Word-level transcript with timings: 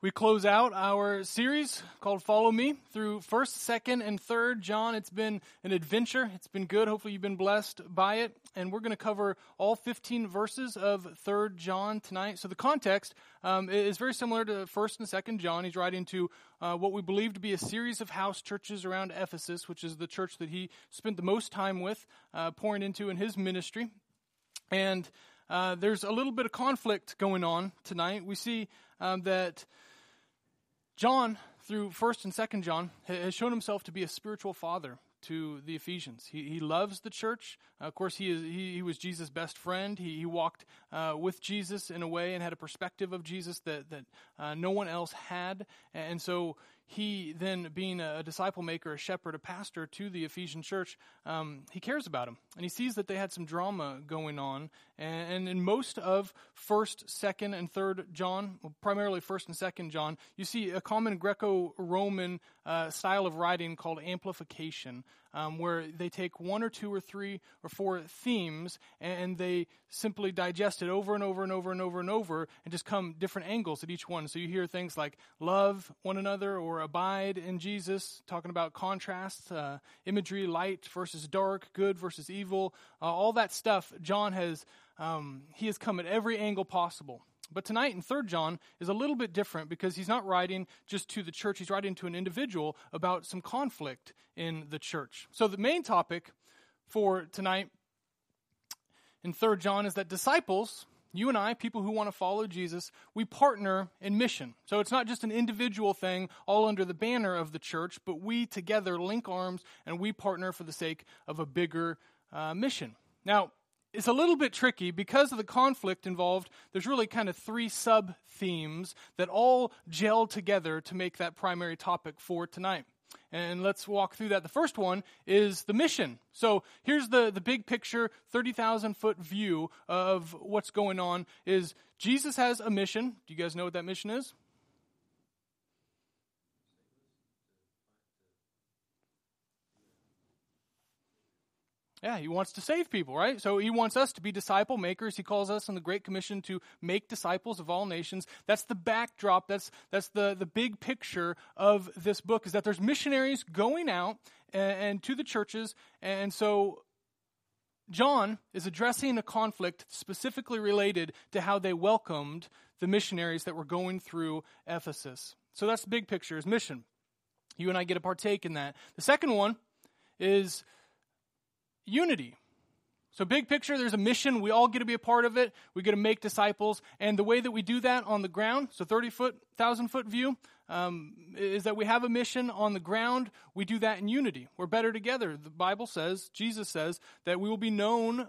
we 0.00 0.12
close 0.12 0.44
out 0.44 0.72
our 0.74 1.24
series 1.24 1.82
called 2.00 2.22
Follow 2.22 2.52
Me 2.52 2.74
through 2.92 3.18
1st, 3.18 3.82
2nd, 3.82 4.06
and 4.06 4.22
3rd 4.22 4.60
John. 4.60 4.94
It's 4.94 5.10
been 5.10 5.40
an 5.64 5.72
adventure. 5.72 6.30
It's 6.36 6.46
been 6.46 6.66
good. 6.66 6.86
Hopefully, 6.86 7.14
you've 7.14 7.22
been 7.22 7.34
blessed 7.34 7.80
by 7.92 8.16
it. 8.18 8.36
And 8.54 8.70
we're 8.70 8.78
going 8.78 8.92
to 8.92 8.96
cover 8.96 9.36
all 9.58 9.74
15 9.74 10.28
verses 10.28 10.76
of 10.76 11.08
3rd 11.26 11.56
John 11.56 11.98
tonight. 11.98 12.38
So, 12.38 12.46
the 12.46 12.54
context 12.54 13.16
um, 13.42 13.68
is 13.68 13.98
very 13.98 14.14
similar 14.14 14.44
to 14.44 14.52
1st 14.66 15.00
and 15.00 15.08
2nd 15.08 15.38
John. 15.40 15.64
He's 15.64 15.74
writing 15.74 16.04
to 16.06 16.30
uh, 16.60 16.76
what 16.76 16.92
we 16.92 17.02
believe 17.02 17.34
to 17.34 17.40
be 17.40 17.52
a 17.52 17.58
series 17.58 18.00
of 18.00 18.08
house 18.08 18.40
churches 18.40 18.84
around 18.84 19.12
Ephesus, 19.16 19.68
which 19.68 19.82
is 19.82 19.96
the 19.96 20.06
church 20.06 20.38
that 20.38 20.48
he 20.48 20.70
spent 20.90 21.16
the 21.16 21.24
most 21.24 21.50
time 21.50 21.80
with, 21.80 22.06
uh, 22.32 22.52
pouring 22.52 22.84
into 22.84 23.10
in 23.10 23.16
his 23.16 23.36
ministry. 23.36 23.88
And 24.70 25.08
uh, 25.50 25.74
there's 25.74 26.04
a 26.04 26.12
little 26.12 26.32
bit 26.32 26.46
of 26.46 26.52
conflict 26.52 27.18
going 27.18 27.42
on 27.42 27.72
tonight. 27.82 28.24
We 28.24 28.36
see 28.36 28.68
um, 29.00 29.22
that 29.22 29.64
John, 30.98 31.38
through 31.60 31.90
1st 31.90 32.24
and 32.24 32.34
2nd 32.34 32.62
John, 32.64 32.90
has 33.04 33.32
shown 33.32 33.52
himself 33.52 33.84
to 33.84 33.92
be 33.92 34.02
a 34.02 34.08
spiritual 34.08 34.52
father 34.52 34.98
to 35.22 35.60
the 35.64 35.76
Ephesians. 35.76 36.26
He, 36.28 36.48
he 36.48 36.58
loves 36.58 37.02
the 37.02 37.08
church. 37.10 37.56
Uh, 37.80 37.84
of 37.84 37.94
course, 37.94 38.16
he, 38.16 38.32
is, 38.32 38.42
he, 38.42 38.74
he, 38.74 38.82
was 38.82 38.98
Jesus' 38.98 39.30
best 39.30 39.56
friend. 39.56 39.96
He, 39.96 40.16
he 40.16 40.26
walked 40.26 40.64
uh, 40.92 41.14
with 41.16 41.40
Jesus 41.40 41.92
in 41.92 42.02
a 42.02 42.08
way 42.08 42.34
and 42.34 42.42
had 42.42 42.52
a 42.52 42.56
perspective 42.56 43.12
of 43.12 43.22
Jesus 43.22 43.60
that, 43.60 43.88
that 43.90 44.06
uh, 44.40 44.54
no 44.56 44.72
one 44.72 44.88
else 44.88 45.12
had. 45.12 45.66
And 45.94 46.20
so 46.20 46.56
he 46.90 47.34
then 47.38 47.68
being 47.74 48.00
a 48.00 48.22
disciple 48.22 48.62
maker, 48.62 48.94
a 48.94 48.98
shepherd, 48.98 49.34
a 49.34 49.38
pastor 49.38 49.86
to 49.86 50.08
the 50.08 50.24
Ephesian 50.24 50.62
church, 50.62 50.98
um, 51.26 51.64
he 51.70 51.80
cares 51.80 52.06
about 52.06 52.26
them. 52.26 52.38
And 52.56 52.64
he 52.64 52.70
sees 52.70 52.94
that 52.94 53.06
they 53.06 53.16
had 53.16 53.30
some 53.30 53.44
drama 53.44 53.98
going 54.06 54.38
on. 54.38 54.70
And, 54.96 55.48
in 55.48 55.62
most 55.62 55.98
of 55.98 56.32
1st, 56.68 57.04
2nd, 57.04 57.56
and 57.56 57.70
3rd 57.70 58.10
John, 58.12 58.58
well, 58.62 58.74
primarily 58.80 59.20
1st 59.20 59.48
and 59.48 59.54
2nd 59.54 59.90
John, 59.90 60.16
you 60.36 60.46
see 60.46 60.70
a 60.70 60.80
common 60.80 61.18
Greco 61.18 61.74
Roman 61.76 62.40
uh, 62.68 62.90
style 62.90 63.24
of 63.26 63.36
writing 63.36 63.74
called 63.76 63.98
amplification 64.04 65.02
um, 65.32 65.58
where 65.58 65.86
they 65.86 66.08
take 66.10 66.38
one 66.38 66.62
or 66.62 66.68
two 66.68 66.92
or 66.92 67.00
three 67.00 67.40
or 67.62 67.70
four 67.70 68.00
themes 68.00 68.78
and 69.00 69.38
they 69.38 69.66
simply 69.88 70.32
digest 70.32 70.82
it 70.82 70.90
over 70.90 71.14
and 71.14 71.24
over 71.24 71.42
and 71.42 71.50
over 71.50 71.72
and 71.72 71.80
over 71.80 72.00
and 72.00 72.10
over 72.10 72.46
and 72.64 72.72
just 72.72 72.84
come 72.84 73.14
different 73.18 73.48
angles 73.48 73.82
at 73.82 73.90
each 73.90 74.06
one. 74.06 74.28
So 74.28 74.38
you 74.38 74.48
hear 74.48 74.66
things 74.66 74.98
like 74.98 75.16
love 75.40 75.90
one 76.02 76.18
another 76.18 76.58
or 76.58 76.80
abide 76.80 77.38
in 77.38 77.58
Jesus, 77.58 78.22
talking 78.26 78.50
about 78.50 78.74
contrast, 78.74 79.50
uh, 79.50 79.78
imagery, 80.04 80.46
light 80.46 80.86
versus 80.92 81.26
dark, 81.26 81.68
good 81.72 81.98
versus 81.98 82.28
evil, 82.28 82.74
uh, 83.00 83.06
all 83.06 83.32
that 83.34 83.52
stuff. 83.52 83.92
John 84.02 84.34
has 84.34 84.64
um, 84.98 85.42
he 85.54 85.66
has 85.66 85.78
come 85.78 86.00
at 86.00 86.06
every 86.06 86.38
angle 86.38 86.64
possible. 86.64 87.22
But 87.52 87.64
tonight 87.64 87.94
in 87.94 88.02
3rd 88.02 88.26
John 88.26 88.58
is 88.80 88.88
a 88.88 88.94
little 88.94 89.16
bit 89.16 89.32
different 89.32 89.68
because 89.68 89.96
he's 89.96 90.08
not 90.08 90.26
writing 90.26 90.66
just 90.86 91.08
to 91.10 91.22
the 91.22 91.32
church, 91.32 91.58
he's 91.58 91.70
writing 91.70 91.94
to 91.96 92.06
an 92.06 92.14
individual 92.14 92.76
about 92.92 93.24
some 93.24 93.40
conflict 93.40 94.12
in 94.36 94.66
the 94.70 94.78
church. 94.78 95.28
So 95.30 95.48
the 95.48 95.56
main 95.56 95.82
topic 95.82 96.30
for 96.86 97.26
tonight 97.32 97.68
in 99.24 99.32
3rd 99.32 99.60
John 99.60 99.86
is 99.86 99.94
that 99.94 100.08
disciples, 100.08 100.86
you 101.12 101.28
and 101.28 101.38
I, 101.38 101.54
people 101.54 101.82
who 101.82 101.90
want 101.90 102.08
to 102.08 102.12
follow 102.12 102.46
Jesus, 102.46 102.90
we 103.14 103.24
partner 103.24 103.88
in 104.00 104.18
mission. 104.18 104.54
So 104.66 104.80
it's 104.80 104.92
not 104.92 105.06
just 105.06 105.24
an 105.24 105.32
individual 105.32 105.94
thing 105.94 106.28
all 106.46 106.66
under 106.66 106.84
the 106.84 106.94
banner 106.94 107.34
of 107.34 107.52
the 107.52 107.58
church, 107.58 107.98
but 108.04 108.20
we 108.20 108.46
together 108.46 108.98
link 108.98 109.28
arms 109.28 109.62
and 109.86 109.98
we 109.98 110.12
partner 110.12 110.52
for 110.52 110.64
the 110.64 110.72
sake 110.72 111.04
of 111.26 111.38
a 111.38 111.46
bigger 111.46 111.98
uh, 112.32 112.54
mission. 112.54 112.94
Now, 113.24 113.52
it's 113.92 114.06
a 114.06 114.12
little 114.12 114.36
bit 114.36 114.52
tricky 114.52 114.90
because 114.90 115.32
of 115.32 115.38
the 115.38 115.44
conflict 115.44 116.06
involved. 116.06 116.50
There's 116.72 116.86
really 116.86 117.06
kind 117.06 117.28
of 117.28 117.36
three 117.36 117.68
sub 117.68 118.14
themes 118.28 118.94
that 119.16 119.28
all 119.28 119.72
gel 119.88 120.26
together 120.26 120.80
to 120.82 120.94
make 120.94 121.16
that 121.18 121.36
primary 121.36 121.76
topic 121.76 122.20
for 122.20 122.46
tonight. 122.46 122.84
And 123.32 123.62
let's 123.62 123.86
walk 123.86 124.14
through 124.14 124.30
that. 124.30 124.42
The 124.42 124.48
first 124.48 124.78
one 124.78 125.04
is 125.26 125.64
the 125.64 125.74
mission. 125.74 126.18
So 126.32 126.62
here's 126.82 127.08
the, 127.08 127.30
the 127.30 127.40
big 127.40 127.66
picture, 127.66 128.10
30,000 128.30 128.96
foot 128.96 129.18
view 129.18 129.70
of 129.88 130.34
what's 130.40 130.70
going 130.70 130.98
on 130.98 131.26
is 131.44 131.74
Jesus 131.98 132.36
has 132.36 132.60
a 132.60 132.70
mission. 132.70 133.16
Do 133.26 133.34
you 133.34 133.36
guys 133.36 133.54
know 133.54 133.64
what 133.64 133.74
that 133.74 133.84
mission 133.84 134.10
is? 134.10 134.34
Yeah, 142.02 142.18
he 142.18 142.28
wants 142.28 142.52
to 142.52 142.60
save 142.60 142.90
people, 142.90 143.16
right? 143.16 143.40
So 143.40 143.58
he 143.58 143.70
wants 143.70 143.96
us 143.96 144.12
to 144.12 144.20
be 144.20 144.30
disciple 144.30 144.76
makers. 144.76 145.16
He 145.16 145.22
calls 145.22 145.50
us 145.50 145.68
in 145.68 145.74
the 145.74 145.80
Great 145.80 146.04
Commission 146.04 146.42
to 146.42 146.60
make 146.80 147.08
disciples 147.08 147.58
of 147.58 147.68
all 147.68 147.86
nations. 147.86 148.26
That's 148.46 148.62
the 148.62 148.76
backdrop. 148.76 149.48
That's, 149.48 149.70
that's 149.90 150.08
the, 150.08 150.36
the 150.38 150.46
big 150.46 150.78
picture 150.78 151.36
of 151.56 151.90
this 151.96 152.20
book 152.20 152.46
is 152.46 152.52
that 152.52 152.62
there's 152.62 152.80
missionaries 152.80 153.42
going 153.42 153.88
out 153.88 154.18
and, 154.52 154.80
and 154.80 155.02
to 155.04 155.14
the 155.14 155.24
churches. 155.24 155.74
And 156.00 156.32
so 156.32 156.82
John 157.90 158.38
is 158.52 158.66
addressing 158.66 159.18
a 159.18 159.22
conflict 159.22 159.84
specifically 159.88 160.60
related 160.60 161.12
to 161.32 161.40
how 161.40 161.58
they 161.58 161.72
welcomed 161.72 162.48
the 162.80 162.86
missionaries 162.86 163.44
that 163.44 163.56
were 163.56 163.64
going 163.64 163.98
through 163.98 164.44
Ephesus. 164.66 165.34
So 165.54 165.66
that's 165.66 165.82
the 165.82 165.90
big 165.90 166.06
picture 166.06 166.38
is 166.38 166.46
mission. 166.46 166.84
You 167.56 167.70
and 167.70 167.78
I 167.78 167.82
get 167.82 167.94
to 167.94 168.00
partake 168.00 168.46
in 168.46 168.52
that. 168.52 168.76
The 168.94 169.02
second 169.02 169.32
one 169.32 169.56
is 170.20 170.62
unity. 171.88 172.34
So, 173.10 173.24
big 173.24 173.48
picture, 173.48 173.76
there's 173.76 173.94
a 173.94 173.98
mission. 173.98 174.40
We 174.40 174.50
all 174.50 174.68
get 174.68 174.78
to 174.80 174.84
be 174.84 174.94
a 174.94 174.98
part 174.98 175.24
of 175.24 175.36
it. 175.36 175.52
We 175.74 175.82
get 175.82 175.90
to 175.92 175.96
make 175.96 176.20
disciples. 176.20 176.82
And 177.00 177.18
the 177.18 177.24
way 177.24 177.40
that 177.40 177.50
we 177.50 177.62
do 177.62 177.80
that 177.80 178.04
on 178.04 178.22
the 178.22 178.28
ground, 178.28 178.68
so 178.72 178.84
30 178.84 179.10
foot, 179.10 179.34
1,000 179.56 179.88
foot 179.88 180.06
view, 180.06 180.36
um, 180.68 181.14
is 181.36 181.64
that 181.64 181.76
we 181.76 181.86
have 181.86 182.04
a 182.04 182.08
mission 182.08 182.50
on 182.50 182.74
the 182.74 182.80
ground. 182.80 183.30
We 183.54 183.64
do 183.64 183.78
that 183.80 183.98
in 183.98 184.08
unity. 184.08 184.48
We're 184.56 184.66
better 184.66 184.92
together. 184.92 185.36
The 185.36 185.50
Bible 185.50 185.86
says, 185.86 186.28
Jesus 186.32 186.68
says, 186.68 187.00
that 187.24 187.40
we 187.40 187.48
will 187.48 187.56
be 187.56 187.70
known 187.70 188.28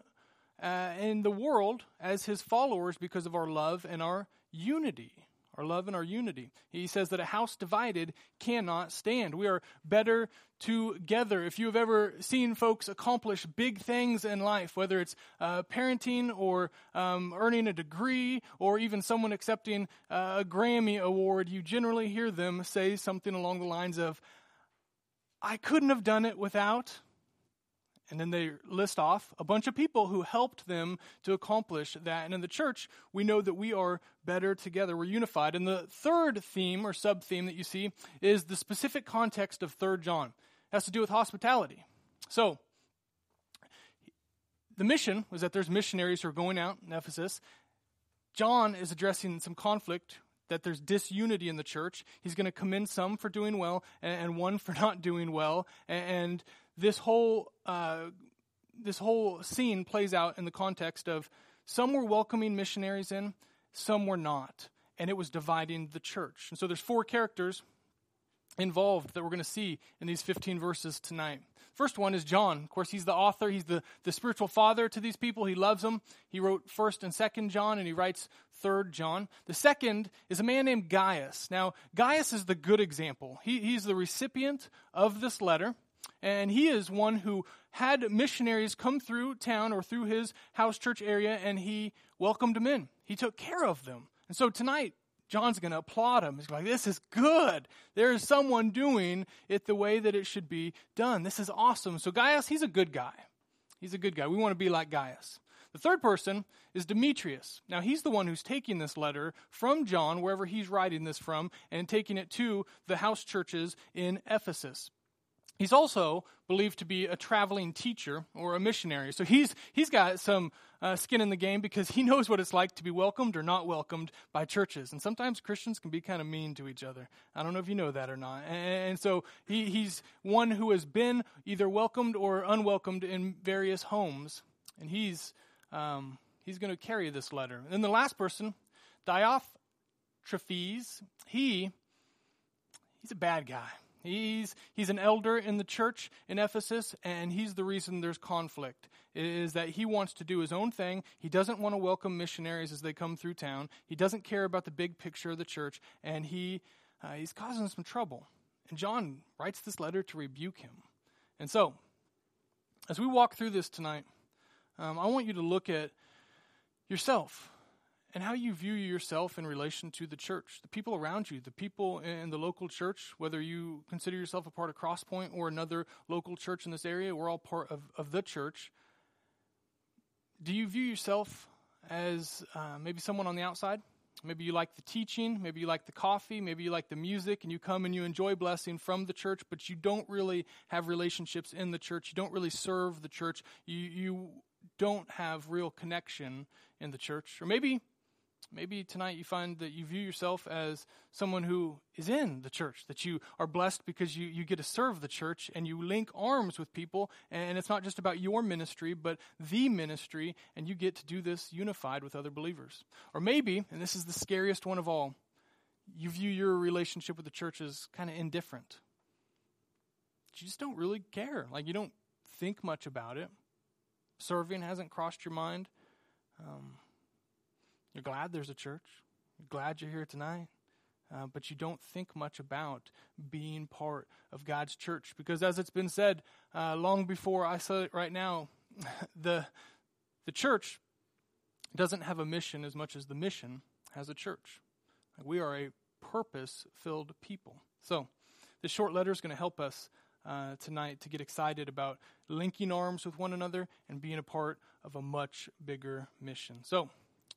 uh, 0.62 0.92
in 1.00 1.22
the 1.22 1.31
world 1.31 1.84
as 2.00 2.25
his 2.25 2.42
followers 2.42 2.98
because 2.98 3.25
of 3.25 3.36
our 3.36 3.48
love 3.48 3.86
and 3.88 4.02
our 4.02 4.28
unity 4.52 5.14
our 5.59 5.66
love 5.66 5.88
and 5.88 5.96
our 5.96 6.03
unity. 6.03 6.52
He 6.72 6.88
says 6.88 7.09
that 7.09 7.20
a 7.20 7.25
house 7.25 7.58
divided 7.58 8.14
cannot 8.40 8.94
stand. 8.94 9.36
We 9.36 9.47
are 9.47 9.62
better 9.84 10.30
together. 10.62 11.44
If 11.44 11.59
you 11.59 11.66
have 11.66 11.75
ever 11.75 12.14
seen 12.22 12.56
folks 12.56 12.88
accomplish 12.88 13.46
big 13.46 13.80
things 13.80 14.24
in 14.24 14.40
life, 14.40 14.78
whether 14.78 15.02
it's 15.02 15.16
uh, 15.42 15.64
parenting 15.64 16.31
or 16.34 16.72
um, 16.96 17.34
earning 17.38 17.68
a 17.68 17.74
degree 17.74 18.42
or 18.58 18.80
even 18.80 19.02
someone 19.02 19.34
accepting 19.34 19.90
uh, 20.09 20.38
a 20.40 20.46
Grammy 20.46 20.98
award, 20.98 21.50
you 21.50 21.62
generally 21.62 22.08
hear 22.08 22.31
them 22.31 22.64
say 22.64 22.96
something 22.96 23.36
along 23.36 23.59
the 23.59 23.66
lines 23.66 23.98
of, 23.98 24.22
I 25.42 25.58
couldn't 25.58 25.90
have 25.90 26.06
done 26.06 26.24
it 26.24 26.38
without. 26.38 27.00
And 28.09 28.20
then 28.20 28.31
they 28.31 28.52
list 28.68 28.97
off 28.97 29.34
a 29.38 29.44
bunch 29.44 29.68
of 29.68 29.75
people 29.75 30.08
who 30.08 30.24
helped 30.24 30.68
them 30.68 30.97
to 31.24 31.34
accomplish 31.34 31.96
that. 32.03 32.25
And 32.25 32.34
in 32.34 32.42
the 32.42 32.47
church, 32.47 32.90
we 33.14 33.24
know 33.24 33.42
that 33.42 33.53
we 33.53 33.74
are 33.74 34.02
better 34.25 34.56
together. 34.56 34.97
We're 34.97 35.06
unified. 35.06 35.56
And 35.56 35.68
the 35.68 35.86
third 35.90 36.44
theme 36.44 36.86
or 36.86 36.94
sub 36.94 37.24
theme 37.24 37.46
that 37.46 37.56
you 37.56 37.64
see 37.64 37.92
is 38.22 38.46
the 38.46 38.56
specific 38.56 39.06
context 39.06 39.62
of 39.62 39.78
3rd 39.78 40.02
John. 40.02 40.28
It 40.28 40.75
has 40.75 40.86
to 40.86 40.92
do 40.92 41.02
with 41.02 41.09
hospitality. 41.09 41.86
So, 42.30 42.59
the 44.78 44.84
mission 44.84 45.25
was 45.30 45.42
that 45.42 45.52
there's 45.52 45.69
missionaries 45.69 46.22
who 46.22 46.30
are 46.30 46.34
going 46.34 46.58
out 46.58 46.78
in 46.86 46.94
Ephesus. 46.94 47.42
John 48.34 48.75
is 48.75 48.92
addressing 48.92 49.40
some 49.42 49.56
conflict 49.56 50.19
that 50.50 50.64
there's 50.64 50.80
disunity 50.80 51.48
in 51.48 51.58
the 51.58 51.64
church. 51.64 52.03
He's 52.22 52.36
going 52.36 52.46
to 52.46 52.52
commend 52.52 52.90
some 52.90 53.18
for 53.18 53.30
doing 53.30 53.58
well 53.58 53.84
and, 54.02 54.38
one 54.38 54.58
for 54.58 54.74
not 54.81 55.02
doing 55.02 55.31
well. 55.31 55.68
And 55.88 56.44
this 56.79 56.97
whole 56.97 57.51
uh, 57.66 58.06
this 58.81 58.97
whole 58.97 59.44
scene 59.44 59.84
plays 59.84 60.13
out 60.13 60.38
in 60.38 60.45
the 60.45 60.51
context 60.51 61.09
of 61.09 61.29
some 61.66 61.94
were 61.94 62.06
welcoming 62.06 62.56
missionaries 62.56 63.12
in, 63.12 63.34
some 63.73 64.07
were 64.07 64.17
not, 64.17 64.69
and 64.97 65.09
it 65.09 65.18
was 65.18 65.29
dividing 65.29 65.89
the 65.94 66.00
church. 66.00 66.47
And 66.50 66.57
so 66.57 66.66
there's 66.66 66.79
four 66.79 67.03
characters 67.03 67.62
involved 68.57 69.13
that 69.13 69.24
we're 69.24 69.30
going 69.30 69.39
to 69.39 69.44
see 69.44 69.80
in 70.01 70.07
these 70.07 70.21
15 70.21 70.59
verses 70.59 71.00
tonight. 71.00 71.42
First 71.75 71.98
one 71.98 72.13
is 72.13 72.24
John. 72.24 72.57
Of 72.63 72.69
course, 72.69 72.89
he's 72.89 73.06
the 73.06 73.13
author. 73.13 73.50
He's 73.50 73.65
the, 73.65 73.83
the 74.04 74.12
spiritual 74.12 74.48
father 74.48 74.89
to 74.89 75.00
these 75.00 75.15
people. 75.15 75.45
He 75.45 75.56
loves 75.56 75.81
them. 75.81 76.01
He 76.30 76.39
wrote 76.39 76.68
1st 76.68 77.04
and 77.04 77.13
2nd 77.13 77.50
John, 77.51 77.77
and 77.77 77.88
he 77.88 77.94
writes 77.94 78.27
3rd 78.63 78.92
John. 78.92 79.30
The 79.45 79.54
second 79.54 80.09
is 80.30 80.39
a 80.39 80.44
man 80.44 80.65
named 80.65 80.89
Gaius. 80.89 81.50
Now, 81.50 81.74
Gaius 81.95 82.33
is 82.33 82.45
the 82.45 82.56
good 82.56 82.81
example. 82.81 83.39
He, 83.44 83.62
he's 83.62 83.86
the 83.86 83.95
recipient 83.95 84.69
of 84.94 85.21
this 85.21 85.42
letter. 85.42 85.75
And 86.21 86.51
he 86.51 86.67
is 86.67 86.89
one 86.89 87.17
who 87.17 87.45
had 87.71 88.11
missionaries 88.11 88.75
come 88.75 89.00
through 89.00 89.35
town 89.35 89.71
or 89.71 89.83
through 89.83 90.06
his 90.06 90.33
house 90.53 90.77
church 90.77 91.01
area, 91.01 91.39
and 91.44 91.59
he 91.59 91.94
welcomed 92.17 92.56
them 92.56 92.67
in. 92.67 92.89
He 93.06 93.15
took 93.15 93.38
care 93.38 93.63
of 93.63 93.85
them. 93.85 94.07
And 94.27 94.35
so 94.35 94.50
tonight, 94.50 94.94
John's 95.29 95.59
going 95.59 95.71
to 95.71 95.77
applaud 95.77 96.23
him. 96.23 96.38
He's 96.38 96.50
like, 96.50 96.65
This 96.65 96.88
is 96.88 97.00
good. 97.11 97.67
There 97.95 98.11
is 98.11 98.27
someone 98.27 98.71
doing 98.71 99.25
it 99.47 99.65
the 99.65 99.75
way 99.75 100.00
that 100.00 100.15
it 100.15 100.25
should 100.25 100.50
be 100.50 100.73
done. 100.95 101.23
This 101.23 101.39
is 101.39 101.50
awesome. 101.50 102.00
So, 102.00 102.11
Gaius, 102.11 102.47
he's 102.47 102.63
a 102.63 102.67
good 102.67 102.91
guy. 102.91 103.13
He's 103.79 103.94
a 103.94 104.00
good 104.00 104.15
guy. 104.15 104.27
We 104.27 104.38
want 104.38 104.51
to 104.51 104.56
be 104.56 104.69
like 104.69 104.89
Gaius. 104.89 105.39
The 105.71 105.79
third 105.79 106.01
person 106.01 106.45
is 106.73 106.85
Demetrius. 106.85 107.61
Now, 107.69 107.79
he's 107.79 108.01
the 108.01 108.09
one 108.09 108.25
who's 108.25 108.41
taking 108.41 108.79
this 108.79 108.97
letter 108.97 109.33
from 109.51 109.85
John, 109.85 110.21
wherever 110.21 110.45
he's 110.45 110.67
writing 110.67 111.03
this 111.03 111.19
from, 111.19 111.51
and 111.71 111.88
taking 111.88 112.17
it 112.17 112.31
to 112.31 112.65
the 112.88 112.97
house 112.97 113.23
churches 113.23 113.75
in 113.94 114.19
Ephesus. 114.25 114.89
He's 115.59 115.73
also 115.73 116.23
believed 116.47 116.79
to 116.79 116.85
be 116.85 117.06
a 117.06 117.17
traveling 117.17 117.73
teacher 117.73 118.23
or 118.33 118.56
a 118.56 118.61
missionary. 118.61 119.11
So 119.11 119.25
he's, 119.25 119.53
he's 119.73 119.89
got 119.89 120.21
some 120.21 120.53
uh, 120.81 120.95
skin 120.95 121.19
in 121.19 121.29
the 121.29 121.35
game 121.35 121.59
because 121.59 121.91
he 121.91 122.01
knows 122.09 122.29
what 122.29 122.39
it's 122.39 122.53
like 122.53 122.73
to 122.75 122.83
be 122.83 122.91
welcomed 122.91 123.35
or 123.35 123.44
not 123.44 123.67
welcomed 123.67 124.09
by 124.31 124.45
churches. 124.45 124.94
And 124.94 125.01
sometimes 125.01 125.41
Christians 125.41 125.77
can 125.77 125.91
be 125.91 126.00
kind 126.00 126.21
of 126.21 126.27
mean 126.27 126.56
to 126.56 126.69
each 126.69 126.81
other. 126.81 127.09
I 127.35 127.44
don't 127.44 127.51
know 127.51 127.59
if 127.59 127.67
you 127.67 127.75
know 127.75 127.91
that 127.91 128.09
or 128.09 128.15
not. 128.15 128.44
And, 128.47 128.91
and 128.91 129.00
so 129.00 129.25
he, 129.45 129.65
he's 129.65 130.01
one 130.23 130.50
who 130.50 130.71
has 130.71 130.85
been 130.85 131.25
either 131.45 131.67
welcomed 131.67 132.15
or 132.15 132.45
unwelcomed 132.47 133.03
in 133.03 133.35
various 133.44 133.83
homes. 133.83 134.44
And 134.79 134.89
he's, 134.89 135.33
um, 135.73 136.17
he's 136.45 136.57
going 136.57 136.71
to 136.71 136.77
carry 136.77 137.09
this 137.09 137.33
letter. 137.33 137.57
And 137.57 137.73
then 137.73 137.81
the 137.81 137.89
last 137.89 138.17
person, 138.17 138.53
Diotrephes, 139.06 139.41
he, 141.25 141.69
he's 143.01 143.11
a 143.11 143.15
bad 143.15 143.45
guy. 143.45 143.67
He's, 144.01 144.56
he's 144.74 144.90
an 144.90 145.00
elder 145.00 145.38
in 145.38 145.57
the 145.57 145.63
church 145.63 146.10
in 146.28 146.40
Ephesus, 146.40 146.96
and 147.04 147.34
he's 147.34 147.56
the 147.56 147.63
reason 147.63 148.01
there's 148.01 148.18
conflict, 148.18 148.88
is 149.13 149.54
that 149.54 149.69
he 149.69 149.86
wants 149.86 150.13
to 150.13 150.24
do 150.24 150.40
his 150.40 150.54
own 150.54 150.72
thing. 150.72 151.04
He 151.18 151.30
doesn't 151.30 151.60
want 151.60 151.74
to 151.74 151.78
welcome 151.78 152.18
missionaries 152.18 152.72
as 152.72 152.81
they 152.81 152.94
come 152.94 153.18
through 153.18 153.34
town. 153.34 153.69
He 153.86 153.96
doesn't 153.96 154.24
care 154.24 154.46
about 154.46 154.66
the 154.66 154.72
big 154.72 154.98
picture 154.98 155.31
of 155.31 155.38
the 155.38 155.46
church, 155.46 155.81
and 156.04 156.25
he, 156.25 156.62
uh, 157.04 157.13
he's 157.13 157.34
causing 157.34 157.68
some 157.68 157.84
trouble. 157.84 158.28
And 158.69 158.78
John 158.78 159.18
writes 159.40 159.62
this 159.62 159.80
letter 159.80 160.04
to 160.04 160.18
rebuke 160.18 160.60
him. 160.60 160.84
And 161.40 161.50
so, 161.50 161.74
as 162.90 163.00
we 163.00 163.07
walk 163.07 163.36
through 163.36 163.52
this 163.52 163.69
tonight, 163.69 164.06
um, 164.78 164.98
I 164.98 165.07
want 165.07 165.25
you 165.25 165.34
to 165.34 165.42
look 165.42 165.69
at 165.69 165.92
yourself 166.88 167.50
and 168.13 168.23
how 168.23 168.33
you 168.33 168.53
view 168.53 168.73
yourself 168.73 169.38
in 169.38 169.45
relation 169.45 169.91
to 169.91 170.07
the 170.07 170.15
church, 170.15 170.59
the 170.61 170.67
people 170.67 170.95
around 170.95 171.29
you, 171.29 171.39
the 171.39 171.51
people 171.51 172.00
in 172.00 172.29
the 172.29 172.38
local 172.38 172.67
church, 172.67 173.13
whether 173.17 173.39
you 173.39 173.83
consider 173.88 174.17
yourself 174.17 174.47
a 174.47 174.51
part 174.51 174.69
of 174.69 174.75
Crosspoint 174.75 175.29
or 175.33 175.47
another 175.47 175.85
local 176.07 176.35
church 176.35 176.65
in 176.65 176.71
this 176.71 176.85
area, 176.85 177.15
we're 177.15 177.29
all 177.29 177.38
part 177.38 177.69
of, 177.69 177.81
of 177.97 178.11
the 178.11 178.21
church. 178.21 178.71
Do 180.41 180.53
you 180.53 180.67
view 180.67 180.83
yourself 180.83 181.47
as 181.89 182.44
uh, 182.56 182.77
maybe 182.81 183.00
someone 183.00 183.27
on 183.27 183.35
the 183.35 183.44
outside? 183.44 183.81
Maybe 184.23 184.44
you 184.44 184.51
like 184.51 184.75
the 184.75 184.81
teaching, 184.81 185.41
maybe 185.41 185.61
you 185.61 185.67
like 185.67 185.85
the 185.85 185.94
coffee, 185.94 186.41
maybe 186.41 186.63
you 186.63 186.71
like 186.71 186.89
the 186.89 186.95
music, 186.95 187.44
and 187.44 187.51
you 187.51 187.59
come 187.59 187.85
and 187.85 187.95
you 187.95 188.03
enjoy 188.03 188.35
blessing 188.35 188.77
from 188.77 189.06
the 189.06 189.13
church, 189.13 189.44
but 189.50 189.69
you 189.69 189.75
don't 189.75 190.07
really 190.09 190.45
have 190.67 190.88
relationships 190.88 191.53
in 191.53 191.71
the 191.71 191.77
church. 191.77 192.11
You 192.11 192.15
don't 192.15 192.33
really 192.33 192.50
serve 192.50 193.01
the 193.01 193.07
church. 193.07 193.44
You, 193.65 193.77
you 193.77 194.29
don't 194.77 195.09
have 195.11 195.50
real 195.50 195.69
connection 195.69 196.47
in 196.81 196.91
the 196.91 196.97
church. 196.97 197.38
Or 197.41 197.45
maybe 197.45 197.81
Maybe 198.51 198.84
tonight 198.84 199.16
you 199.16 199.24
find 199.24 199.60
that 199.60 199.74
you 199.74 199.86
view 199.86 200.01
yourself 200.01 200.48
as 200.48 200.88
someone 201.12 201.44
who 201.44 201.80
is 201.96 202.10
in 202.10 202.42
the 202.42 202.50
church, 202.50 202.86
that 202.88 203.06
you 203.06 203.19
are 203.38 203.46
blessed 203.46 203.86
because 203.86 204.18
you, 204.18 204.25
you 204.28 204.44
get 204.44 204.57
to 204.57 204.63
serve 204.63 205.01
the 205.01 205.07
church 205.07 205.51
and 205.54 205.68
you 205.68 205.80
link 205.81 206.10
arms 206.16 206.57
with 206.57 206.74
people, 206.74 207.12
and 207.30 207.60
it's 207.60 207.69
not 207.69 207.84
just 207.84 208.00
about 208.00 208.19
your 208.19 208.42
ministry, 208.42 208.96
but 208.96 209.19
the 209.40 209.69
ministry, 209.69 210.36
and 210.56 210.68
you 210.68 210.74
get 210.74 210.96
to 210.96 211.06
do 211.06 211.22
this 211.22 211.54
unified 211.54 212.04
with 212.04 212.16
other 212.16 212.31
believers. 212.31 212.84
Or 213.13 213.22
maybe, 213.22 213.66
and 213.72 213.80
this 213.80 213.96
is 213.96 214.06
the 214.06 214.13
scariest 214.13 214.66
one 214.66 214.80
of 214.80 214.88
all, 214.88 215.13
you 215.95 216.10
view 216.10 216.30
your 216.31 216.57
relationship 216.57 217.18
with 217.18 217.25
the 217.25 217.31
church 217.31 217.62
as 217.62 217.88
kind 217.95 218.10
of 218.10 218.16
indifferent. 218.16 218.80
You 220.36 220.48
just 220.48 220.60
don't 220.60 220.78
really 220.78 221.04
care. 221.12 221.48
Like, 221.52 221.68
you 221.68 221.74
don't 221.74 221.92
think 222.40 222.63
much 222.63 222.86
about 222.86 223.18
it. 223.18 223.30
Serving 224.18 224.62
hasn't 224.62 224.90
crossed 224.90 225.25
your 225.25 225.34
mind. 225.34 225.68
Um, 226.40 226.75
you're 227.94 228.03
glad 228.03 228.31
there's 228.31 228.50
a 228.50 228.53
church. 228.53 228.83
You're 229.38 229.47
glad 229.50 229.81
you're 229.81 229.91
here 229.91 230.06
tonight. 230.06 230.47
Uh, 231.13 231.25
but 231.25 231.50
you 231.50 231.56
don't 231.56 231.81
think 231.81 232.15
much 232.15 232.39
about 232.39 232.91
being 233.31 233.65
part 233.65 234.07
of 234.31 234.45
God's 234.45 234.75
church. 234.75 235.13
Because 235.18 235.41
as 235.41 235.57
it's 235.57 235.71
been 235.71 235.89
said 235.89 236.21
uh, 236.53 236.75
long 236.75 237.06
before 237.06 237.45
I 237.45 237.57
said 237.57 237.83
it 237.83 237.94
right 237.94 238.12
now, 238.12 238.50
the, 239.21 239.47
the 240.25 240.31
church 240.31 240.80
doesn't 241.75 242.01
have 242.01 242.19
a 242.19 242.25
mission 242.25 242.63
as 242.63 242.75
much 242.75 242.95
as 242.95 243.07
the 243.07 243.15
mission 243.15 243.62
has 243.94 244.09
a 244.09 244.13
church. 244.13 244.62
We 245.24 245.39
are 245.39 245.57
a 245.57 245.69
purpose 246.01 246.65
filled 246.83 247.13
people. 247.21 247.63
So, 247.81 248.07
this 248.62 248.71
short 248.71 248.94
letter 248.94 249.12
is 249.12 249.21
going 249.21 249.31
to 249.31 249.38
help 249.38 249.59
us 249.59 249.89
uh, 250.25 250.56
tonight 250.59 251.00
to 251.01 251.09
get 251.09 251.21
excited 251.21 251.69
about 251.69 251.97
linking 252.27 252.71
arms 252.71 253.06
with 253.06 253.18
one 253.18 253.33
another 253.33 253.68
and 253.88 254.01
being 254.01 254.18
a 254.18 254.24
part 254.24 254.59
of 254.83 254.95
a 254.95 255.01
much 255.01 255.50
bigger 255.63 256.07
mission. 256.21 256.57
So, 256.62 256.89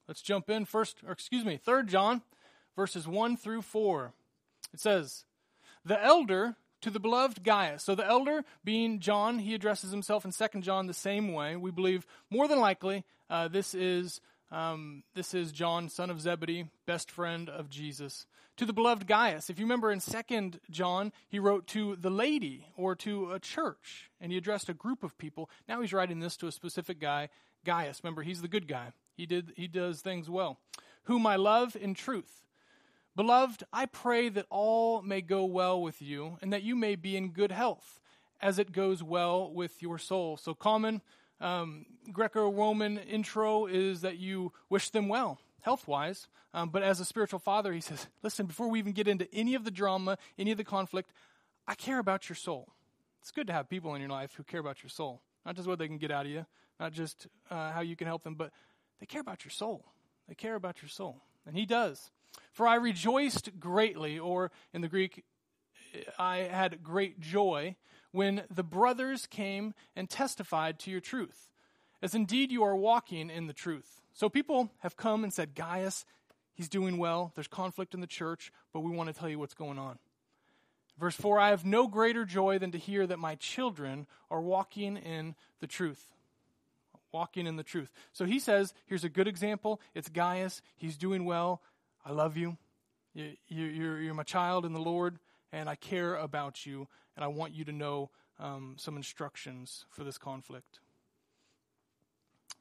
Let's 0.08 0.22
jump 0.22 0.50
in 0.50 0.64
first, 0.64 0.98
or 1.06 1.12
excuse 1.12 1.44
me, 1.44 1.56
3 1.56 1.84
John, 1.84 2.22
verses 2.76 3.06
1 3.06 3.36
through 3.36 3.62
4. 3.62 4.12
It 4.72 4.80
says, 4.80 5.24
The 5.84 6.02
elder 6.02 6.56
to 6.82 6.90
the 6.90 7.00
beloved 7.00 7.42
Gaius. 7.42 7.82
So 7.84 7.94
the 7.94 8.06
elder 8.06 8.44
being 8.64 8.98
John, 8.98 9.38
he 9.38 9.54
addresses 9.54 9.90
himself 9.90 10.24
in 10.24 10.32
2 10.32 10.60
John 10.60 10.86
the 10.86 10.94
same 10.94 11.32
way. 11.32 11.56
We 11.56 11.70
believe 11.70 12.06
more 12.30 12.48
than 12.48 12.60
likely 12.60 13.04
uh, 13.30 13.48
this 13.48 13.74
is 13.74 14.20
um, 14.50 15.02
this 15.14 15.32
is 15.32 15.50
John, 15.50 15.88
son 15.88 16.10
of 16.10 16.20
Zebedee, 16.20 16.66
best 16.84 17.10
friend 17.10 17.48
of 17.48 17.70
Jesus. 17.70 18.26
To 18.58 18.66
the 18.66 18.74
beloved 18.74 19.06
Gaius. 19.06 19.48
If 19.48 19.58
you 19.58 19.64
remember 19.64 19.90
in 19.90 20.00
2 20.00 20.60
John, 20.70 21.10
he 21.26 21.38
wrote 21.38 21.66
to 21.68 21.96
the 21.96 22.10
lady 22.10 22.66
or 22.76 22.94
to 22.96 23.32
a 23.32 23.40
church, 23.40 24.10
and 24.20 24.30
he 24.30 24.36
addressed 24.36 24.68
a 24.68 24.74
group 24.74 25.02
of 25.02 25.16
people. 25.16 25.48
Now 25.66 25.80
he's 25.80 25.94
writing 25.94 26.20
this 26.20 26.36
to 26.36 26.48
a 26.48 26.52
specific 26.52 27.00
guy, 27.00 27.30
Gaius. 27.64 28.02
Remember, 28.04 28.22
he's 28.22 28.42
the 28.42 28.48
good 28.48 28.68
guy. 28.68 28.92
He 29.16 29.26
did 29.26 29.52
he 29.56 29.68
does 29.68 30.00
things 30.00 30.28
well. 30.28 30.58
Whom 31.04 31.26
I 31.26 31.36
love 31.36 31.76
in 31.76 31.94
truth. 31.94 32.44
Beloved, 33.14 33.64
I 33.72 33.86
pray 33.86 34.30
that 34.30 34.46
all 34.48 35.02
may 35.02 35.20
go 35.20 35.44
well 35.44 35.82
with 35.82 36.00
you 36.00 36.38
and 36.40 36.52
that 36.52 36.62
you 36.62 36.74
may 36.74 36.96
be 36.96 37.16
in 37.16 37.32
good 37.32 37.52
health 37.52 38.00
as 38.40 38.58
it 38.58 38.72
goes 38.72 39.02
well 39.02 39.52
with 39.52 39.82
your 39.82 39.98
soul. 39.98 40.36
So 40.36 40.54
common 40.54 41.02
um, 41.40 41.84
Greco-Roman 42.10 42.98
intro 42.98 43.66
is 43.66 44.00
that 44.00 44.16
you 44.18 44.52
wish 44.70 44.90
them 44.90 45.08
well 45.08 45.38
health 45.60 45.86
wise. 45.86 46.26
Um, 46.54 46.68
but 46.68 46.82
as 46.82 47.00
a 47.00 47.04
spiritual 47.04 47.38
father, 47.38 47.72
he 47.72 47.80
says, 47.80 48.06
listen, 48.22 48.46
before 48.46 48.68
we 48.68 48.78
even 48.78 48.92
get 48.92 49.08
into 49.08 49.32
any 49.32 49.54
of 49.54 49.64
the 49.64 49.70
drama, 49.70 50.18
any 50.38 50.50
of 50.50 50.58
the 50.58 50.64
conflict, 50.64 51.10
I 51.66 51.74
care 51.74 51.98
about 51.98 52.28
your 52.28 52.36
soul. 52.36 52.68
It's 53.20 53.30
good 53.30 53.46
to 53.46 53.52
have 53.52 53.68
people 53.68 53.94
in 53.94 54.00
your 54.00 54.10
life 54.10 54.34
who 54.36 54.42
care 54.42 54.60
about 54.60 54.82
your 54.82 54.90
soul, 54.90 55.22
not 55.46 55.54
just 55.54 55.68
what 55.68 55.78
they 55.78 55.86
can 55.86 55.98
get 55.98 56.10
out 56.10 56.26
of 56.26 56.32
you, 56.32 56.44
not 56.80 56.92
just 56.92 57.28
uh, 57.50 57.70
how 57.72 57.80
you 57.80 57.96
can 57.96 58.06
help 58.06 58.22
them, 58.22 58.34
but 58.34 58.50
they 59.02 59.06
care 59.06 59.20
about 59.20 59.44
your 59.44 59.50
soul. 59.50 59.84
They 60.28 60.36
care 60.36 60.54
about 60.54 60.80
your 60.80 60.88
soul. 60.88 61.22
And 61.44 61.56
he 61.56 61.66
does. 61.66 62.12
For 62.52 62.68
I 62.68 62.76
rejoiced 62.76 63.58
greatly, 63.58 64.16
or 64.16 64.52
in 64.72 64.80
the 64.80 64.86
Greek, 64.86 65.24
I 66.20 66.36
had 66.36 66.84
great 66.84 67.18
joy 67.18 67.74
when 68.12 68.44
the 68.48 68.62
brothers 68.62 69.26
came 69.26 69.74
and 69.96 70.08
testified 70.08 70.78
to 70.78 70.90
your 70.92 71.00
truth, 71.00 71.48
as 72.00 72.14
indeed 72.14 72.52
you 72.52 72.62
are 72.62 72.76
walking 72.76 73.28
in 73.28 73.48
the 73.48 73.52
truth. 73.52 74.02
So 74.12 74.28
people 74.28 74.70
have 74.78 74.96
come 74.96 75.24
and 75.24 75.32
said, 75.32 75.56
Gaius, 75.56 76.04
he's 76.54 76.68
doing 76.68 76.96
well. 76.96 77.32
There's 77.34 77.48
conflict 77.48 77.94
in 77.94 78.00
the 78.00 78.06
church, 78.06 78.52
but 78.72 78.82
we 78.82 78.92
want 78.92 79.12
to 79.12 79.18
tell 79.18 79.28
you 79.28 79.40
what's 79.40 79.52
going 79.52 79.80
on. 79.80 79.98
Verse 80.96 81.16
4 81.16 81.40
I 81.40 81.48
have 81.48 81.64
no 81.64 81.88
greater 81.88 82.24
joy 82.24 82.60
than 82.60 82.70
to 82.70 82.78
hear 82.78 83.04
that 83.08 83.18
my 83.18 83.34
children 83.34 84.06
are 84.30 84.40
walking 84.40 84.96
in 84.96 85.34
the 85.58 85.66
truth 85.66 86.12
walking 87.12 87.46
in 87.46 87.56
the 87.56 87.62
truth. 87.62 87.92
So 88.12 88.24
he 88.24 88.38
says, 88.38 88.72
here's 88.86 89.04
a 89.04 89.08
good 89.08 89.28
example. 89.28 89.80
It's 89.94 90.08
Gaius. 90.08 90.62
He's 90.76 90.96
doing 90.96 91.24
well. 91.24 91.62
I 92.04 92.12
love 92.12 92.36
you. 92.36 92.56
you 93.14 93.36
you're, 93.48 94.00
you're 94.00 94.14
my 94.14 94.22
child 94.22 94.64
in 94.64 94.72
the 94.72 94.80
Lord, 94.80 95.18
and 95.52 95.68
I 95.68 95.74
care 95.74 96.16
about 96.16 96.66
you, 96.66 96.88
and 97.16 97.24
I 97.24 97.28
want 97.28 97.54
you 97.54 97.64
to 97.64 97.72
know 97.72 98.10
um, 98.38 98.74
some 98.78 98.96
instructions 98.96 99.84
for 99.90 100.04
this 100.04 100.18
conflict. 100.18 100.80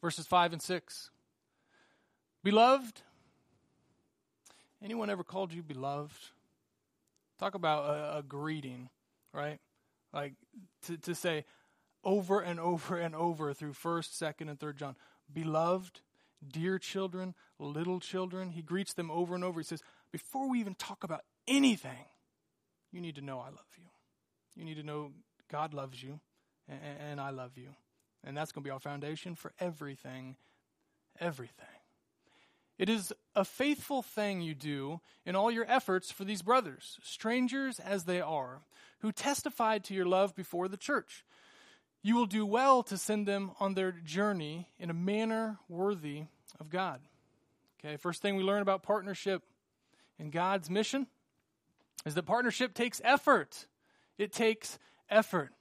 Verses 0.01 0.27
5 0.27 0.53
and 0.53 0.61
6. 0.61 1.09
Beloved, 2.43 3.01
anyone 4.83 5.09
ever 5.09 5.23
called 5.23 5.53
you 5.53 5.63
beloved? 5.63 6.31
Talk 7.39 7.55
about 7.55 7.85
a, 7.85 8.17
a 8.17 8.23
greeting, 8.23 8.89
right? 9.33 9.59
Like 10.13 10.33
to, 10.87 10.97
to 10.97 11.15
say, 11.15 11.45
over 12.03 12.39
and 12.39 12.59
over 12.59 12.97
and 12.97 13.15
over 13.15 13.53
through 13.53 13.73
1st, 13.73 14.35
2nd, 14.39 14.49
and 14.49 14.59
3rd 14.59 14.75
John. 14.75 14.95
Beloved, 15.31 16.01
dear 16.45 16.79
children, 16.79 17.35
little 17.59 17.99
children. 17.99 18.49
He 18.49 18.61
greets 18.61 18.93
them 18.93 19.11
over 19.11 19.35
and 19.35 19.43
over. 19.43 19.59
He 19.59 19.63
says, 19.63 19.83
Before 20.11 20.49
we 20.49 20.59
even 20.59 20.75
talk 20.75 21.03
about 21.03 21.21
anything, 21.47 22.05
you 22.91 23.01
need 23.01 23.15
to 23.15 23.21
know 23.21 23.39
I 23.39 23.49
love 23.49 23.69
you. 23.77 23.85
You 24.55 24.65
need 24.65 24.75
to 24.75 24.83
know 24.83 25.11
God 25.49 25.73
loves 25.73 26.01
you, 26.01 26.19
and, 26.67 26.79
and 26.99 27.21
I 27.21 27.29
love 27.29 27.57
you. 27.57 27.69
And 28.23 28.35
that's 28.35 28.51
going 28.51 28.63
to 28.63 28.67
be 28.67 28.71
our 28.71 28.79
foundation 28.79 29.35
for 29.35 29.53
everything, 29.59 30.35
everything. 31.19 31.65
It 32.77 32.89
is 32.89 33.13
a 33.35 33.45
faithful 33.45 34.01
thing 34.01 34.41
you 34.41 34.55
do 34.55 35.01
in 35.25 35.35
all 35.35 35.51
your 35.51 35.65
efforts 35.69 36.11
for 36.11 36.23
these 36.23 36.41
brothers, 36.41 36.97
strangers 37.03 37.79
as 37.79 38.05
they 38.05 38.21
are, 38.21 38.61
who 39.01 39.11
testified 39.11 39.83
to 39.83 39.93
your 39.93 40.05
love 40.05 40.35
before 40.35 40.67
the 40.67 40.77
church. 40.77 41.23
You 42.03 42.15
will 42.15 42.25
do 42.25 42.45
well 42.45 42.83
to 42.83 42.97
send 42.97 43.27
them 43.27 43.51
on 43.59 43.73
their 43.73 43.91
journey 43.91 44.67
in 44.79 44.89
a 44.89 44.93
manner 44.93 45.59
worthy 45.69 46.23
of 46.59 46.69
God. 46.69 46.99
Okay, 47.79 47.97
first 47.97 48.21
thing 48.21 48.35
we 48.35 48.43
learn 48.43 48.61
about 48.61 48.83
partnership 48.83 49.43
in 50.19 50.29
God's 50.29 50.69
mission 50.69 51.07
is 52.05 52.15
that 52.15 52.23
partnership 52.23 52.73
takes 52.73 53.01
effort. 53.03 53.67
It 54.17 54.31
takes 54.31 54.79
effort. 55.09 55.51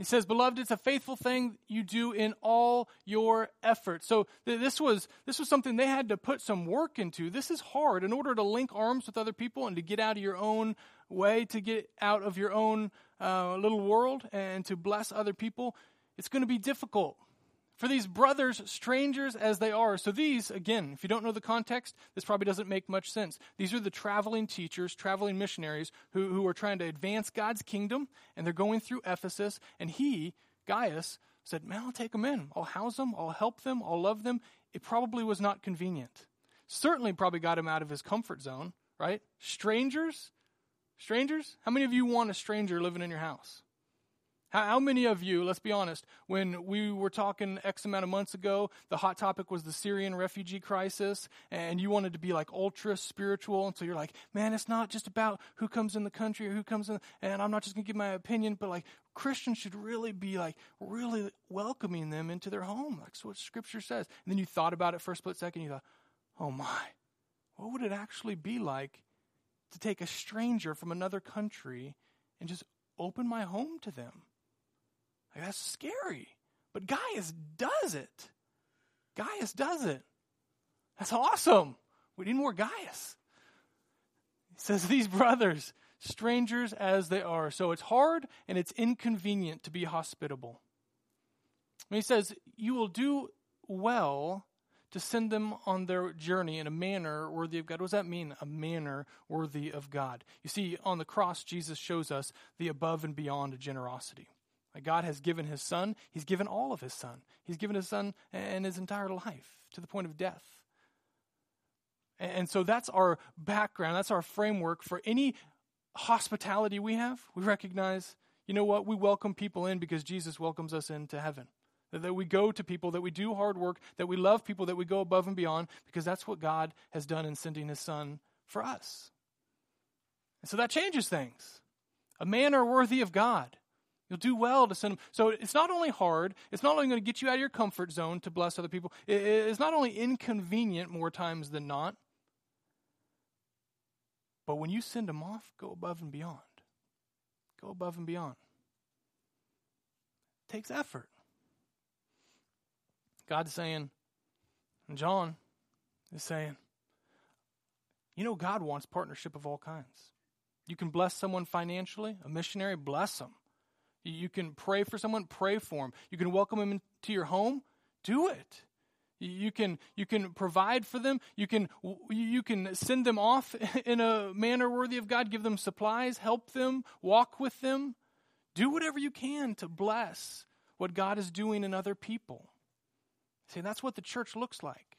He 0.00 0.04
says, 0.04 0.24
Beloved, 0.24 0.58
it's 0.58 0.70
a 0.70 0.78
faithful 0.78 1.14
thing 1.14 1.58
you 1.68 1.82
do 1.82 2.12
in 2.12 2.32
all 2.40 2.88
your 3.04 3.50
effort. 3.62 4.02
So 4.02 4.26
th- 4.46 4.58
this 4.58 4.80
was 4.80 5.08
this 5.26 5.38
was 5.38 5.46
something 5.46 5.76
they 5.76 5.86
had 5.86 6.08
to 6.08 6.16
put 6.16 6.40
some 6.40 6.64
work 6.64 6.98
into. 6.98 7.28
This 7.28 7.50
is 7.50 7.60
hard 7.60 8.02
in 8.02 8.10
order 8.10 8.34
to 8.34 8.42
link 8.42 8.70
arms 8.74 9.04
with 9.04 9.18
other 9.18 9.34
people 9.34 9.66
and 9.66 9.76
to 9.76 9.82
get 9.82 10.00
out 10.00 10.16
of 10.16 10.22
your 10.22 10.38
own 10.38 10.74
way, 11.10 11.44
to 11.46 11.60
get 11.60 11.90
out 12.00 12.22
of 12.22 12.38
your 12.38 12.52
own 12.52 12.90
uh, 13.20 13.56
little 13.56 13.80
world 13.80 14.28
and 14.32 14.64
to 14.66 14.76
bless 14.76 15.12
other 15.12 15.34
people. 15.34 15.76
It's 16.16 16.28
going 16.28 16.42
to 16.42 16.46
be 16.46 16.58
difficult 16.58 17.16
for 17.80 17.88
these 17.88 18.06
brothers, 18.06 18.60
strangers 18.66 19.34
as 19.34 19.58
they 19.58 19.72
are. 19.72 19.96
So, 19.96 20.12
these, 20.12 20.50
again, 20.50 20.90
if 20.92 21.02
you 21.02 21.08
don't 21.08 21.24
know 21.24 21.32
the 21.32 21.40
context, 21.40 21.96
this 22.14 22.26
probably 22.26 22.44
doesn't 22.44 22.68
make 22.68 22.90
much 22.90 23.10
sense. 23.10 23.38
These 23.56 23.72
are 23.72 23.80
the 23.80 23.88
traveling 23.88 24.46
teachers, 24.46 24.94
traveling 24.94 25.38
missionaries 25.38 25.90
who, 26.12 26.28
who 26.28 26.46
are 26.46 26.52
trying 26.52 26.78
to 26.80 26.84
advance 26.84 27.30
God's 27.30 27.62
kingdom, 27.62 28.08
and 28.36 28.46
they're 28.46 28.52
going 28.52 28.80
through 28.80 29.00
Ephesus. 29.06 29.58
And 29.78 29.90
he, 29.90 30.34
Gaius, 30.68 31.18
said, 31.42 31.64
Man, 31.64 31.82
I'll 31.84 31.92
take 31.92 32.12
them 32.12 32.26
in. 32.26 32.50
I'll 32.54 32.64
house 32.64 32.96
them. 32.96 33.14
I'll 33.16 33.30
help 33.30 33.62
them. 33.62 33.82
I'll 33.82 34.00
love 34.00 34.24
them. 34.24 34.40
It 34.74 34.82
probably 34.82 35.24
was 35.24 35.40
not 35.40 35.62
convenient. 35.62 36.26
Certainly, 36.66 37.14
probably 37.14 37.40
got 37.40 37.58
him 37.58 37.66
out 37.66 37.80
of 37.80 37.88
his 37.88 38.02
comfort 38.02 38.42
zone, 38.42 38.74
right? 38.98 39.22
Strangers? 39.38 40.32
Strangers? 41.00 41.56
How 41.62 41.70
many 41.70 41.86
of 41.86 41.94
you 41.94 42.04
want 42.04 42.30
a 42.30 42.34
stranger 42.34 42.78
living 42.80 43.00
in 43.00 43.08
your 43.08 43.20
house? 43.20 43.62
How, 44.50 44.64
how, 44.64 44.80
many 44.80 45.06
of 45.06 45.22
you, 45.22 45.44
let's 45.44 45.58
be 45.58 45.72
honest, 45.72 46.04
when 46.26 46.66
we 46.66 46.92
were 46.92 47.08
talking 47.08 47.58
X 47.64 47.86
amount 47.86 48.02
of 48.02 48.10
months 48.10 48.34
ago, 48.34 48.70
the 48.90 48.98
hot 48.98 49.16
topic 49.16 49.50
was 49.50 49.62
the 49.62 49.72
Syrian 49.72 50.14
refugee 50.14 50.60
crisis, 50.60 51.26
and 51.50 51.80
you 51.80 51.88
wanted 51.88 52.12
to 52.12 52.18
be 52.18 52.34
like 52.34 52.52
ultra 52.52 52.98
spiritual, 52.98 53.66
and 53.66 53.74
so 53.74 53.86
you're 53.86 53.94
like, 53.94 54.12
man, 54.34 54.52
it's 54.52 54.68
not 54.68 54.90
just 54.90 55.06
about 55.06 55.40
who 55.54 55.68
comes 55.68 55.96
in 55.96 56.04
the 56.04 56.10
country 56.10 56.48
or 56.48 56.50
who 56.50 56.62
comes 56.62 56.90
in, 56.90 57.00
and 57.22 57.40
I'm 57.40 57.50
not 57.50 57.62
just 57.62 57.74
going 57.74 57.84
to 57.84 57.86
give 57.86 57.96
my 57.96 58.08
opinion, 58.08 58.56
but 58.60 58.68
like 58.68 58.84
Christians 59.14 59.56
should 59.56 59.74
really 59.74 60.12
be 60.12 60.36
like 60.36 60.56
really 60.80 61.30
welcoming 61.48 62.10
them 62.10 62.28
into 62.28 62.50
their 62.50 62.62
home. 62.62 63.00
That's 63.02 63.24
what 63.24 63.38
Scripture 63.38 63.80
says. 63.80 64.06
And 64.26 64.32
then 64.32 64.38
you 64.38 64.44
thought 64.44 64.74
about 64.74 64.92
it 64.92 65.00
for 65.00 65.12
a 65.12 65.16
split 65.16 65.38
second, 65.38 65.62
you 65.62 65.70
thought, 65.70 65.84
oh 66.38 66.50
my, 66.50 66.80
what 67.56 67.72
would 67.72 67.82
it 67.82 67.92
actually 67.92 68.34
be 68.34 68.58
like 68.58 69.00
to 69.72 69.78
take 69.78 70.00
a 70.00 70.06
stranger 70.06 70.74
from 70.74 70.92
another 70.92 71.20
country 71.20 71.94
and 72.40 72.48
just 72.48 72.64
open 72.98 73.28
my 73.28 73.42
home 73.42 73.78
to 73.82 73.90
them? 73.90 74.22
Like, 75.34 75.44
that's 75.44 75.58
scary. 75.60 76.28
But 76.72 76.86
Gaius 76.86 77.32
does 77.56 77.94
it. 77.94 78.30
Gaius 79.16 79.52
does 79.52 79.84
it. 79.84 80.02
That's 80.98 81.12
awesome. 81.12 81.76
We 82.16 82.26
need 82.26 82.36
more 82.36 82.52
Gaius. 82.52 83.16
He 84.54 84.58
says, 84.58 84.86
These 84.86 85.08
brothers, 85.08 85.72
strangers 85.98 86.72
as 86.72 87.08
they 87.08 87.22
are. 87.22 87.50
So 87.50 87.72
it's 87.72 87.82
hard 87.82 88.26
and 88.48 88.58
it's 88.58 88.72
inconvenient 88.72 89.62
to 89.64 89.70
be 89.70 89.84
hospitable. 89.84 90.60
And 91.90 91.96
he 91.96 92.02
says, 92.02 92.34
You 92.56 92.74
will 92.74 92.88
do 92.88 93.28
well 93.66 94.46
to 94.92 95.00
send 95.00 95.30
them 95.30 95.54
on 95.66 95.86
their 95.86 96.12
journey 96.12 96.58
in 96.58 96.66
a 96.66 96.70
manner 96.70 97.30
worthy 97.30 97.58
of 97.58 97.66
God. 97.66 97.80
What 97.80 97.86
does 97.86 97.98
that 97.98 98.06
mean? 98.06 98.34
A 98.40 98.46
manner 98.46 99.06
worthy 99.28 99.70
of 99.70 99.90
God. 99.90 100.24
You 100.42 100.50
see, 100.50 100.76
on 100.84 100.98
the 100.98 101.04
cross, 101.04 101.44
Jesus 101.44 101.78
shows 101.78 102.10
us 102.10 102.32
the 102.58 102.68
above 102.68 103.04
and 103.04 103.14
beyond 103.14 103.58
generosity. 103.58 104.28
God 104.84 105.04
has 105.04 105.20
given 105.20 105.46
his 105.46 105.62
son. 105.62 105.96
He's 106.10 106.24
given 106.24 106.46
all 106.46 106.72
of 106.72 106.80
his 106.80 106.94
son. 106.94 107.22
He's 107.44 107.56
given 107.56 107.74
his 107.76 107.88
son 107.88 108.14
and 108.32 108.64
his 108.64 108.78
entire 108.78 109.08
life 109.08 109.58
to 109.72 109.80
the 109.80 109.86
point 109.86 110.06
of 110.06 110.16
death. 110.16 110.44
And 112.20 112.48
so 112.48 112.62
that's 112.62 112.88
our 112.90 113.18
background. 113.36 113.96
That's 113.96 114.10
our 114.10 114.22
framework 114.22 114.82
for 114.82 115.00
any 115.04 115.34
hospitality 115.96 116.78
we 116.78 116.94
have. 116.94 117.20
We 117.34 117.42
recognize, 117.42 118.14
you 118.46 118.54
know 118.54 118.64
what? 118.64 118.86
We 118.86 118.94
welcome 118.94 119.34
people 119.34 119.66
in 119.66 119.78
because 119.78 120.04
Jesus 120.04 120.38
welcomes 120.38 120.74
us 120.74 120.90
into 120.90 121.20
heaven. 121.20 121.48
That 121.92 122.14
we 122.14 122.24
go 122.24 122.52
to 122.52 122.62
people, 122.62 122.92
that 122.92 123.00
we 123.00 123.10
do 123.10 123.34
hard 123.34 123.58
work, 123.58 123.78
that 123.96 124.06
we 124.06 124.16
love 124.16 124.44
people, 124.44 124.66
that 124.66 124.76
we 124.76 124.84
go 124.84 125.00
above 125.00 125.26
and 125.26 125.34
beyond 125.34 125.66
because 125.86 126.04
that's 126.04 126.26
what 126.26 126.38
God 126.38 126.72
has 126.90 127.04
done 127.04 127.26
in 127.26 127.34
sending 127.34 127.68
his 127.68 127.80
son 127.80 128.20
for 128.46 128.62
us. 128.64 129.10
And 130.42 130.48
so 130.48 130.56
that 130.56 130.70
changes 130.70 131.08
things. 131.08 131.60
A 132.20 132.26
man 132.26 132.54
are 132.54 132.64
worthy 132.64 133.00
of 133.00 133.10
God. 133.10 133.56
You'll 134.08 134.18
do 134.18 134.34
well 134.34 134.66
to 134.66 134.74
send 134.74 134.92
them. 134.92 134.98
So 135.12 135.28
it's 135.28 135.54
not 135.54 135.70
only 135.70 135.88
hard, 135.88 136.34
it's 136.50 136.62
not 136.62 136.72
only 136.72 136.88
going 136.88 137.00
to 137.00 137.04
get 137.04 137.22
you 137.22 137.28
out 137.28 137.34
of 137.34 137.40
your 137.40 137.48
comfort 137.48 137.92
zone 137.92 138.20
to 138.20 138.30
bless 138.30 138.58
other 138.58 138.68
people, 138.68 138.92
it's 139.06 139.60
not 139.60 139.72
only 139.72 139.96
inconvenient 139.96 140.90
more 140.90 141.10
times 141.10 141.50
than 141.50 141.66
not, 141.66 141.96
but 144.46 144.56
when 144.56 144.70
you 144.70 144.80
send 144.80 145.08
them 145.08 145.22
off, 145.22 145.52
go 145.58 145.70
above 145.70 146.02
and 146.02 146.10
beyond. 146.10 146.38
Go 147.60 147.68
above 147.68 147.96
and 147.96 148.06
beyond. 148.06 148.34
It 150.48 150.52
takes 150.52 150.70
effort. 150.70 151.08
God's 153.30 153.54
saying, 153.54 153.90
and 154.88 154.98
John 154.98 155.36
is 156.12 156.24
saying, 156.24 156.56
you 158.16 158.24
know, 158.24 158.34
God 158.34 158.60
wants 158.60 158.86
partnership 158.86 159.36
of 159.36 159.46
all 159.46 159.56
kinds. 159.56 160.10
You 160.66 160.74
can 160.74 160.88
bless 160.88 161.14
someone 161.14 161.44
financially, 161.44 162.16
a 162.24 162.28
missionary, 162.28 162.74
bless 162.74 163.18
them. 163.18 163.30
You 164.02 164.28
can 164.28 164.52
pray 164.52 164.82
for 164.82 164.98
someone, 164.98 165.26
pray 165.26 165.58
for 165.60 165.84
them. 165.84 165.92
You 166.10 166.18
can 166.18 166.32
welcome 166.32 166.58
them 166.58 166.72
into 166.72 167.12
your 167.12 167.24
home, 167.24 167.62
do 168.02 168.26
it. 168.26 168.64
You 169.20 169.52
can 169.52 169.78
you 169.94 170.06
can 170.06 170.32
provide 170.32 170.84
for 170.84 170.98
them. 170.98 171.20
You 171.36 171.46
can 171.46 171.68
you 172.08 172.42
can 172.42 172.74
send 172.74 173.04
them 173.06 173.18
off 173.18 173.54
in 173.84 174.00
a 174.00 174.32
manner 174.34 174.68
worthy 174.68 174.96
of 174.96 175.06
God. 175.06 175.30
Give 175.30 175.42
them 175.42 175.56
supplies, 175.56 176.18
help 176.18 176.52
them, 176.52 176.82
walk 177.00 177.38
with 177.38 177.60
them. 177.60 177.94
Do 178.56 178.70
whatever 178.70 178.98
you 178.98 179.12
can 179.12 179.54
to 179.56 179.68
bless 179.68 180.46
what 180.78 180.94
God 180.94 181.18
is 181.18 181.30
doing 181.30 181.62
in 181.62 181.74
other 181.74 181.94
people. 181.94 182.49
See, 183.50 183.60
that's 183.60 183.82
what 183.82 183.96
the 183.96 184.02
church 184.02 184.36
looks 184.36 184.62
like. 184.62 184.96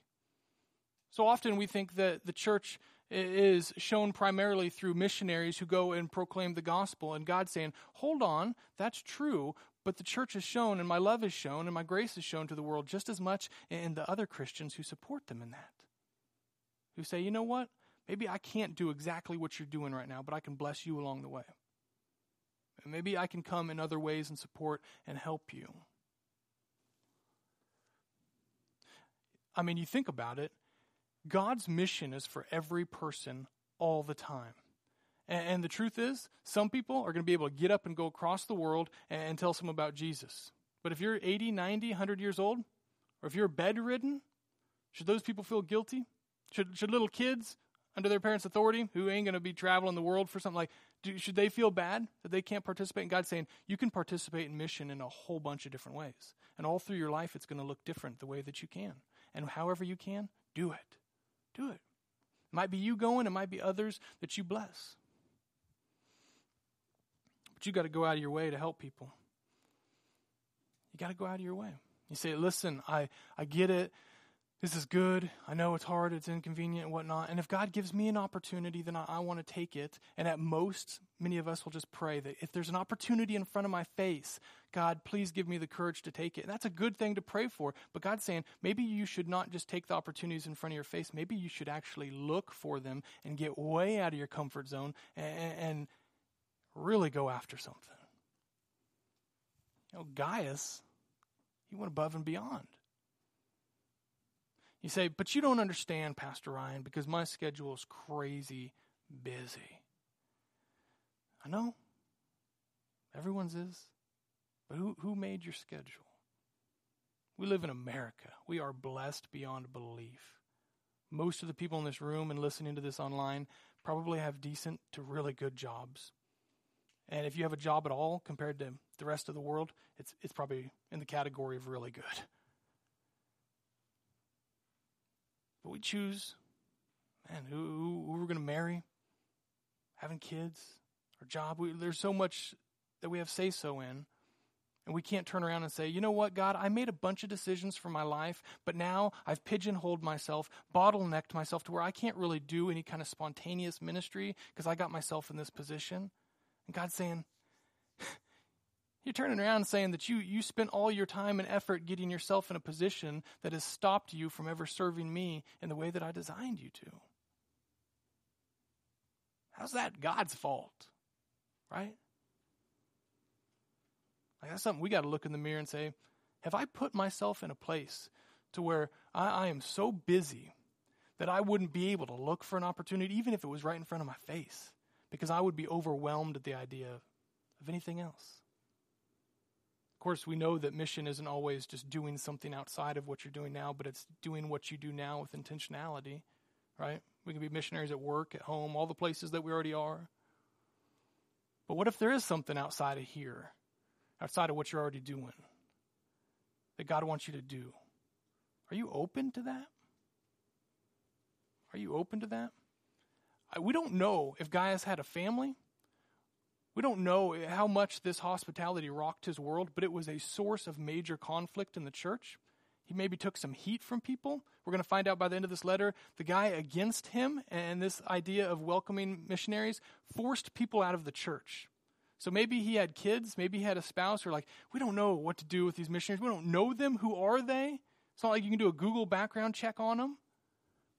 So 1.09 1.25
often 1.25 1.55
we 1.55 1.67
think 1.67 1.95
that 1.95 2.25
the 2.25 2.33
church 2.33 2.79
is 3.09 3.73
shown 3.77 4.11
primarily 4.11 4.69
through 4.69 4.93
missionaries 4.93 5.57
who 5.57 5.65
go 5.65 5.93
and 5.93 6.11
proclaim 6.11 6.53
the 6.53 6.61
gospel, 6.61 7.13
and 7.13 7.25
God 7.25 7.49
saying, 7.49 7.73
Hold 7.95 8.21
on, 8.21 8.55
that's 8.77 9.01
true, 9.01 9.55
but 9.83 9.97
the 9.97 10.03
church 10.03 10.35
is 10.35 10.43
shown, 10.43 10.79
and 10.79 10.87
my 10.87 10.97
love 10.97 11.23
is 11.23 11.33
shown, 11.33 11.67
and 11.67 11.73
my 11.73 11.83
grace 11.83 12.17
is 12.17 12.23
shown 12.23 12.47
to 12.47 12.55
the 12.55 12.63
world 12.63 12.87
just 12.87 13.09
as 13.09 13.19
much 13.19 13.49
in 13.69 13.95
the 13.95 14.09
other 14.09 14.25
Christians 14.25 14.75
who 14.75 14.83
support 14.83 15.27
them 15.27 15.41
in 15.41 15.51
that. 15.51 15.71
Who 16.97 17.03
say, 17.03 17.19
You 17.19 17.31
know 17.31 17.43
what? 17.43 17.69
Maybe 18.07 18.27
I 18.27 18.37
can't 18.37 18.75
do 18.75 18.89
exactly 18.89 19.37
what 19.37 19.59
you're 19.59 19.65
doing 19.65 19.93
right 19.93 20.09
now, 20.09 20.21
but 20.21 20.33
I 20.33 20.41
can 20.41 20.55
bless 20.55 20.85
you 20.85 20.99
along 20.99 21.21
the 21.21 21.29
way. 21.29 21.43
And 22.83 22.91
maybe 22.91 23.17
I 23.17 23.27
can 23.27 23.43
come 23.43 23.69
in 23.69 23.79
other 23.79 23.99
ways 23.99 24.29
and 24.29 24.37
support 24.37 24.81
and 25.07 25.17
help 25.17 25.53
you. 25.53 25.73
I 29.55 29.61
mean, 29.61 29.77
you 29.77 29.85
think 29.85 30.07
about 30.07 30.39
it 30.39 30.51
God's 31.27 31.67
mission 31.67 32.13
is 32.13 32.25
for 32.25 32.45
every 32.51 32.85
person 32.85 33.47
all 33.77 34.03
the 34.03 34.13
time. 34.13 34.53
And, 35.27 35.47
and 35.47 35.63
the 35.63 35.67
truth 35.67 35.99
is, 35.99 36.29
some 36.43 36.69
people 36.69 36.97
are 36.97 37.13
going 37.13 37.23
to 37.23 37.23
be 37.23 37.33
able 37.33 37.49
to 37.49 37.55
get 37.55 37.71
up 37.71 37.85
and 37.85 37.95
go 37.95 38.05
across 38.05 38.45
the 38.45 38.55
world 38.55 38.89
and, 39.09 39.21
and 39.21 39.37
tell 39.37 39.53
someone 39.53 39.73
about 39.73 39.95
Jesus. 39.95 40.51
But 40.83 40.91
if 40.91 40.99
you're 40.99 41.19
80, 41.21 41.51
90, 41.51 41.89
100 41.89 42.19
years 42.19 42.39
old, 42.39 42.59
or 43.21 43.27
if 43.27 43.35
you're 43.35 43.47
bedridden, 43.47 44.21
should 44.91 45.07
those 45.07 45.21
people 45.21 45.43
feel 45.43 45.61
guilty? 45.61 46.05
Should, 46.51 46.77
should 46.77 46.91
little 46.91 47.07
kids 47.07 47.55
under 47.95 48.09
their 48.09 48.19
parents' 48.19 48.45
authority 48.45 48.89
who 48.93 49.09
ain't 49.09 49.25
going 49.25 49.33
to 49.33 49.39
be 49.39 49.53
traveling 49.53 49.95
the 49.95 50.01
world 50.01 50.29
for 50.29 50.39
something 50.39 50.55
like, 50.55 50.71
do, 51.03 51.17
should 51.17 51.35
they 51.35 51.49
feel 51.49 51.71
bad 51.71 52.07
that 52.23 52.31
they 52.31 52.41
can't 52.41 52.63
participate? 52.63 53.03
And 53.03 53.11
God's 53.11 53.27
saying, 53.27 53.47
you 53.67 53.77
can 53.77 53.91
participate 53.91 54.47
in 54.49 54.57
mission 54.57 54.89
in 54.89 55.01
a 55.01 55.09
whole 55.09 55.39
bunch 55.39 55.65
of 55.65 55.71
different 55.71 55.97
ways. 55.97 56.35
And 56.57 56.65
all 56.65 56.79
through 56.79 56.97
your 56.97 57.09
life, 57.09 57.35
it's 57.35 57.45
going 57.45 57.59
to 57.59 57.65
look 57.65 57.83
different 57.85 58.19
the 58.19 58.25
way 58.25 58.41
that 58.41 58.61
you 58.61 58.67
can. 58.67 58.93
And 59.33 59.49
however 59.49 59.83
you 59.83 59.95
can, 59.95 60.29
do 60.55 60.71
it. 60.71 60.97
Do 61.55 61.69
it. 61.69 61.75
It 61.75 62.53
might 62.53 62.71
be 62.71 62.77
you 62.77 62.95
going, 62.95 63.27
it 63.27 63.31
might 63.31 63.49
be 63.49 63.61
others 63.61 63.99
that 64.19 64.37
you 64.37 64.43
bless. 64.43 64.95
But 67.53 67.65
you 67.65 67.71
got 67.71 67.83
to 67.83 67.89
go 67.89 68.03
out 68.05 68.15
of 68.15 68.19
your 68.19 68.31
way 68.31 68.49
to 68.49 68.57
help 68.57 68.79
people. 68.79 69.13
You 70.93 70.99
got 70.99 71.09
to 71.09 71.13
go 71.13 71.25
out 71.25 71.35
of 71.35 71.41
your 71.41 71.55
way. 71.55 71.73
You 72.09 72.15
say, 72.15 72.35
listen, 72.35 72.81
I, 72.87 73.07
I 73.37 73.45
get 73.45 73.69
it 73.69 73.91
this 74.61 74.75
is 74.75 74.85
good. 74.85 75.31
I 75.47 75.55
know 75.55 75.73
it's 75.73 75.83
hard, 75.83 76.13
it's 76.13 76.27
inconvenient, 76.27 76.85
and 76.85 76.93
whatnot. 76.93 77.31
And 77.31 77.39
if 77.39 77.47
God 77.47 77.71
gives 77.71 77.95
me 77.95 78.07
an 78.07 78.15
opportunity, 78.15 78.83
then 78.83 78.95
I, 78.95 79.05
I 79.07 79.19
want 79.19 79.45
to 79.45 79.53
take 79.53 79.75
it. 79.75 79.97
And 80.17 80.27
at 80.27 80.37
most, 80.37 80.99
many 81.19 81.39
of 81.39 81.47
us 81.47 81.65
will 81.65 81.71
just 81.71 81.91
pray 81.91 82.19
that 82.19 82.35
if 82.41 82.51
there's 82.51 82.69
an 82.69 82.75
opportunity 82.75 83.35
in 83.35 83.43
front 83.43 83.65
of 83.65 83.71
my 83.71 83.83
face, 83.83 84.39
God, 84.71 85.03
please 85.03 85.31
give 85.31 85.47
me 85.47 85.57
the 85.57 85.65
courage 85.65 86.03
to 86.03 86.11
take 86.11 86.37
it. 86.37 86.41
And 86.41 86.51
that's 86.51 86.65
a 86.65 86.69
good 86.69 86.99
thing 86.99 87.15
to 87.15 87.23
pray 87.23 87.47
for. 87.47 87.73
But 87.91 88.03
God's 88.03 88.23
saying, 88.23 88.45
maybe 88.61 88.83
you 88.83 89.07
should 89.07 89.27
not 89.27 89.49
just 89.49 89.67
take 89.67 89.87
the 89.87 89.95
opportunities 89.95 90.45
in 90.45 90.53
front 90.53 90.73
of 90.73 90.75
your 90.75 90.83
face. 90.83 91.09
Maybe 91.11 91.35
you 91.35 91.49
should 91.49 91.67
actually 91.67 92.11
look 92.11 92.53
for 92.53 92.79
them 92.79 93.01
and 93.25 93.37
get 93.37 93.57
way 93.57 93.99
out 93.99 94.13
of 94.13 94.19
your 94.19 94.27
comfort 94.27 94.67
zone 94.67 94.93
and, 95.17 95.53
and 95.57 95.87
really 96.75 97.09
go 97.09 97.29
after 97.29 97.57
something. 97.57 97.81
You 99.91 99.99
know, 99.99 100.05
Gaius, 100.13 100.83
he 101.71 101.75
went 101.75 101.91
above 101.91 102.13
and 102.13 102.23
beyond. 102.23 102.67
You 104.81 104.89
say, 104.89 105.07
but 105.09 105.35
you 105.35 105.41
don't 105.41 105.59
understand, 105.59 106.17
Pastor 106.17 106.51
Ryan, 106.51 106.81
because 106.81 107.07
my 107.07 107.23
schedule 107.23 107.73
is 107.73 107.85
crazy 107.87 108.73
busy. 109.23 109.81
I 111.45 111.49
know. 111.49 111.75
Everyone's 113.15 113.55
is. 113.55 113.77
But 114.69 114.77
who, 114.77 114.95
who 114.99 115.15
made 115.15 115.43
your 115.43 115.53
schedule? 115.53 116.05
We 117.37 117.45
live 117.45 117.63
in 117.63 117.69
America. 117.69 118.29
We 118.47 118.59
are 118.59 118.73
blessed 118.73 119.31
beyond 119.31 119.73
belief. 119.73 120.39
Most 121.11 121.41
of 121.41 121.47
the 121.47 121.53
people 121.53 121.77
in 121.79 121.85
this 121.85 122.01
room 122.01 122.31
and 122.31 122.39
listening 122.39 122.75
to 122.75 122.81
this 122.81 122.99
online 122.99 123.47
probably 123.83 124.19
have 124.19 124.39
decent 124.41 124.79
to 124.93 125.01
really 125.01 125.33
good 125.33 125.55
jobs. 125.55 126.11
And 127.09 127.25
if 127.25 127.35
you 127.35 127.43
have 127.43 127.53
a 127.53 127.57
job 127.57 127.85
at 127.85 127.91
all 127.91 128.21
compared 128.23 128.59
to 128.59 128.73
the 128.97 129.05
rest 129.05 129.27
of 129.27 129.35
the 129.35 129.41
world, 129.41 129.73
it's, 129.97 130.13
it's 130.21 130.31
probably 130.31 130.71
in 130.91 130.99
the 130.99 131.05
category 131.05 131.57
of 131.57 131.67
really 131.67 131.91
good. 131.91 132.03
We 135.71 135.79
choose, 135.79 136.35
man, 137.29 137.43
who, 137.49 137.55
who, 137.55 138.03
who 138.05 138.19
we're 138.19 138.27
going 138.27 138.35
to 138.35 138.39
marry, 138.39 138.83
having 139.95 140.19
kids, 140.19 140.59
our 141.21 141.27
job. 141.27 141.59
We, 141.59 141.71
there's 141.71 141.99
so 141.99 142.13
much 142.13 142.53
that 143.01 143.09
we 143.09 143.19
have 143.19 143.29
say 143.29 143.49
so 143.49 143.79
in. 143.79 144.05
And 144.87 144.95
we 144.95 145.03
can't 145.03 145.27
turn 145.27 145.43
around 145.43 145.61
and 145.61 145.71
say, 145.71 145.87
you 145.87 146.01
know 146.01 146.11
what, 146.11 146.33
God, 146.33 146.55
I 146.59 146.67
made 146.67 146.89
a 146.89 146.93
bunch 146.93 147.23
of 147.23 147.29
decisions 147.29 147.77
for 147.77 147.89
my 147.89 148.01
life, 148.01 148.41
but 148.65 148.75
now 148.75 149.11
I've 149.27 149.45
pigeonholed 149.45 150.01
myself, 150.01 150.49
bottlenecked 150.73 151.35
myself 151.35 151.63
to 151.65 151.71
where 151.71 151.83
I 151.83 151.91
can't 151.91 152.17
really 152.17 152.39
do 152.39 152.71
any 152.71 152.81
kind 152.81 152.99
of 152.99 153.07
spontaneous 153.07 153.79
ministry 153.79 154.35
because 154.53 154.65
I 154.65 154.73
got 154.73 154.89
myself 154.89 155.29
in 155.29 155.37
this 155.37 155.51
position. 155.51 156.09
And 156.67 156.75
God's 156.75 156.95
saying, 156.95 157.25
you're 159.03 159.13
turning 159.13 159.39
around 159.39 159.65
saying 159.65 159.91
that 159.91 160.07
you, 160.09 160.17
you 160.17 160.41
spent 160.41 160.69
all 160.69 160.91
your 160.91 161.07
time 161.07 161.39
and 161.39 161.49
effort 161.49 161.85
getting 161.85 162.11
yourself 162.11 162.51
in 162.51 162.55
a 162.55 162.59
position 162.59 163.23
that 163.41 163.53
has 163.53 163.63
stopped 163.63 164.13
you 164.13 164.29
from 164.29 164.47
ever 164.47 164.65
serving 164.65 165.11
me 165.11 165.43
in 165.61 165.69
the 165.69 165.75
way 165.75 165.89
that 165.89 166.03
I 166.03 166.11
designed 166.11 166.59
you 166.59 166.69
to. 166.69 166.91
How's 169.51 169.71
that 169.71 169.99
God's 169.99 170.35
fault? 170.35 170.87
Right? 171.71 171.95
Like 174.41 174.51
that's 174.51 174.63
something 174.63 174.81
we 174.81 174.89
got 174.89 175.01
to 175.01 175.09
look 175.09 175.25
in 175.25 175.31
the 175.31 175.37
mirror 175.37 175.59
and 175.59 175.69
say, 175.69 175.93
have 176.41 176.53
I 176.53 176.65
put 176.65 176.93
myself 176.93 177.43
in 177.43 177.51
a 177.51 177.55
place 177.55 178.09
to 178.53 178.61
where 178.61 178.89
I, 179.13 179.27
I, 179.27 179.47
am 179.47 179.61
so 179.61 179.91
busy 179.91 180.55
that 181.19 181.29
I 181.29 181.41
wouldn't 181.41 181.71
be 181.71 181.91
able 181.91 182.07
to 182.07 182.15
look 182.15 182.43
for 182.43 182.57
an 182.57 182.63
opportunity, 182.63 183.15
even 183.17 183.33
if 183.33 183.43
it 183.43 183.47
was 183.47 183.63
right 183.63 183.77
in 183.77 183.83
front 183.83 184.01
of 184.01 184.07
my 184.07 184.15
face, 184.25 184.71
because 185.11 185.29
I 185.29 185.39
would 185.39 185.55
be 185.55 185.67
overwhelmed 185.67 186.35
at 186.35 186.43
the 186.43 186.55
idea 186.55 186.87
of 187.61 187.69
anything 187.69 187.99
else? 187.99 188.40
Course, 190.01 190.27
we 190.27 190.35
know 190.35 190.57
that 190.57 190.73
mission 190.73 191.07
isn't 191.07 191.27
always 191.27 191.65
just 191.65 191.89
doing 191.89 192.17
something 192.17 192.53
outside 192.53 192.97
of 192.97 193.07
what 193.07 193.23
you're 193.23 193.31
doing 193.31 193.53
now, 193.53 193.71
but 193.71 193.85
it's 193.87 194.07
doing 194.21 194.49
what 194.49 194.71
you 194.71 194.77
do 194.77 194.91
now 194.91 195.21
with 195.21 195.31
intentionality, 195.31 196.21
right? 196.77 197.01
We 197.25 197.33
can 197.33 197.41
be 197.41 197.49
missionaries 197.49 197.91
at 197.91 197.99
work, 197.99 198.33
at 198.33 198.41
home, 198.41 198.75
all 198.75 198.87
the 198.87 198.95
places 198.95 199.31
that 199.31 199.43
we 199.43 199.51
already 199.51 199.73
are. 199.73 200.09
But 201.67 201.75
what 201.75 201.87
if 201.87 201.99
there 201.99 202.11
is 202.11 202.25
something 202.25 202.57
outside 202.57 202.97
of 202.97 203.03
here 203.03 203.51
outside 204.21 204.49
of 204.49 204.55
what 204.55 204.71
you're 204.71 204.81
already 204.81 204.99
doing 204.99 205.33
that 206.77 206.87
God 206.87 207.03
wants 207.03 207.27
you 207.27 207.33
to 207.33 207.41
do. 207.41 207.73
Are 208.71 208.75
you 208.75 208.89
open 208.91 209.31
to 209.31 209.41
that? 209.43 209.67
Are 211.73 211.79
you 211.79 211.95
open 211.95 212.19
to 212.21 212.27
that? 212.27 212.51
We 213.59 213.73
don't 213.73 213.93
know 213.93 214.35
if 214.39 214.49
Gaius 214.49 214.83
had 214.83 214.99
a 214.99 215.03
family. 215.03 215.55
We 216.73 216.81
don't 216.81 217.03
know 217.03 217.35
how 217.47 217.67
much 217.67 218.01
this 218.01 218.19
hospitality 218.19 218.89
rocked 218.89 219.25
his 219.25 219.39
world, 219.39 219.71
but 219.75 219.83
it 219.83 219.91
was 219.91 220.07
a 220.07 220.19
source 220.19 220.67
of 220.67 220.79
major 220.79 221.17
conflict 221.17 221.75
in 221.75 221.83
the 221.83 221.91
church. 221.91 222.37
He 222.85 222.93
maybe 222.93 223.17
took 223.17 223.37
some 223.37 223.53
heat 223.53 223.83
from 223.83 224.01
people. 224.01 224.43
We're 224.65 224.71
going 224.71 224.83
to 224.83 224.87
find 224.87 225.07
out 225.07 225.19
by 225.19 225.27
the 225.27 225.35
end 225.35 225.45
of 225.45 225.51
this 225.51 225.65
letter. 225.65 225.93
The 226.17 226.23
guy 226.23 226.47
against 226.47 227.07
him 227.07 227.41
and 227.49 227.81
this 227.81 228.01
idea 228.09 228.49
of 228.49 228.61
welcoming 228.61 229.23
missionaries 229.27 229.81
forced 230.15 230.53
people 230.53 230.81
out 230.81 230.95
of 230.95 231.03
the 231.03 231.11
church. 231.11 231.67
So 232.19 232.31
maybe 232.31 232.59
he 232.59 232.75
had 232.75 232.93
kids, 232.93 233.37
maybe 233.37 233.57
he 233.57 233.63
had 233.63 233.77
a 233.77 233.81
spouse 233.81 234.25
are 234.25 234.31
like, 234.31 234.45
we 234.71 234.79
don't 234.79 234.95
know 234.95 235.13
what 235.13 235.37
to 235.37 235.45
do 235.45 235.65
with 235.65 235.75
these 235.75 235.89
missionaries. 235.89 236.21
We 236.21 236.29
don't 236.29 236.47
know 236.47 236.73
them. 236.73 236.97
Who 236.97 237.15
are 237.15 237.41
they? 237.41 237.79
It's 238.13 238.23
not 238.23 238.29
like 238.29 238.43
you 238.43 238.49
can 238.49 238.59
do 238.59 238.67
a 238.67 238.73
Google 238.73 239.05
background 239.05 239.55
check 239.55 239.79
on 239.79 239.97
them. 239.97 240.17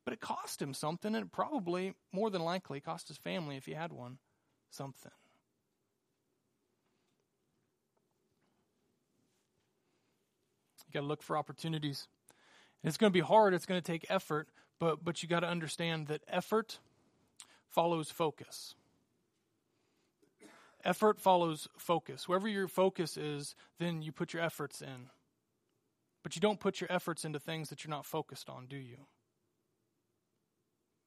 But 0.04 0.14
it 0.14 0.20
cost 0.20 0.60
him 0.60 0.74
something, 0.74 1.14
and 1.14 1.26
it 1.26 1.30
probably, 1.30 1.94
more 2.12 2.28
than 2.28 2.42
likely, 2.42 2.80
cost 2.80 3.06
his 3.06 3.18
family, 3.18 3.56
if 3.56 3.66
he 3.66 3.72
had 3.72 3.92
one, 3.92 4.18
something. 4.68 5.12
You 10.92 11.00
got 11.00 11.04
to 11.04 11.08
look 11.08 11.22
for 11.22 11.38
opportunities. 11.38 12.06
And 12.82 12.88
it's 12.88 12.98
going 12.98 13.10
to 13.10 13.14
be 13.14 13.20
hard, 13.20 13.54
it's 13.54 13.66
going 13.66 13.80
to 13.80 13.86
take 13.86 14.04
effort, 14.10 14.48
but, 14.78 15.02
but 15.02 15.22
you 15.22 15.28
got 15.28 15.40
to 15.40 15.48
understand 15.48 16.08
that 16.08 16.22
effort 16.28 16.78
follows 17.68 18.10
focus. 18.10 18.74
Effort 20.84 21.20
follows 21.20 21.68
focus. 21.78 22.28
Wherever 22.28 22.48
your 22.48 22.68
focus 22.68 23.16
is, 23.16 23.54
then 23.78 24.02
you 24.02 24.12
put 24.12 24.34
your 24.34 24.42
efforts 24.42 24.82
in. 24.82 25.08
But 26.22 26.36
you 26.36 26.40
don't 26.40 26.60
put 26.60 26.80
your 26.80 26.90
efforts 26.92 27.24
into 27.24 27.38
things 27.38 27.70
that 27.70 27.84
you're 27.84 27.90
not 27.90 28.04
focused 28.04 28.50
on, 28.50 28.66
do 28.66 28.76
you? 28.76 29.06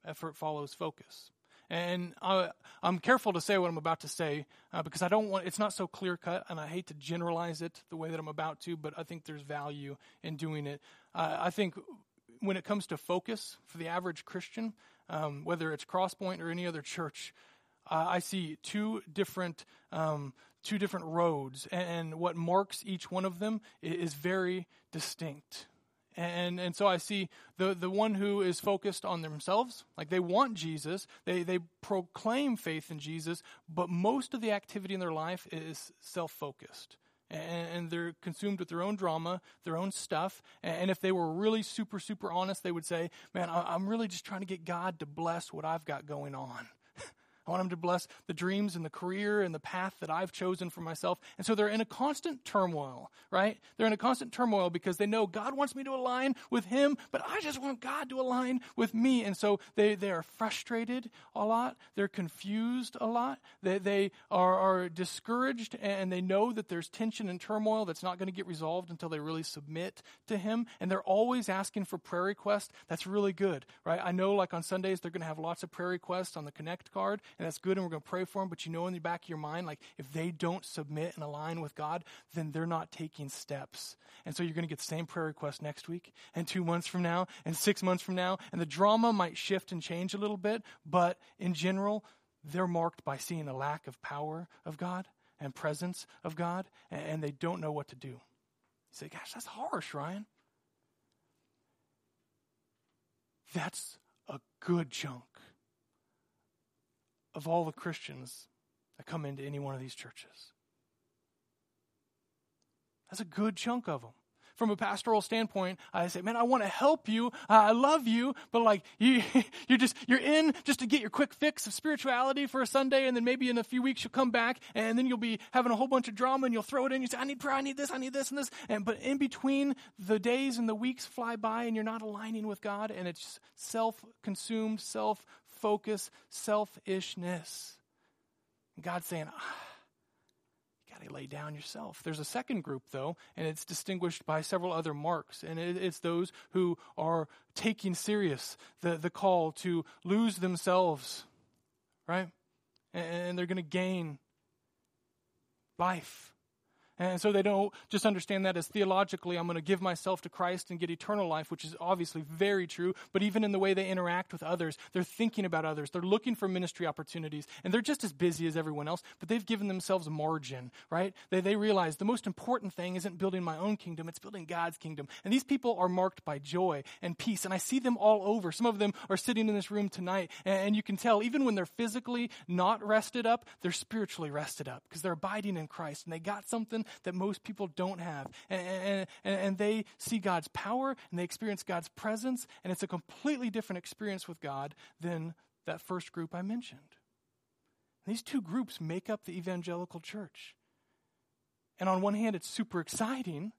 Effort 0.05 0.35
follows 0.35 0.73
focus. 0.73 1.31
And 1.69 2.13
I, 2.21 2.51
am 2.83 2.99
careful 2.99 3.33
to 3.33 3.41
say 3.41 3.57
what 3.57 3.69
I'm 3.69 3.77
about 3.77 4.01
to 4.01 4.07
say 4.07 4.45
uh, 4.71 4.83
because 4.83 5.01
I 5.01 5.07
don't 5.07 5.29
want, 5.29 5.47
it's 5.47 5.59
not 5.59 5.73
so 5.73 5.87
clear 5.87 6.17
cut, 6.17 6.45
and 6.49 6.59
I 6.59 6.67
hate 6.67 6.87
to 6.87 6.93
generalize 6.93 7.61
it 7.61 7.81
the 7.89 7.95
way 7.95 8.09
that 8.09 8.19
I'm 8.19 8.27
about 8.27 8.59
to, 8.61 8.77
but 8.77 8.93
I 8.97 9.03
think 9.03 9.25
there's 9.25 9.41
value 9.41 9.97
in 10.23 10.35
doing 10.35 10.67
it. 10.67 10.81
Uh, 11.13 11.37
I 11.39 11.49
think 11.49 11.75
when 12.39 12.57
it 12.57 12.63
comes 12.63 12.87
to 12.87 12.97
focus 12.97 13.57
for 13.65 13.77
the 13.77 13.87
average 13.87 14.25
Christian, 14.25 14.73
um, 15.09 15.43
whether 15.43 15.73
it's 15.73 15.85
Crosspoint 15.85 16.39
or 16.39 16.49
any 16.49 16.67
other 16.67 16.81
church, 16.81 17.33
uh, 17.89 18.05
I 18.07 18.19
see 18.19 18.57
two 18.63 19.01
different 19.11 19.65
um, 19.91 20.33
two 20.63 20.79
different 20.79 21.05
roads, 21.05 21.67
and 21.71 22.15
what 22.15 22.35
marks 22.35 22.83
each 22.85 23.11
one 23.11 23.23
of 23.23 23.37
them 23.37 23.61
is 23.83 24.15
very 24.15 24.67
distinct. 24.91 25.67
And 26.17 26.59
and 26.59 26.75
so 26.75 26.87
I 26.87 26.97
see 26.97 27.29
the 27.57 27.73
the 27.73 27.89
one 27.89 28.15
who 28.15 28.41
is 28.41 28.59
focused 28.59 29.03
on 29.03 29.21
themselves, 29.21 29.83
like 29.97 30.09
they 30.09 30.19
want 30.19 30.53
Jesus, 30.53 31.07
they 31.25 31.43
they 31.43 31.59
proclaim 31.81 32.55
faith 32.55 32.89
in 32.89 32.99
Jesus, 32.99 33.43
but 33.67 33.89
most 33.89 34.33
of 34.33 34.41
the 34.41 34.51
activity 34.51 34.93
in 34.93 34.99
their 34.99 35.11
life 35.13 35.47
is 35.51 35.91
self 35.99 36.31
focused. 36.31 36.97
And, 37.31 37.89
they're 37.89 38.13
consumed 38.21 38.59
with 38.59 38.69
their 38.69 38.83
own 38.83 38.95
drama, 38.95 39.41
their 39.63 39.75
own 39.75 39.91
stuff. 39.91 40.43
And 40.61 40.91
if 40.91 41.01
they 41.01 41.11
were 41.11 41.33
really 41.33 41.63
super, 41.63 41.99
super 41.99 42.31
honest, 42.31 42.61
they 42.61 42.71
would 42.71 42.85
say, 42.85 43.09
Man, 43.33 43.49
I'm 43.51 43.89
really 43.89 44.07
just 44.07 44.25
trying 44.25 44.41
to 44.41 44.45
get 44.45 44.63
God 44.63 44.99
to 44.99 45.05
bless 45.07 45.51
what 45.51 45.65
I've 45.65 45.85
got 45.85 46.05
going 46.05 46.35
on. 46.35 46.67
I 47.47 47.51
want 47.51 47.61
him 47.61 47.69
to 47.69 47.77
bless 47.77 48.07
the 48.27 48.33
dreams 48.33 48.75
and 48.75 48.83
the 48.83 48.89
career 48.89 49.41
and 49.41 49.53
the 49.53 49.59
path 49.59 49.95
that 49.99 50.09
I've 50.09 50.31
chosen 50.31 50.69
for 50.69 50.81
myself. 50.81 51.19
And 51.37 51.45
so 51.45 51.53
they're 51.53 51.67
in 51.67 51.81
a 51.81 51.85
constant 51.85 52.43
turmoil, 52.43 53.11
right? 53.29 53.57
They're 53.77 53.87
in 53.87 53.93
a 53.93 53.97
constant 53.97 54.31
turmoil 54.31 54.69
because 54.69 54.97
they 54.97 55.05
know 55.05 55.27
God 55.27 55.55
wants 55.55 55.75
me 55.75 55.83
to 55.83 55.93
align 55.93 56.35
with 56.49 56.65
him, 56.65 56.97
but 57.11 57.21
I 57.27 57.41
just 57.41 57.61
want 57.61 57.81
God 57.81 58.09
to 58.09 58.19
align 58.19 58.61
with 58.75 58.93
me. 58.93 59.23
And 59.23 59.37
so 59.37 59.59
they, 59.75 59.95
they 59.95 60.11
are 60.11 60.23
frustrated 60.23 61.09
a 61.35 61.45
lot. 61.45 61.77
They're 61.95 62.07
confused 62.07 62.97
a 62.99 63.07
lot. 63.07 63.39
They, 63.61 63.77
they 63.77 64.11
are, 64.31 64.55
are 64.55 64.89
discouraged 64.89 65.77
and 65.81 66.11
they 66.11 66.21
know 66.21 66.51
that 66.51 66.69
there's 66.69 66.89
tension 66.89 67.29
and 67.29 67.39
turmoil 67.39 67.85
that's 67.85 68.03
not 68.03 68.17
going 68.17 68.27
to 68.27 68.35
get 68.35 68.47
resolved 68.47 68.89
until 68.89 69.09
they 69.09 69.19
really 69.19 69.43
submit 69.43 70.01
to 70.27 70.37
him. 70.37 70.65
And 70.79 70.89
they're 70.89 71.01
always 71.03 71.49
asking 71.49 71.85
for 71.85 71.97
prayer 71.97 72.23
requests. 72.23 72.69
That's 72.87 73.05
really 73.05 73.33
good, 73.33 73.65
right? 73.83 73.99
I 74.03 74.11
know 74.11 74.33
like 74.33 74.53
on 74.53 74.63
Sundays, 74.63 74.99
they're 74.99 75.11
going 75.11 75.21
to 75.21 75.27
have 75.27 75.39
lots 75.39 75.63
of 75.63 75.71
prayer 75.71 75.89
requests 75.89 76.35
on 76.35 76.45
the 76.45 76.51
Connect 76.51 76.91
card 76.91 77.21
and 77.37 77.45
that's 77.45 77.57
good, 77.57 77.77
and 77.77 77.85
we're 77.85 77.89
going 77.89 78.01
to 78.01 78.09
pray 78.09 78.25
for 78.25 78.41
them. 78.41 78.49
But 78.49 78.65
you 78.65 78.71
know, 78.71 78.87
in 78.87 78.93
the 78.93 78.99
back 78.99 79.23
of 79.23 79.29
your 79.29 79.37
mind, 79.37 79.67
like 79.67 79.79
if 79.97 80.11
they 80.11 80.31
don't 80.31 80.65
submit 80.65 81.15
and 81.15 81.23
align 81.23 81.61
with 81.61 81.75
God, 81.75 82.03
then 82.33 82.51
they're 82.51 82.65
not 82.65 82.91
taking 82.91 83.29
steps. 83.29 83.97
And 84.25 84.35
so 84.35 84.43
you're 84.43 84.53
going 84.53 84.63
to 84.65 84.69
get 84.69 84.79
the 84.79 84.85
same 84.85 85.05
prayer 85.05 85.25
request 85.25 85.61
next 85.61 85.87
week, 85.87 86.13
and 86.33 86.47
two 86.47 86.63
months 86.63 86.87
from 86.87 87.01
now, 87.01 87.27
and 87.43 87.55
six 87.55 87.83
months 87.83 88.03
from 88.03 88.15
now, 88.15 88.37
and 88.51 88.61
the 88.61 88.65
drama 88.65 89.11
might 89.11 89.37
shift 89.37 89.71
and 89.71 89.81
change 89.81 90.13
a 90.13 90.17
little 90.17 90.37
bit, 90.37 90.63
but 90.85 91.17
in 91.37 91.53
general, 91.53 92.05
they're 92.43 92.67
marked 92.67 93.03
by 93.03 93.17
seeing 93.17 93.47
a 93.47 93.55
lack 93.55 93.87
of 93.87 94.01
power 94.01 94.47
of 94.65 94.77
God 94.77 95.07
and 95.39 95.53
presence 95.53 96.07
of 96.23 96.35
God, 96.35 96.69
and 96.89 97.21
they 97.21 97.31
don't 97.31 97.59
know 97.59 97.71
what 97.71 97.89
to 97.89 97.95
do. 97.95 98.07
You 98.07 98.21
say, 98.91 99.09
gosh, 99.09 99.33
that's 99.33 99.45
harsh, 99.45 99.93
Ryan. 99.93 100.25
That's 103.53 103.97
a 104.27 104.39
good 104.59 104.91
chunk 104.91 105.23
of 107.35 107.47
all 107.47 107.65
the 107.65 107.71
Christians 107.71 108.47
that 108.97 109.05
come 109.05 109.25
into 109.25 109.43
any 109.43 109.59
one 109.59 109.75
of 109.75 109.81
these 109.81 109.93
churches. 109.95 110.53
That's 113.09 113.21
a 113.21 113.25
good 113.25 113.55
chunk 113.55 113.87
of 113.87 114.01
them. 114.01 114.11
from 114.55 114.69
a 114.69 114.75
pastoral 114.77 115.21
standpoint, 115.21 115.79
I 115.93 116.07
say, 116.07 116.21
man, 116.21 116.37
I 116.37 116.43
want 116.43 116.63
to 116.63 116.69
help 116.69 117.09
you. 117.09 117.31
I 117.49 117.73
love 117.73 118.07
you, 118.07 118.35
but 118.51 118.61
like 118.61 118.83
you, 118.97 119.21
you're 119.67 119.77
just 119.77 119.95
you're 120.07 120.17
in 120.19 120.53
just 120.63 120.79
to 120.79 120.87
get 120.87 121.01
your 121.01 121.09
quick 121.09 121.33
fix 121.33 121.67
of 121.67 121.73
spirituality 121.73 122.47
for 122.47 122.61
a 122.61 122.67
Sunday, 122.67 123.05
and 123.07 123.15
then 123.15 123.25
maybe 123.25 123.49
in 123.49 123.57
a 123.57 123.63
few 123.63 123.81
weeks 123.81 124.03
you'll 124.03 124.11
come 124.11 124.31
back, 124.31 124.59
and 124.73 124.97
then 124.97 125.07
you'll 125.07 125.17
be 125.17 125.39
having 125.51 125.71
a 125.71 125.75
whole 125.75 125.87
bunch 125.87 126.07
of 126.07 126.15
drama, 126.15 126.45
and 126.45 126.53
you'll 126.53 126.63
throw 126.63 126.85
it 126.85 126.93
in. 126.93 127.01
You 127.01 127.07
say, 127.07 127.17
I 127.17 127.25
need 127.25 127.39
prayer, 127.39 127.55
I 127.55 127.61
need 127.61 127.77
this, 127.77 127.91
I 127.91 127.97
need 127.97 128.13
this, 128.13 128.29
and 128.29 128.37
this, 128.37 128.49
and 128.69 128.85
but 128.85 128.99
in 129.01 129.17
between 129.17 129.75
the 129.99 130.19
days 130.19 130.57
and 130.57 130.69
the 130.69 130.75
weeks 130.75 131.05
fly 131.05 131.35
by, 131.35 131.65
and 131.65 131.75
you're 131.75 131.83
not 131.83 132.01
aligning 132.01 132.47
with 132.47 132.61
God, 132.61 132.91
and 132.91 133.07
it's 133.07 133.39
self 133.55 134.03
consumed, 134.23 134.79
self-consumed, 134.79 135.25
self-focused, 135.65 136.11
selfishness. 136.29 137.77
God's 138.81 139.07
saying. 139.07 139.25
Ah, 139.27 139.55
you 140.85 140.93
got 140.93 141.07
to 141.07 141.11
lay 141.11 141.25
down 141.25 141.55
yourself. 141.55 142.01
There's 142.03 142.19
a 142.19 142.25
second 142.25 142.63
group, 142.63 142.83
though, 142.91 143.17
and 143.35 143.47
it's 143.47 143.65
distinguished 143.65 144.27
by 144.27 144.41
several 144.41 144.71
other 144.71 144.93
marks. 144.93 145.43
And 145.43 145.59
it's 145.59 145.99
those 145.99 146.31
who 146.51 146.77
are 146.99 147.27
taking 147.55 147.95
serious 147.95 148.57
the, 148.81 148.97
the 148.97 149.09
call 149.09 149.53
to 149.53 149.83
lose 150.03 150.37
themselves, 150.37 151.23
right? 152.07 152.27
And, 152.93 153.05
and 153.05 153.37
they're 153.37 153.47
going 153.47 153.55
to 153.55 153.63
gain 153.63 154.19
life. 155.79 156.34
And 156.97 157.19
so 157.19 157.31
they 157.31 157.41
don't 157.41 157.73
just 157.89 158.05
understand 158.05 158.45
that 158.45 158.55
as 158.55 158.67
theologically, 158.67 159.37
I'm 159.37 159.47
going 159.47 159.55
to 159.55 159.61
give 159.61 159.81
myself 159.81 160.21
to 160.21 160.29
Christ 160.29 160.69
and 160.69 160.79
get 160.79 160.89
eternal 160.89 161.27
life, 161.27 161.51
which 161.51 161.65
is 161.65 161.75
obviously 161.79 162.21
very 162.21 162.67
true. 162.67 162.93
But 163.11 163.21
even 163.21 163.43
in 163.43 163.51
the 163.51 163.59
way 163.59 163.73
they 163.73 163.89
interact 163.89 164.31
with 164.31 164.43
others, 164.43 164.77
they're 164.93 165.03
thinking 165.03 165.43
about 165.43 165.65
others. 165.65 165.89
They're 165.91 166.01
looking 166.01 166.35
for 166.35 166.47
ministry 166.47 166.87
opportunities. 166.87 167.47
And 167.63 167.73
they're 167.73 167.81
just 167.81 168.03
as 168.03 168.13
busy 168.13 168.47
as 168.47 168.55
everyone 168.55 168.87
else, 168.87 169.03
but 169.19 169.27
they've 169.27 169.45
given 169.45 169.67
themselves 169.67 170.09
margin, 170.09 170.71
right? 170.89 171.13
They, 171.29 171.41
they 171.41 171.55
realize 171.55 171.97
the 171.97 172.05
most 172.05 172.27
important 172.27 172.73
thing 172.73 172.95
isn't 172.95 173.17
building 173.17 173.43
my 173.43 173.57
own 173.57 173.75
kingdom, 173.75 174.07
it's 174.07 174.19
building 174.19 174.45
God's 174.45 174.77
kingdom. 174.77 175.07
And 175.23 175.33
these 175.33 175.43
people 175.43 175.75
are 175.77 175.89
marked 175.89 176.23
by 176.23 176.39
joy 176.39 176.83
and 177.01 177.17
peace. 177.17 177.43
And 177.43 177.53
I 177.53 177.57
see 177.57 177.79
them 177.79 177.97
all 177.97 178.23
over. 178.25 178.51
Some 178.51 178.65
of 178.65 178.79
them 178.79 178.93
are 179.09 179.17
sitting 179.17 179.49
in 179.49 179.55
this 179.55 179.69
room 179.69 179.89
tonight. 179.89 180.31
And, 180.45 180.67
and 180.67 180.75
you 180.75 180.83
can 180.83 180.95
tell, 180.95 181.21
even 181.21 181.43
when 181.43 181.55
they're 181.55 181.65
physically 181.65 182.31
not 182.47 182.81
rested 182.83 183.25
up, 183.25 183.45
they're 183.61 183.71
spiritually 183.71 184.31
rested 184.31 184.69
up 184.69 184.83
because 184.87 185.01
they're 185.01 185.11
abiding 185.11 185.57
in 185.57 185.67
Christ. 185.67 186.05
And 186.05 186.13
they 186.13 186.19
got 186.19 186.47
something 186.47 186.84
that 187.03 187.15
most 187.15 187.43
people 187.43 187.67
don't 187.67 187.99
have. 187.99 188.27
And, 188.49 189.07
and, 189.23 189.35
and 189.35 189.57
they 189.57 189.85
see 189.97 190.19
God's 190.19 190.47
power 190.49 190.95
and 191.09 191.19
they 191.19 191.23
experience 191.23 191.63
God's 191.63 191.89
presence, 191.89 192.47
and 192.63 192.71
it's 192.71 192.83
a 192.83 192.87
completely 192.87 193.49
different 193.49 193.77
experience 193.77 194.27
with 194.27 194.39
God 194.39 194.75
than 194.99 195.33
that 195.65 195.81
first 195.81 196.11
group 196.11 196.35
I 196.35 196.41
mentioned. 196.41 196.95
these 198.05 198.21
two 198.21 198.41
groups 198.41 198.79
make 198.79 199.09
up 199.09 199.25
the 199.25 199.37
evangelical 199.37 199.99
church. 199.99 200.55
And 201.79 201.89
on 201.89 202.01
one 202.01 202.13
hand, 202.13 202.35
it's 202.35 202.47
super 202.47 202.79
exciting. 202.79 203.51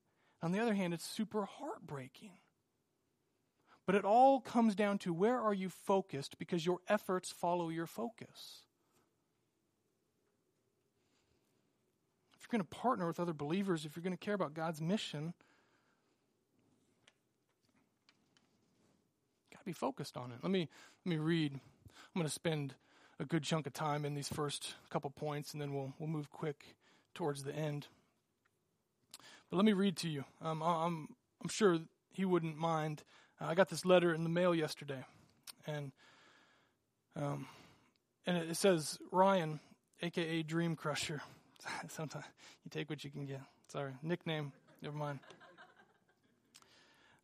On 0.43 0.53
the 0.53 0.61
other 0.61 0.75
hand, 0.75 0.95
it's 0.95 1.05
super 1.05 1.45
heartbreaking. 1.45 2.39
But 3.87 3.95
it 3.95 4.05
all 4.05 4.41
comes 4.41 4.75
down 4.75 4.99
to 4.99 5.13
where 5.13 5.41
are 5.41 5.55
you 5.55 5.69
focused 5.69 6.39
because 6.39 6.67
your 6.67 6.79
efforts 6.89 7.31
follow 7.31 7.69
your 7.69 7.87
focus. 7.87 8.66
You're 12.47 12.59
going 12.59 12.67
to 12.69 12.77
partner 12.77 13.07
with 13.07 13.19
other 13.19 13.33
believers, 13.33 13.85
if 13.85 13.97
you're 13.97 14.03
going 14.03 14.17
to 14.17 14.25
care 14.25 14.35
about 14.35 14.55
God's 14.55 14.81
mission, 14.81 15.35
got 19.53 19.61
to 19.61 19.65
be 19.65 19.73
focused 19.73 20.17
on 20.17 20.31
it. 20.31 20.39
Let 20.43 20.51
me 20.51 20.69
let 21.05 21.11
me 21.11 21.17
read. 21.19 21.53
I'm 21.55 22.21
going 22.21 22.27
to 22.27 22.33
spend 22.33 22.75
a 23.19 23.25
good 23.25 23.43
chunk 23.43 23.67
of 23.67 23.73
time 23.73 24.05
in 24.05 24.15
these 24.15 24.29
first 24.29 24.75
couple 24.91 25.11
points, 25.11 25.53
and 25.53 25.61
then 25.61 25.75
we'll 25.75 25.93
we'll 25.99 26.09
move 26.09 26.31
quick 26.31 26.77
towards 27.15 27.43
the 27.43 27.55
end. 27.55 27.89
But 29.51 29.57
let 29.57 29.65
me 29.65 29.73
read 29.73 29.97
to 29.99 30.09
you. 30.09 30.25
Um, 30.43 30.63
I'm 30.63 31.09
I'm 31.43 31.49
sure 31.49 31.79
he 32.13 32.25
wouldn't 32.25 32.57
mind. 32.57 33.03
Uh, 33.41 33.47
I 33.47 33.55
got 33.55 33.69
this 33.69 33.85
letter 33.85 34.15
in 34.15 34.23
the 34.23 34.29
mail 34.29 34.55
yesterday, 34.55 35.05
and 35.67 35.93
um, 37.17 37.47
and 38.27 38.37
it 38.37 38.57
says 38.57 38.99
Ryan, 39.11 39.61
aka 40.03 40.43
Dream 40.43 40.77
Crusher. 40.77 41.23
Sometimes 41.89 42.25
you 42.65 42.71
take 42.71 42.91
what 42.91 43.05
you 43.05 43.11
can 43.11 43.27
get. 43.27 43.41
Sorry, 43.69 43.93
nickname. 44.03 44.53
Never 44.83 44.97
mind. 44.97 45.21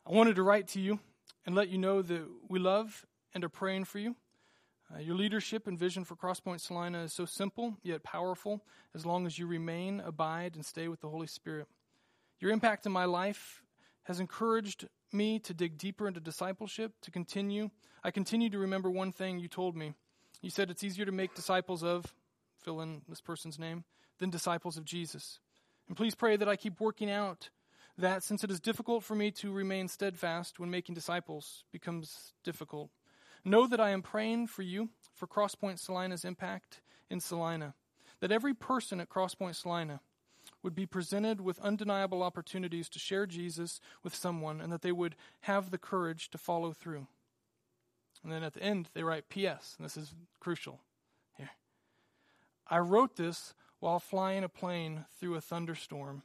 I 0.07 0.12
wanted 0.12 0.37
to 0.37 0.42
write 0.42 0.68
to 0.68 0.81
you 0.81 0.98
and 1.46 1.55
let 1.55 1.68
you 1.68 1.78
know 1.78 2.02
that 2.02 2.26
we 2.48 2.59
love 2.59 3.07
and 3.35 3.44
are 3.44 3.48
praying 3.48 3.85
for 3.85 3.98
you. 3.98 4.16
Uh, 4.94 4.98
your 4.98 5.14
leadership 5.14 5.66
and 5.66 5.78
vision 5.78 6.05
for 6.05 6.16
Crosspoint 6.16 6.61
Salina 6.61 7.05
is 7.05 7.12
so 7.12 7.24
simple 7.24 7.78
yet 7.83 8.02
powerful 8.02 8.62
as 8.94 9.07
long 9.07 9.26
as 9.26 9.38
you 9.38 9.46
remain, 9.46 10.00
abide, 10.00 10.55
and 10.55 10.66
stay 10.66 10.88
with 10.88 11.00
the 11.00 11.09
Holy 11.09 11.26
Spirit. 11.26 11.66
Your 12.40 12.50
impact 12.50 12.85
in 12.85 12.92
my 12.92 13.05
life 13.05 13.62
has 14.05 14.20
encouraged 14.20 14.88
me 15.12 15.38
to 15.38 15.55
dig 15.55 15.78
deeper 15.78 16.09
into 16.09 16.20
discipleship, 16.20 16.92
to 17.02 17.11
continue. 17.11 17.70
I 18.02 18.11
continue 18.11 18.50
to 18.50 18.59
remember 18.59 18.90
one 18.90 19.12
thing 19.12 19.38
you 19.38 19.48
told 19.48 19.76
me. 19.76 19.94
You 20.40 20.50
said 20.50 20.70
it's 20.70 20.83
easier 20.83 21.05
to 21.05 21.12
make 21.12 21.35
disciples 21.35 21.85
of, 21.85 22.12
fill 22.62 22.81
in 22.81 23.03
this 23.09 23.20
person's 23.20 23.59
name, 23.59 23.85
than 24.18 24.31
disciples 24.31 24.77
of 24.77 24.85
Jesus. 24.85 25.38
And 25.88 25.96
please 25.96 26.14
pray 26.14 26.37
that 26.37 26.48
I 26.48 26.57
keep 26.57 26.81
working 26.81 27.11
out 27.11 27.51
that 27.98 28.22
since 28.22 28.42
it 28.42 28.51
is 28.51 28.61
difficult 28.61 29.05
for 29.05 29.14
me 29.14 29.31
to 29.33 29.53
remain 29.53 29.88
steadfast 29.88 30.59
when 30.59 30.70
making 30.70 30.94
disciples 30.94 31.64
becomes 31.72 32.33
difficult. 32.42 32.90
Know 33.44 33.66
that 33.66 33.81
I 33.81 33.90
am 33.90 34.03
praying 34.03 34.46
for 34.46 34.62
you, 34.62 34.90
for 35.14 35.27
Crosspoint 35.27 35.79
Salina's 35.79 36.25
impact 36.25 36.81
in 37.11 37.20
Salina, 37.20 37.75
that 38.20 38.33
every 38.33 38.55
person 38.55 39.01
at 39.01 39.11
Crosspoint 39.11 39.57
Salina 39.57 40.01
would 40.62 40.75
be 40.75 40.87
presented 40.87 41.40
with 41.40 41.59
undeniable 41.61 42.22
opportunities 42.22 42.88
to 42.88 42.98
share 42.98 43.27
Jesus 43.27 43.81
with 44.03 44.14
someone 44.14 44.61
and 44.61 44.72
that 44.72 44.83
they 44.83 44.92
would 44.92 45.16
have 45.42 45.70
the 45.70 45.79
courage 45.79 46.31
to 46.31 46.38
follow 46.38 46.72
through. 46.72 47.07
And 48.22 48.33
then 48.33 48.44
at 48.44 48.55
the 48.55 48.62
end, 48.62 48.88
they 48.94 49.03
write 49.03 49.29
P.S., 49.29 49.75
and 49.77 49.85
this 49.85 49.96
is 49.96 50.14
crucial. 50.38 50.81
I 52.72 52.78
wrote 52.78 53.16
this 53.16 53.52
while 53.80 54.00
flying 54.00 54.44
a 54.44 54.48
plane 54.48 55.04
through 55.20 55.35
a 55.35 55.42
thunderstorm. 55.42 56.22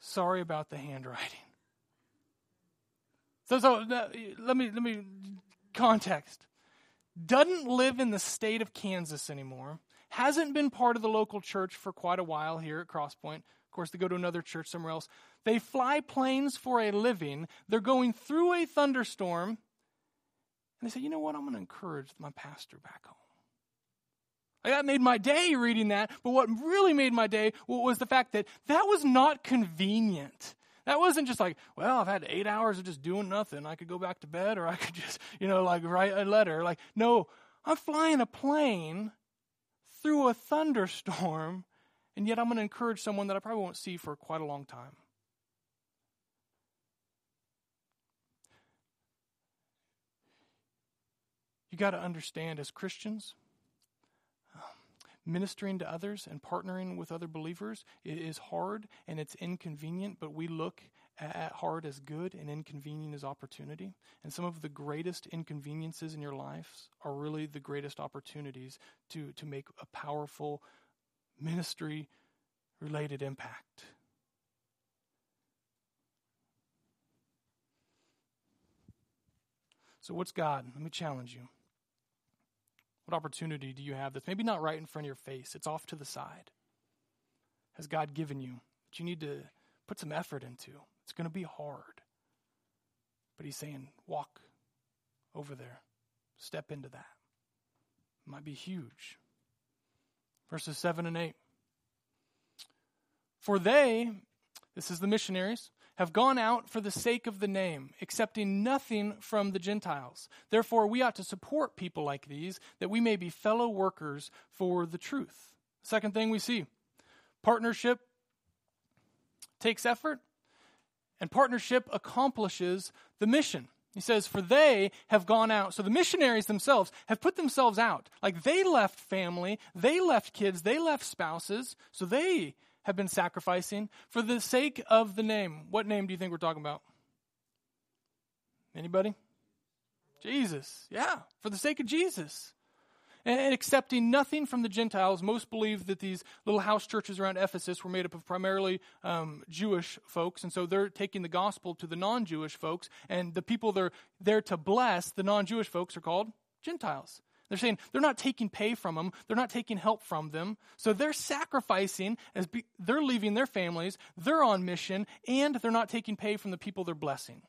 Sorry 0.00 0.42
about 0.42 0.68
the 0.68 0.76
handwriting. 0.76 1.40
So, 3.48 3.58
so 3.58 3.76
uh, 3.76 4.08
let 4.38 4.58
me 4.58 4.70
let 4.70 4.82
me 4.82 5.04
context. 5.72 6.46
Doesn't 7.24 7.66
live 7.66 8.00
in 8.00 8.10
the 8.10 8.18
state 8.18 8.60
of 8.60 8.74
Kansas 8.74 9.30
anymore. 9.30 9.80
Hasn't 10.10 10.52
been 10.52 10.68
part 10.68 10.96
of 10.96 11.00
the 11.00 11.08
local 11.08 11.40
church 11.40 11.74
for 11.74 11.90
quite 11.90 12.18
a 12.18 12.24
while 12.24 12.58
here 12.58 12.80
at 12.80 12.86
Crosspoint. 12.86 13.36
Of 13.38 13.72
course, 13.72 13.88
they 13.88 13.98
go 13.98 14.08
to 14.08 14.14
another 14.14 14.42
church 14.42 14.68
somewhere 14.68 14.92
else. 14.92 15.08
They 15.44 15.58
fly 15.58 16.00
planes 16.00 16.58
for 16.58 16.82
a 16.82 16.90
living. 16.90 17.48
They're 17.66 17.80
going 17.80 18.12
through 18.12 18.52
a 18.52 18.66
thunderstorm. 18.66 19.48
And 19.48 19.58
they 20.82 20.90
say, 20.90 21.00
you 21.00 21.08
know 21.08 21.18
what? 21.18 21.34
I'm 21.34 21.42
going 21.42 21.54
to 21.54 21.60
encourage 21.60 22.10
my 22.18 22.30
pastor 22.30 22.76
back 22.76 23.06
home. 23.06 23.27
That 24.68 24.84
made 24.84 25.00
my 25.00 25.16
day 25.16 25.54
reading 25.54 25.88
that. 25.88 26.10
But 26.22 26.30
what 26.32 26.48
really 26.62 26.92
made 26.92 27.14
my 27.14 27.26
day 27.26 27.54
was 27.66 27.96
the 27.96 28.06
fact 28.06 28.32
that 28.32 28.46
that 28.66 28.82
was 28.82 29.02
not 29.02 29.42
convenient. 29.42 30.54
That 30.84 30.98
wasn't 30.98 31.26
just 31.26 31.40
like, 31.40 31.56
well, 31.74 31.98
I've 31.98 32.06
had 32.06 32.26
eight 32.28 32.46
hours 32.46 32.78
of 32.78 32.84
just 32.84 33.00
doing 33.00 33.30
nothing. 33.30 33.64
I 33.64 33.76
could 33.76 33.88
go 33.88 33.98
back 33.98 34.20
to 34.20 34.26
bed 34.26 34.58
or 34.58 34.68
I 34.68 34.76
could 34.76 34.94
just, 34.94 35.20
you 35.40 35.48
know, 35.48 35.62
like 35.62 35.84
write 35.84 36.12
a 36.12 36.26
letter. 36.26 36.62
Like, 36.62 36.78
no, 36.94 37.28
I'm 37.64 37.76
flying 37.76 38.20
a 38.20 38.26
plane 38.26 39.12
through 40.02 40.28
a 40.28 40.34
thunderstorm, 40.34 41.64
and 42.14 42.28
yet 42.28 42.38
I'm 42.38 42.44
going 42.44 42.56
to 42.56 42.62
encourage 42.62 43.00
someone 43.00 43.26
that 43.28 43.36
I 43.36 43.40
probably 43.40 43.62
won't 43.62 43.76
see 43.76 43.96
for 43.96 44.16
quite 44.16 44.42
a 44.42 44.46
long 44.46 44.66
time. 44.66 44.96
You 51.70 51.78
got 51.78 51.90
to 51.90 51.98
understand 51.98 52.60
as 52.60 52.70
Christians, 52.70 53.34
ministering 55.28 55.78
to 55.78 55.92
others 55.92 56.26
and 56.28 56.42
partnering 56.42 56.96
with 56.96 57.12
other 57.12 57.28
believers 57.28 57.84
is 58.04 58.38
hard 58.38 58.88
and 59.06 59.20
it's 59.20 59.34
inconvenient, 59.36 60.16
but 60.18 60.32
we 60.32 60.48
look 60.48 60.82
at 61.20 61.52
hard 61.52 61.84
as 61.84 62.00
good 62.00 62.34
and 62.34 62.48
inconvenient 62.48 63.14
as 63.14 63.24
opportunity. 63.24 63.94
And 64.24 64.32
some 64.32 64.44
of 64.44 64.62
the 64.62 64.68
greatest 64.68 65.26
inconveniences 65.26 66.14
in 66.14 66.22
your 66.22 66.34
lives 66.34 66.88
are 67.04 67.12
really 67.12 67.46
the 67.46 67.60
greatest 67.60 68.00
opportunities 68.00 68.78
to, 69.10 69.32
to 69.32 69.44
make 69.44 69.66
a 69.80 69.86
powerful 69.86 70.62
ministry 71.40 72.08
related 72.80 73.22
impact. 73.22 73.84
So, 80.00 80.14
what's 80.14 80.32
God? 80.32 80.64
Let 80.74 80.82
me 80.82 80.88
challenge 80.88 81.34
you. 81.34 81.48
What 83.08 83.16
opportunity 83.16 83.72
do 83.72 83.82
you 83.82 83.94
have 83.94 84.12
that's 84.12 84.26
maybe 84.26 84.42
not 84.42 84.60
right 84.60 84.76
in 84.76 84.84
front 84.84 85.06
of 85.06 85.06
your 85.06 85.14
face? 85.14 85.54
It's 85.54 85.66
off 85.66 85.86
to 85.86 85.96
the 85.96 86.04
side. 86.04 86.50
Has 87.78 87.86
God 87.86 88.12
given 88.12 88.38
you 88.38 88.60
that 88.90 88.98
you 88.98 89.04
need 89.06 89.20
to 89.20 89.38
put 89.86 89.98
some 89.98 90.12
effort 90.12 90.44
into? 90.44 90.72
It's 91.04 91.14
going 91.14 91.24
to 91.24 91.32
be 91.32 91.44
hard. 91.44 92.02
But 93.38 93.46
He's 93.46 93.56
saying, 93.56 93.88
walk 94.06 94.42
over 95.34 95.54
there, 95.54 95.80
step 96.36 96.70
into 96.70 96.90
that. 96.90 97.06
It 98.26 98.30
might 98.30 98.44
be 98.44 98.52
huge. 98.52 99.18
Verses 100.50 100.76
7 100.76 101.06
and 101.06 101.16
8. 101.16 101.32
For 103.40 103.58
they, 103.58 104.10
this 104.74 104.90
is 104.90 105.00
the 105.00 105.06
missionaries, 105.06 105.70
have 105.98 106.12
gone 106.12 106.38
out 106.38 106.70
for 106.70 106.80
the 106.80 106.92
sake 106.92 107.26
of 107.26 107.40
the 107.40 107.48
name, 107.48 107.90
accepting 108.00 108.62
nothing 108.62 109.14
from 109.18 109.50
the 109.50 109.58
Gentiles. 109.58 110.28
Therefore, 110.50 110.86
we 110.86 111.02
ought 111.02 111.16
to 111.16 111.24
support 111.24 111.74
people 111.74 112.04
like 112.04 112.28
these, 112.28 112.60
that 112.78 112.88
we 112.88 113.00
may 113.00 113.16
be 113.16 113.28
fellow 113.28 113.68
workers 113.68 114.30
for 114.48 114.86
the 114.86 114.96
truth. 114.96 115.54
Second 115.82 116.14
thing 116.14 116.30
we 116.30 116.38
see 116.38 116.66
partnership 117.42 117.98
takes 119.58 119.84
effort, 119.84 120.20
and 121.20 121.32
partnership 121.32 121.88
accomplishes 121.92 122.92
the 123.18 123.26
mission. 123.26 123.66
He 123.92 124.00
says, 124.00 124.28
For 124.28 124.40
they 124.40 124.92
have 125.08 125.26
gone 125.26 125.50
out. 125.50 125.74
So 125.74 125.82
the 125.82 125.90
missionaries 125.90 126.46
themselves 126.46 126.92
have 127.06 127.20
put 127.20 127.34
themselves 127.34 127.76
out. 127.76 128.08
Like 128.22 128.44
they 128.44 128.62
left 128.62 129.00
family, 129.00 129.58
they 129.74 130.00
left 130.00 130.32
kids, 130.32 130.62
they 130.62 130.78
left 130.78 131.04
spouses. 131.04 131.74
So 131.90 132.04
they 132.04 132.54
have 132.88 132.96
been 132.96 133.06
sacrificing 133.06 133.90
for 134.08 134.22
the 134.22 134.40
sake 134.40 134.82
of 134.88 135.14
the 135.14 135.22
name. 135.22 135.66
What 135.70 135.86
name 135.86 136.06
do 136.06 136.14
you 136.14 136.16
think 136.16 136.32
we're 136.32 136.38
talking 136.38 136.62
about? 136.62 136.80
Anybody? 138.74 139.14
Jesus. 140.22 140.86
Yeah, 140.90 141.18
for 141.42 141.50
the 141.50 141.58
sake 141.58 141.80
of 141.80 141.86
Jesus. 141.86 142.54
And 143.26 143.52
accepting 143.52 144.10
nothing 144.10 144.46
from 144.46 144.62
the 144.62 144.70
Gentiles, 144.70 145.22
most 145.22 145.50
believe 145.50 145.84
that 145.84 145.98
these 145.98 146.24
little 146.46 146.60
house 146.60 146.86
churches 146.86 147.20
around 147.20 147.36
Ephesus 147.36 147.84
were 147.84 147.90
made 147.90 148.06
up 148.06 148.14
of 148.14 148.24
primarily 148.24 148.80
um, 149.04 149.44
Jewish 149.50 149.98
folks, 150.06 150.42
and 150.42 150.50
so 150.50 150.64
they're 150.64 150.88
taking 150.88 151.20
the 151.20 151.28
gospel 151.28 151.74
to 151.74 151.86
the 151.86 151.96
non 151.96 152.24
Jewish 152.24 152.56
folks, 152.56 152.88
and 153.10 153.34
the 153.34 153.42
people 153.42 153.70
they're 153.70 153.92
there 154.18 154.40
to 154.40 154.56
bless, 154.56 155.10
the 155.10 155.22
non 155.22 155.44
Jewish 155.44 155.68
folks, 155.68 155.94
are 155.94 156.00
called 156.00 156.32
Gentiles. 156.62 157.20
They're 157.48 157.58
saying 157.58 157.78
they're 157.92 158.00
not 158.00 158.18
taking 158.18 158.50
pay 158.50 158.74
from 158.74 158.94
them, 158.94 159.12
they're 159.26 159.36
not 159.36 159.50
taking 159.50 159.78
help 159.78 160.02
from 160.02 160.30
them, 160.30 160.58
so 160.76 160.92
they're 160.92 161.12
sacrificing 161.12 162.18
as 162.34 162.46
be, 162.46 162.64
they're 162.78 163.02
leaving 163.02 163.34
their 163.34 163.46
families, 163.46 163.96
they're 164.16 164.42
on 164.42 164.64
mission, 164.64 165.06
and 165.26 165.54
they're 165.56 165.70
not 165.70 165.88
taking 165.88 166.16
pay 166.16 166.36
from 166.36 166.50
the 166.50 166.58
people 166.58 166.84
they're 166.84 166.94
blessing. 166.94 167.42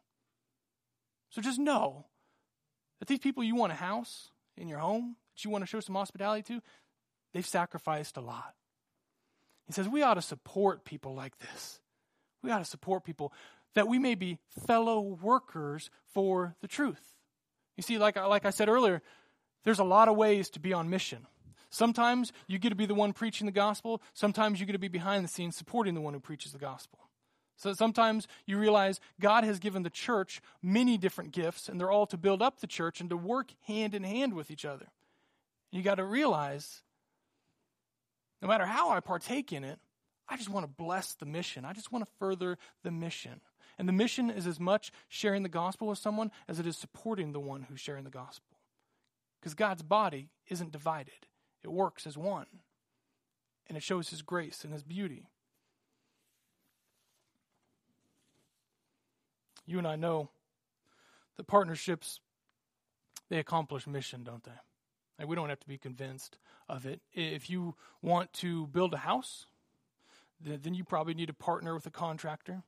So 1.30 1.42
just 1.42 1.60
know 1.60 2.06
that 3.00 3.08
these 3.08 3.20
people 3.20 3.44
you 3.44 3.56
want 3.56 3.74
a 3.74 3.76
house 3.76 4.32
in 4.58 4.68
your 4.68 4.80
home, 4.80 5.16
that 5.36 5.44
you 5.44 5.50
want 5.50 5.64
to 5.64 5.68
show 5.68 5.80
some 5.80 5.96
hospitality 5.96 6.54
to, 6.54 6.62
they've 7.34 7.46
sacrificed 7.46 8.18
a 8.18 8.22
lot. 8.22 8.56
He 9.68 9.74
says 9.74 9.88
we 9.88 10.02
ought 10.02 10.16
to 10.16 10.22
support 10.22 10.86
people 10.86 11.14
like 11.14 11.38
this. 11.40 11.80
We 12.42 12.52
ought 12.52 12.60
to 12.60 12.66
support 12.66 13.04
people 13.04 13.34
that 13.76 13.88
we 13.88 14.00
may 14.00 14.16
be 14.16 14.40
fellow 14.66 15.00
workers 15.00 15.90
for 16.14 16.56
the 16.62 16.68
truth. 16.68 17.16
You 17.78 17.84
see, 17.84 17.98
like, 17.98 18.16
like 18.16 18.46
I 18.46 18.50
said 18.50 18.68
earlier, 18.68 19.02
there's 19.64 19.80
a 19.80 19.84
lot 19.84 20.08
of 20.08 20.16
ways 20.16 20.50
to 20.52 20.60
be 20.60 20.74
on 20.74 20.90
mission. 20.90 21.28
Sometimes 21.70 22.34
you 22.48 22.58
get 22.58 22.70
to 22.70 22.76
be 22.76 22.86
the 22.86 22.96
one 22.96 23.14
preaching 23.14 23.46
the 23.46 23.52
gospel. 23.52 24.02
Sometimes 24.14 24.60
you 24.60 24.66
get 24.66 24.74
to 24.74 24.80
be 24.80 24.88
behind 24.88 25.24
the 25.24 25.30
scenes 25.30 25.56
supporting 25.56 25.94
the 25.94 26.02
one 26.02 26.14
who 26.14 26.20
preaches 26.20 26.52
the 26.52 26.58
gospel. 26.58 27.00
So 27.58 27.74
sometimes 27.74 28.28
you 28.46 28.58
realize 28.58 29.00
God 29.20 29.44
has 29.44 29.60
given 29.60 29.84
the 29.84 29.90
church 29.90 30.42
many 30.64 30.98
different 30.98 31.32
gifts, 31.32 31.68
and 31.68 31.80
they're 31.80 31.92
all 31.92 32.08
to 32.08 32.18
build 32.18 32.42
up 32.42 32.60
the 32.60 32.68
church 32.68 33.02
and 33.02 33.10
to 33.10 33.18
work 33.18 33.52
hand 33.68 33.94
in 33.94 34.04
hand 34.04 34.34
with 34.34 34.50
each 34.50 34.64
other. 34.64 34.88
You 35.72 35.84
got 35.84 35.96
to 35.96 36.06
realize 36.06 36.82
no 38.42 38.48
matter 38.48 38.66
how 38.66 38.92
I 38.92 39.02
partake 39.02 39.52
in 39.52 39.64
it, 39.64 39.78
I 40.30 40.38
just 40.38 40.50
want 40.50 40.66
to 40.66 40.72
bless 40.72 41.14
the 41.16 41.26
mission. 41.26 41.66
I 41.66 41.74
just 41.74 41.92
want 41.92 42.06
to 42.06 42.12
further 42.18 42.58
the 42.84 42.92
mission. 42.92 43.42
And 43.78 43.88
the 43.88 43.94
mission 43.94 44.30
is 44.30 44.48
as 44.48 44.60
much 44.60 44.92
sharing 45.08 45.44
the 45.44 45.50
gospel 45.50 45.88
with 45.88 45.98
someone 45.98 46.32
as 46.48 46.60
it 46.60 46.68
is 46.68 46.78
supporting 46.78 47.34
the 47.34 47.40
one 47.40 47.64
who's 47.64 47.80
sharing 47.80 48.04
the 48.06 48.10
gospel. 48.10 48.59
Because 49.40 49.54
God's 49.54 49.84
body 49.84 50.30
isn't 50.48 50.72
divided, 50.72 51.28
it 51.64 51.72
works 51.72 52.06
as 52.06 52.18
one. 52.18 52.48
And 53.68 53.78
it 53.78 53.84
shows 53.84 54.10
His 54.10 54.22
grace 54.22 54.64
and 54.64 54.74
His 54.74 54.84
beauty. 54.84 55.28
You 59.66 59.78
and 59.78 59.88
I 59.88 59.96
know 59.96 60.30
that 61.38 61.46
partnerships, 61.46 62.20
they 63.30 63.38
accomplish 63.38 63.86
mission, 63.86 64.24
don't 64.24 64.44
they? 64.44 64.52
Like 65.20 65.28
we 65.28 65.36
don't 65.36 65.50
have 65.50 65.60
to 65.60 65.68
be 65.68 65.78
convinced 65.78 66.40
of 66.68 66.86
it. 66.86 67.02
If 67.14 67.50
you 67.50 67.76
want 68.02 68.34
to 68.34 68.68
build 68.68 68.94
a 68.94 68.98
house, 68.98 69.46
then 70.42 70.74
you 70.74 70.84
probably 70.84 71.14
need 71.14 71.28
to 71.28 71.34
partner 71.34 71.76
with 71.76 71.86
a 71.86 71.92
contractor 71.92 72.64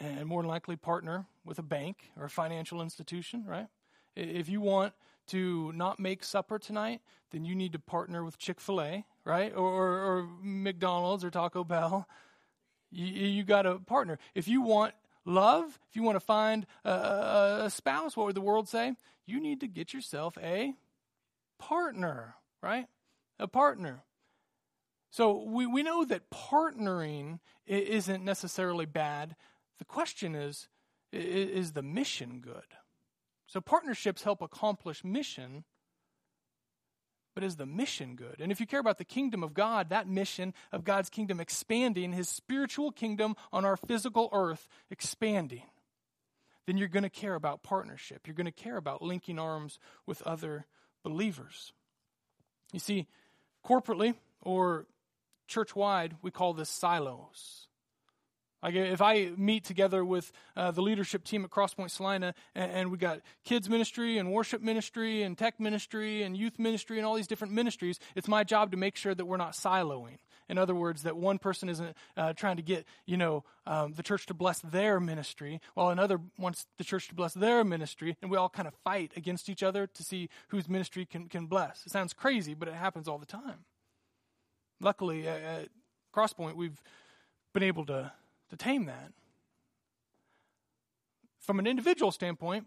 and 0.00 0.26
more 0.26 0.42
likely 0.42 0.76
partner 0.76 1.26
with 1.44 1.58
a 1.58 1.62
bank 1.62 2.10
or 2.16 2.24
a 2.24 2.30
financial 2.30 2.82
institution, 2.82 3.44
right? 3.46 3.68
If 4.16 4.48
you 4.48 4.60
want 4.60 4.92
to 5.28 5.72
not 5.72 5.98
make 5.98 6.24
supper 6.24 6.58
tonight, 6.58 7.00
then 7.30 7.44
you 7.44 7.54
need 7.54 7.72
to 7.72 7.78
partner 7.78 8.24
with 8.24 8.38
Chick 8.38 8.60
fil 8.60 8.80
A, 8.80 9.04
right? 9.24 9.52
Or, 9.54 9.68
or, 9.68 10.18
or, 10.18 10.28
McDonald's 10.42 11.24
or 11.24 11.30
Taco 11.30 11.64
Bell. 11.64 12.08
You, 12.90 13.06
you 13.06 13.42
got 13.44 13.62
to 13.62 13.78
partner. 13.80 14.18
If 14.34 14.46
you 14.48 14.62
want 14.62 14.94
love, 15.24 15.78
if 15.88 15.96
you 15.96 16.02
want 16.02 16.16
to 16.16 16.20
find 16.20 16.66
a, 16.84 17.62
a 17.64 17.70
spouse, 17.70 18.16
what 18.16 18.26
would 18.26 18.36
the 18.36 18.40
world 18.40 18.68
say? 18.68 18.94
You 19.26 19.40
need 19.40 19.60
to 19.60 19.66
get 19.66 19.92
yourself 19.92 20.36
a 20.42 20.74
partner, 21.58 22.34
right? 22.62 22.86
A 23.38 23.48
partner. 23.48 24.04
So 25.10 25.44
we, 25.44 25.66
we 25.66 25.82
know 25.82 26.04
that 26.04 26.30
partnering 26.30 27.38
isn't 27.66 28.24
necessarily 28.24 28.86
bad. 28.86 29.36
The 29.78 29.84
question 29.84 30.34
is 30.34 30.68
is 31.12 31.72
the 31.72 31.82
mission 31.82 32.40
good? 32.40 32.74
So 33.46 33.60
partnerships 33.60 34.22
help 34.22 34.42
accomplish 34.42 35.04
mission, 35.04 35.64
but 37.34 37.44
is 37.44 37.56
the 37.56 37.66
mission 37.66 38.16
good? 38.16 38.36
And 38.40 38.50
if 38.50 38.60
you 38.60 38.66
care 38.66 38.80
about 38.80 38.98
the 38.98 39.04
kingdom 39.04 39.42
of 39.42 39.54
God, 39.54 39.90
that 39.90 40.08
mission 40.08 40.54
of 40.72 40.84
God's 40.84 41.10
kingdom 41.10 41.40
expanding, 41.40 42.12
his 42.12 42.28
spiritual 42.28 42.92
kingdom 42.92 43.34
on 43.52 43.64
our 43.64 43.76
physical 43.76 44.28
earth 44.32 44.68
expanding, 44.90 45.64
then 46.66 46.78
you're 46.78 46.88
going 46.88 47.02
to 47.02 47.10
care 47.10 47.34
about 47.34 47.62
partnership. 47.62 48.26
You're 48.26 48.34
going 48.34 48.46
to 48.46 48.52
care 48.52 48.76
about 48.76 49.02
linking 49.02 49.38
arms 49.38 49.78
with 50.06 50.22
other 50.22 50.66
believers. 51.02 51.72
You 52.72 52.78
see, 52.78 53.06
corporately 53.64 54.14
or 54.40 54.86
church 55.46 55.76
wide, 55.76 56.16
we 56.22 56.30
call 56.30 56.54
this 56.54 56.70
silos. 56.70 57.68
Like 58.64 58.76
if 58.76 59.02
I 59.02 59.30
meet 59.36 59.62
together 59.64 60.06
with 60.06 60.32
uh, 60.56 60.70
the 60.70 60.80
leadership 60.80 61.22
team 61.22 61.44
at 61.44 61.50
Crosspoint 61.50 61.90
Salina, 61.90 62.34
and, 62.54 62.72
and, 62.72 62.90
we 62.90 62.96
got 62.96 63.20
kids 63.44 63.68
ministry 63.68 64.16
and 64.16 64.32
worship 64.32 64.62
ministry 64.62 65.22
and 65.22 65.36
tech 65.36 65.60
ministry 65.60 66.22
and 66.22 66.34
youth 66.34 66.58
ministry 66.58 66.96
and 66.96 67.04
all 67.04 67.14
these 67.14 67.26
different 67.26 67.52
ministries, 67.52 68.00
it's 68.14 68.26
my 68.26 68.42
job 68.42 68.70
to 68.70 68.78
make 68.78 68.96
sure 68.96 69.14
that 69.14 69.26
we're 69.26 69.36
not 69.36 69.52
siloing. 69.52 70.16
In 70.48 70.56
other 70.56 70.74
words, 70.74 71.02
that 71.02 71.14
one 71.14 71.38
person 71.38 71.68
isn't 71.68 71.94
uh, 72.16 72.32
trying 72.32 72.56
to 72.56 72.62
get 72.62 72.86
you 73.04 73.18
know 73.18 73.44
um, 73.66 73.92
the 73.92 74.02
church 74.02 74.24
to 74.26 74.34
bless 74.34 74.60
their 74.60 74.98
ministry, 74.98 75.60
while 75.74 75.90
another 75.90 76.18
wants 76.38 76.66
the 76.78 76.84
church 76.84 77.08
to 77.08 77.14
bless 77.14 77.34
their 77.34 77.64
ministry, 77.64 78.16
and 78.22 78.30
we 78.30 78.38
all 78.38 78.48
kind 78.48 78.66
of 78.66 78.72
fight 78.82 79.12
against 79.14 79.50
each 79.50 79.62
other 79.62 79.86
to 79.86 80.02
see 80.02 80.30
whose 80.48 80.70
ministry 80.70 81.04
can 81.04 81.28
can 81.28 81.44
bless. 81.46 81.84
It 81.84 81.92
sounds 81.92 82.14
crazy, 82.14 82.54
but 82.54 82.68
it 82.68 82.74
happens 82.74 83.08
all 83.08 83.18
the 83.18 83.26
time. 83.26 83.66
Luckily, 84.80 85.28
at 85.28 85.68
Crosspoint, 86.14 86.56
we've 86.56 86.80
been 87.52 87.62
able 87.62 87.84
to 87.86 88.10
to 88.56 88.64
tame 88.64 88.86
that. 88.86 89.12
From 91.40 91.58
an 91.58 91.66
individual 91.66 92.10
standpoint, 92.10 92.66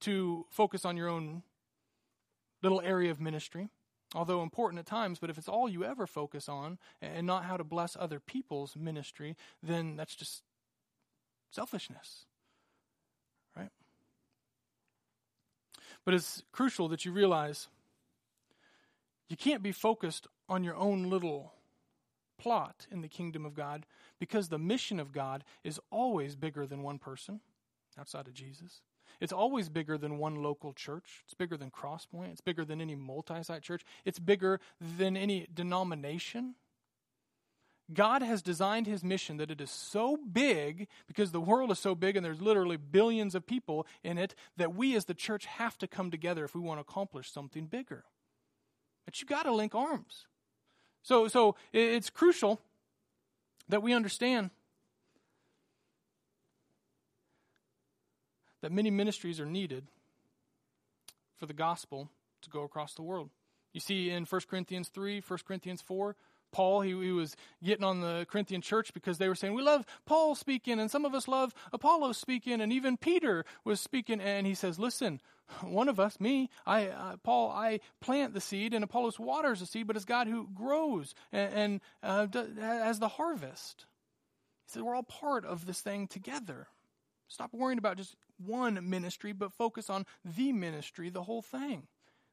to 0.00 0.46
focus 0.50 0.84
on 0.84 0.96
your 0.96 1.08
own 1.08 1.42
little 2.62 2.80
area 2.80 3.10
of 3.10 3.20
ministry, 3.20 3.68
although 4.14 4.42
important 4.42 4.78
at 4.78 4.86
times, 4.86 5.18
but 5.18 5.30
if 5.30 5.38
it's 5.38 5.48
all 5.48 5.68
you 5.68 5.84
ever 5.84 6.06
focus 6.06 6.48
on 6.48 6.78
and 7.02 7.26
not 7.26 7.44
how 7.44 7.56
to 7.56 7.64
bless 7.64 7.96
other 7.98 8.20
people's 8.20 8.76
ministry, 8.76 9.36
then 9.62 9.96
that's 9.96 10.14
just 10.14 10.42
selfishness. 11.50 12.26
Right? 13.56 13.70
But 16.04 16.14
it's 16.14 16.42
crucial 16.52 16.88
that 16.88 17.04
you 17.04 17.12
realize 17.12 17.68
you 19.28 19.36
can't 19.36 19.62
be 19.62 19.72
focused 19.72 20.26
on 20.48 20.64
your 20.64 20.76
own 20.76 21.10
little 21.10 21.52
plot 22.40 22.86
in 22.90 23.02
the 23.02 23.08
kingdom 23.08 23.44
of 23.44 23.54
God 23.54 23.84
because 24.18 24.48
the 24.48 24.58
mission 24.58 24.98
of 24.98 25.12
God 25.12 25.44
is 25.62 25.78
always 25.90 26.36
bigger 26.36 26.66
than 26.66 26.82
one 26.82 26.98
person 26.98 27.40
outside 27.98 28.26
of 28.26 28.34
Jesus. 28.34 28.80
It's 29.20 29.32
always 29.32 29.68
bigger 29.68 29.98
than 29.98 30.18
one 30.18 30.36
local 30.36 30.72
church. 30.72 31.22
It's 31.24 31.34
bigger 31.34 31.56
than 31.56 31.70
Crosspoint. 31.70 32.32
It's 32.32 32.40
bigger 32.40 32.64
than 32.64 32.80
any 32.80 32.94
multi 32.94 33.42
site 33.42 33.62
church. 33.62 33.82
It's 34.04 34.18
bigger 34.18 34.60
than 34.80 35.16
any 35.16 35.46
denomination. 35.52 36.54
God 37.92 38.22
has 38.22 38.40
designed 38.40 38.86
his 38.86 39.02
mission 39.02 39.36
that 39.38 39.50
it 39.50 39.60
is 39.60 39.70
so 39.70 40.16
big 40.16 40.86
because 41.08 41.32
the 41.32 41.40
world 41.40 41.72
is 41.72 41.78
so 41.78 41.94
big 41.94 42.16
and 42.16 42.24
there's 42.24 42.40
literally 42.40 42.76
billions 42.76 43.34
of 43.34 43.46
people 43.46 43.86
in 44.04 44.16
it 44.16 44.34
that 44.56 44.74
we 44.74 44.94
as 44.94 45.06
the 45.06 45.14
church 45.14 45.46
have 45.46 45.76
to 45.78 45.88
come 45.88 46.10
together 46.10 46.44
if 46.44 46.54
we 46.54 46.60
want 46.60 46.78
to 46.78 46.82
accomplish 46.82 47.30
something 47.30 47.66
bigger. 47.66 48.04
But 49.04 49.20
you 49.20 49.26
got 49.26 49.42
to 49.42 49.52
link 49.52 49.74
arms. 49.74 50.26
So, 51.02 51.28
so 51.28 51.56
it's 51.72 52.10
crucial 52.10 52.60
that 53.68 53.82
we 53.82 53.92
understand 53.92 54.50
that 58.60 58.72
many 58.72 58.90
ministries 58.90 59.40
are 59.40 59.46
needed 59.46 59.86
for 61.36 61.46
the 61.46 61.54
gospel 61.54 62.10
to 62.42 62.50
go 62.50 62.62
across 62.62 62.94
the 62.94 63.02
world. 63.02 63.30
You 63.72 63.80
see 63.80 64.10
in 64.10 64.24
1 64.24 64.40
Corinthians 64.48 64.88
3, 64.88 65.22
1 65.26 65.38
Corinthians 65.46 65.82
4, 65.82 66.16
Paul, 66.52 66.80
he, 66.80 66.90
he 66.90 67.12
was 67.12 67.36
getting 67.62 67.84
on 67.84 68.00
the 68.00 68.26
Corinthian 68.30 68.60
church 68.60 68.92
because 68.92 69.18
they 69.18 69.28
were 69.28 69.34
saying, 69.34 69.54
We 69.54 69.62
love 69.62 69.84
Paul 70.06 70.34
speaking, 70.34 70.78
and 70.80 70.90
some 70.90 71.04
of 71.04 71.14
us 71.14 71.28
love 71.28 71.54
Apollos 71.72 72.18
speaking, 72.18 72.60
and 72.60 72.72
even 72.72 72.96
Peter 72.96 73.44
was 73.64 73.80
speaking. 73.80 74.20
And 74.20 74.46
he 74.46 74.54
says, 74.54 74.78
Listen, 74.78 75.20
one 75.62 75.88
of 75.88 75.98
us, 75.98 76.20
me, 76.20 76.50
I, 76.66 76.88
uh, 76.88 77.16
Paul, 77.22 77.50
I 77.50 77.80
plant 78.00 78.34
the 78.34 78.40
seed, 78.40 78.74
and 78.74 78.84
Apollos 78.84 79.18
waters 79.18 79.60
the 79.60 79.66
seed, 79.66 79.86
but 79.86 79.96
it's 79.96 80.04
God 80.04 80.26
who 80.26 80.48
grows 80.54 81.14
and, 81.32 81.52
and 81.54 81.80
uh, 82.02 82.26
has 82.60 82.98
the 82.98 83.08
harvest. 83.08 83.86
He 84.66 84.72
said, 84.72 84.82
We're 84.82 84.94
all 84.94 85.02
part 85.02 85.44
of 85.44 85.66
this 85.66 85.80
thing 85.80 86.06
together. 86.06 86.68
Stop 87.28 87.52
worrying 87.52 87.78
about 87.78 87.96
just 87.96 88.16
one 88.44 88.90
ministry, 88.90 89.32
but 89.32 89.52
focus 89.52 89.88
on 89.88 90.04
the 90.24 90.52
ministry, 90.52 91.10
the 91.10 91.22
whole 91.22 91.42
thing. 91.42 91.86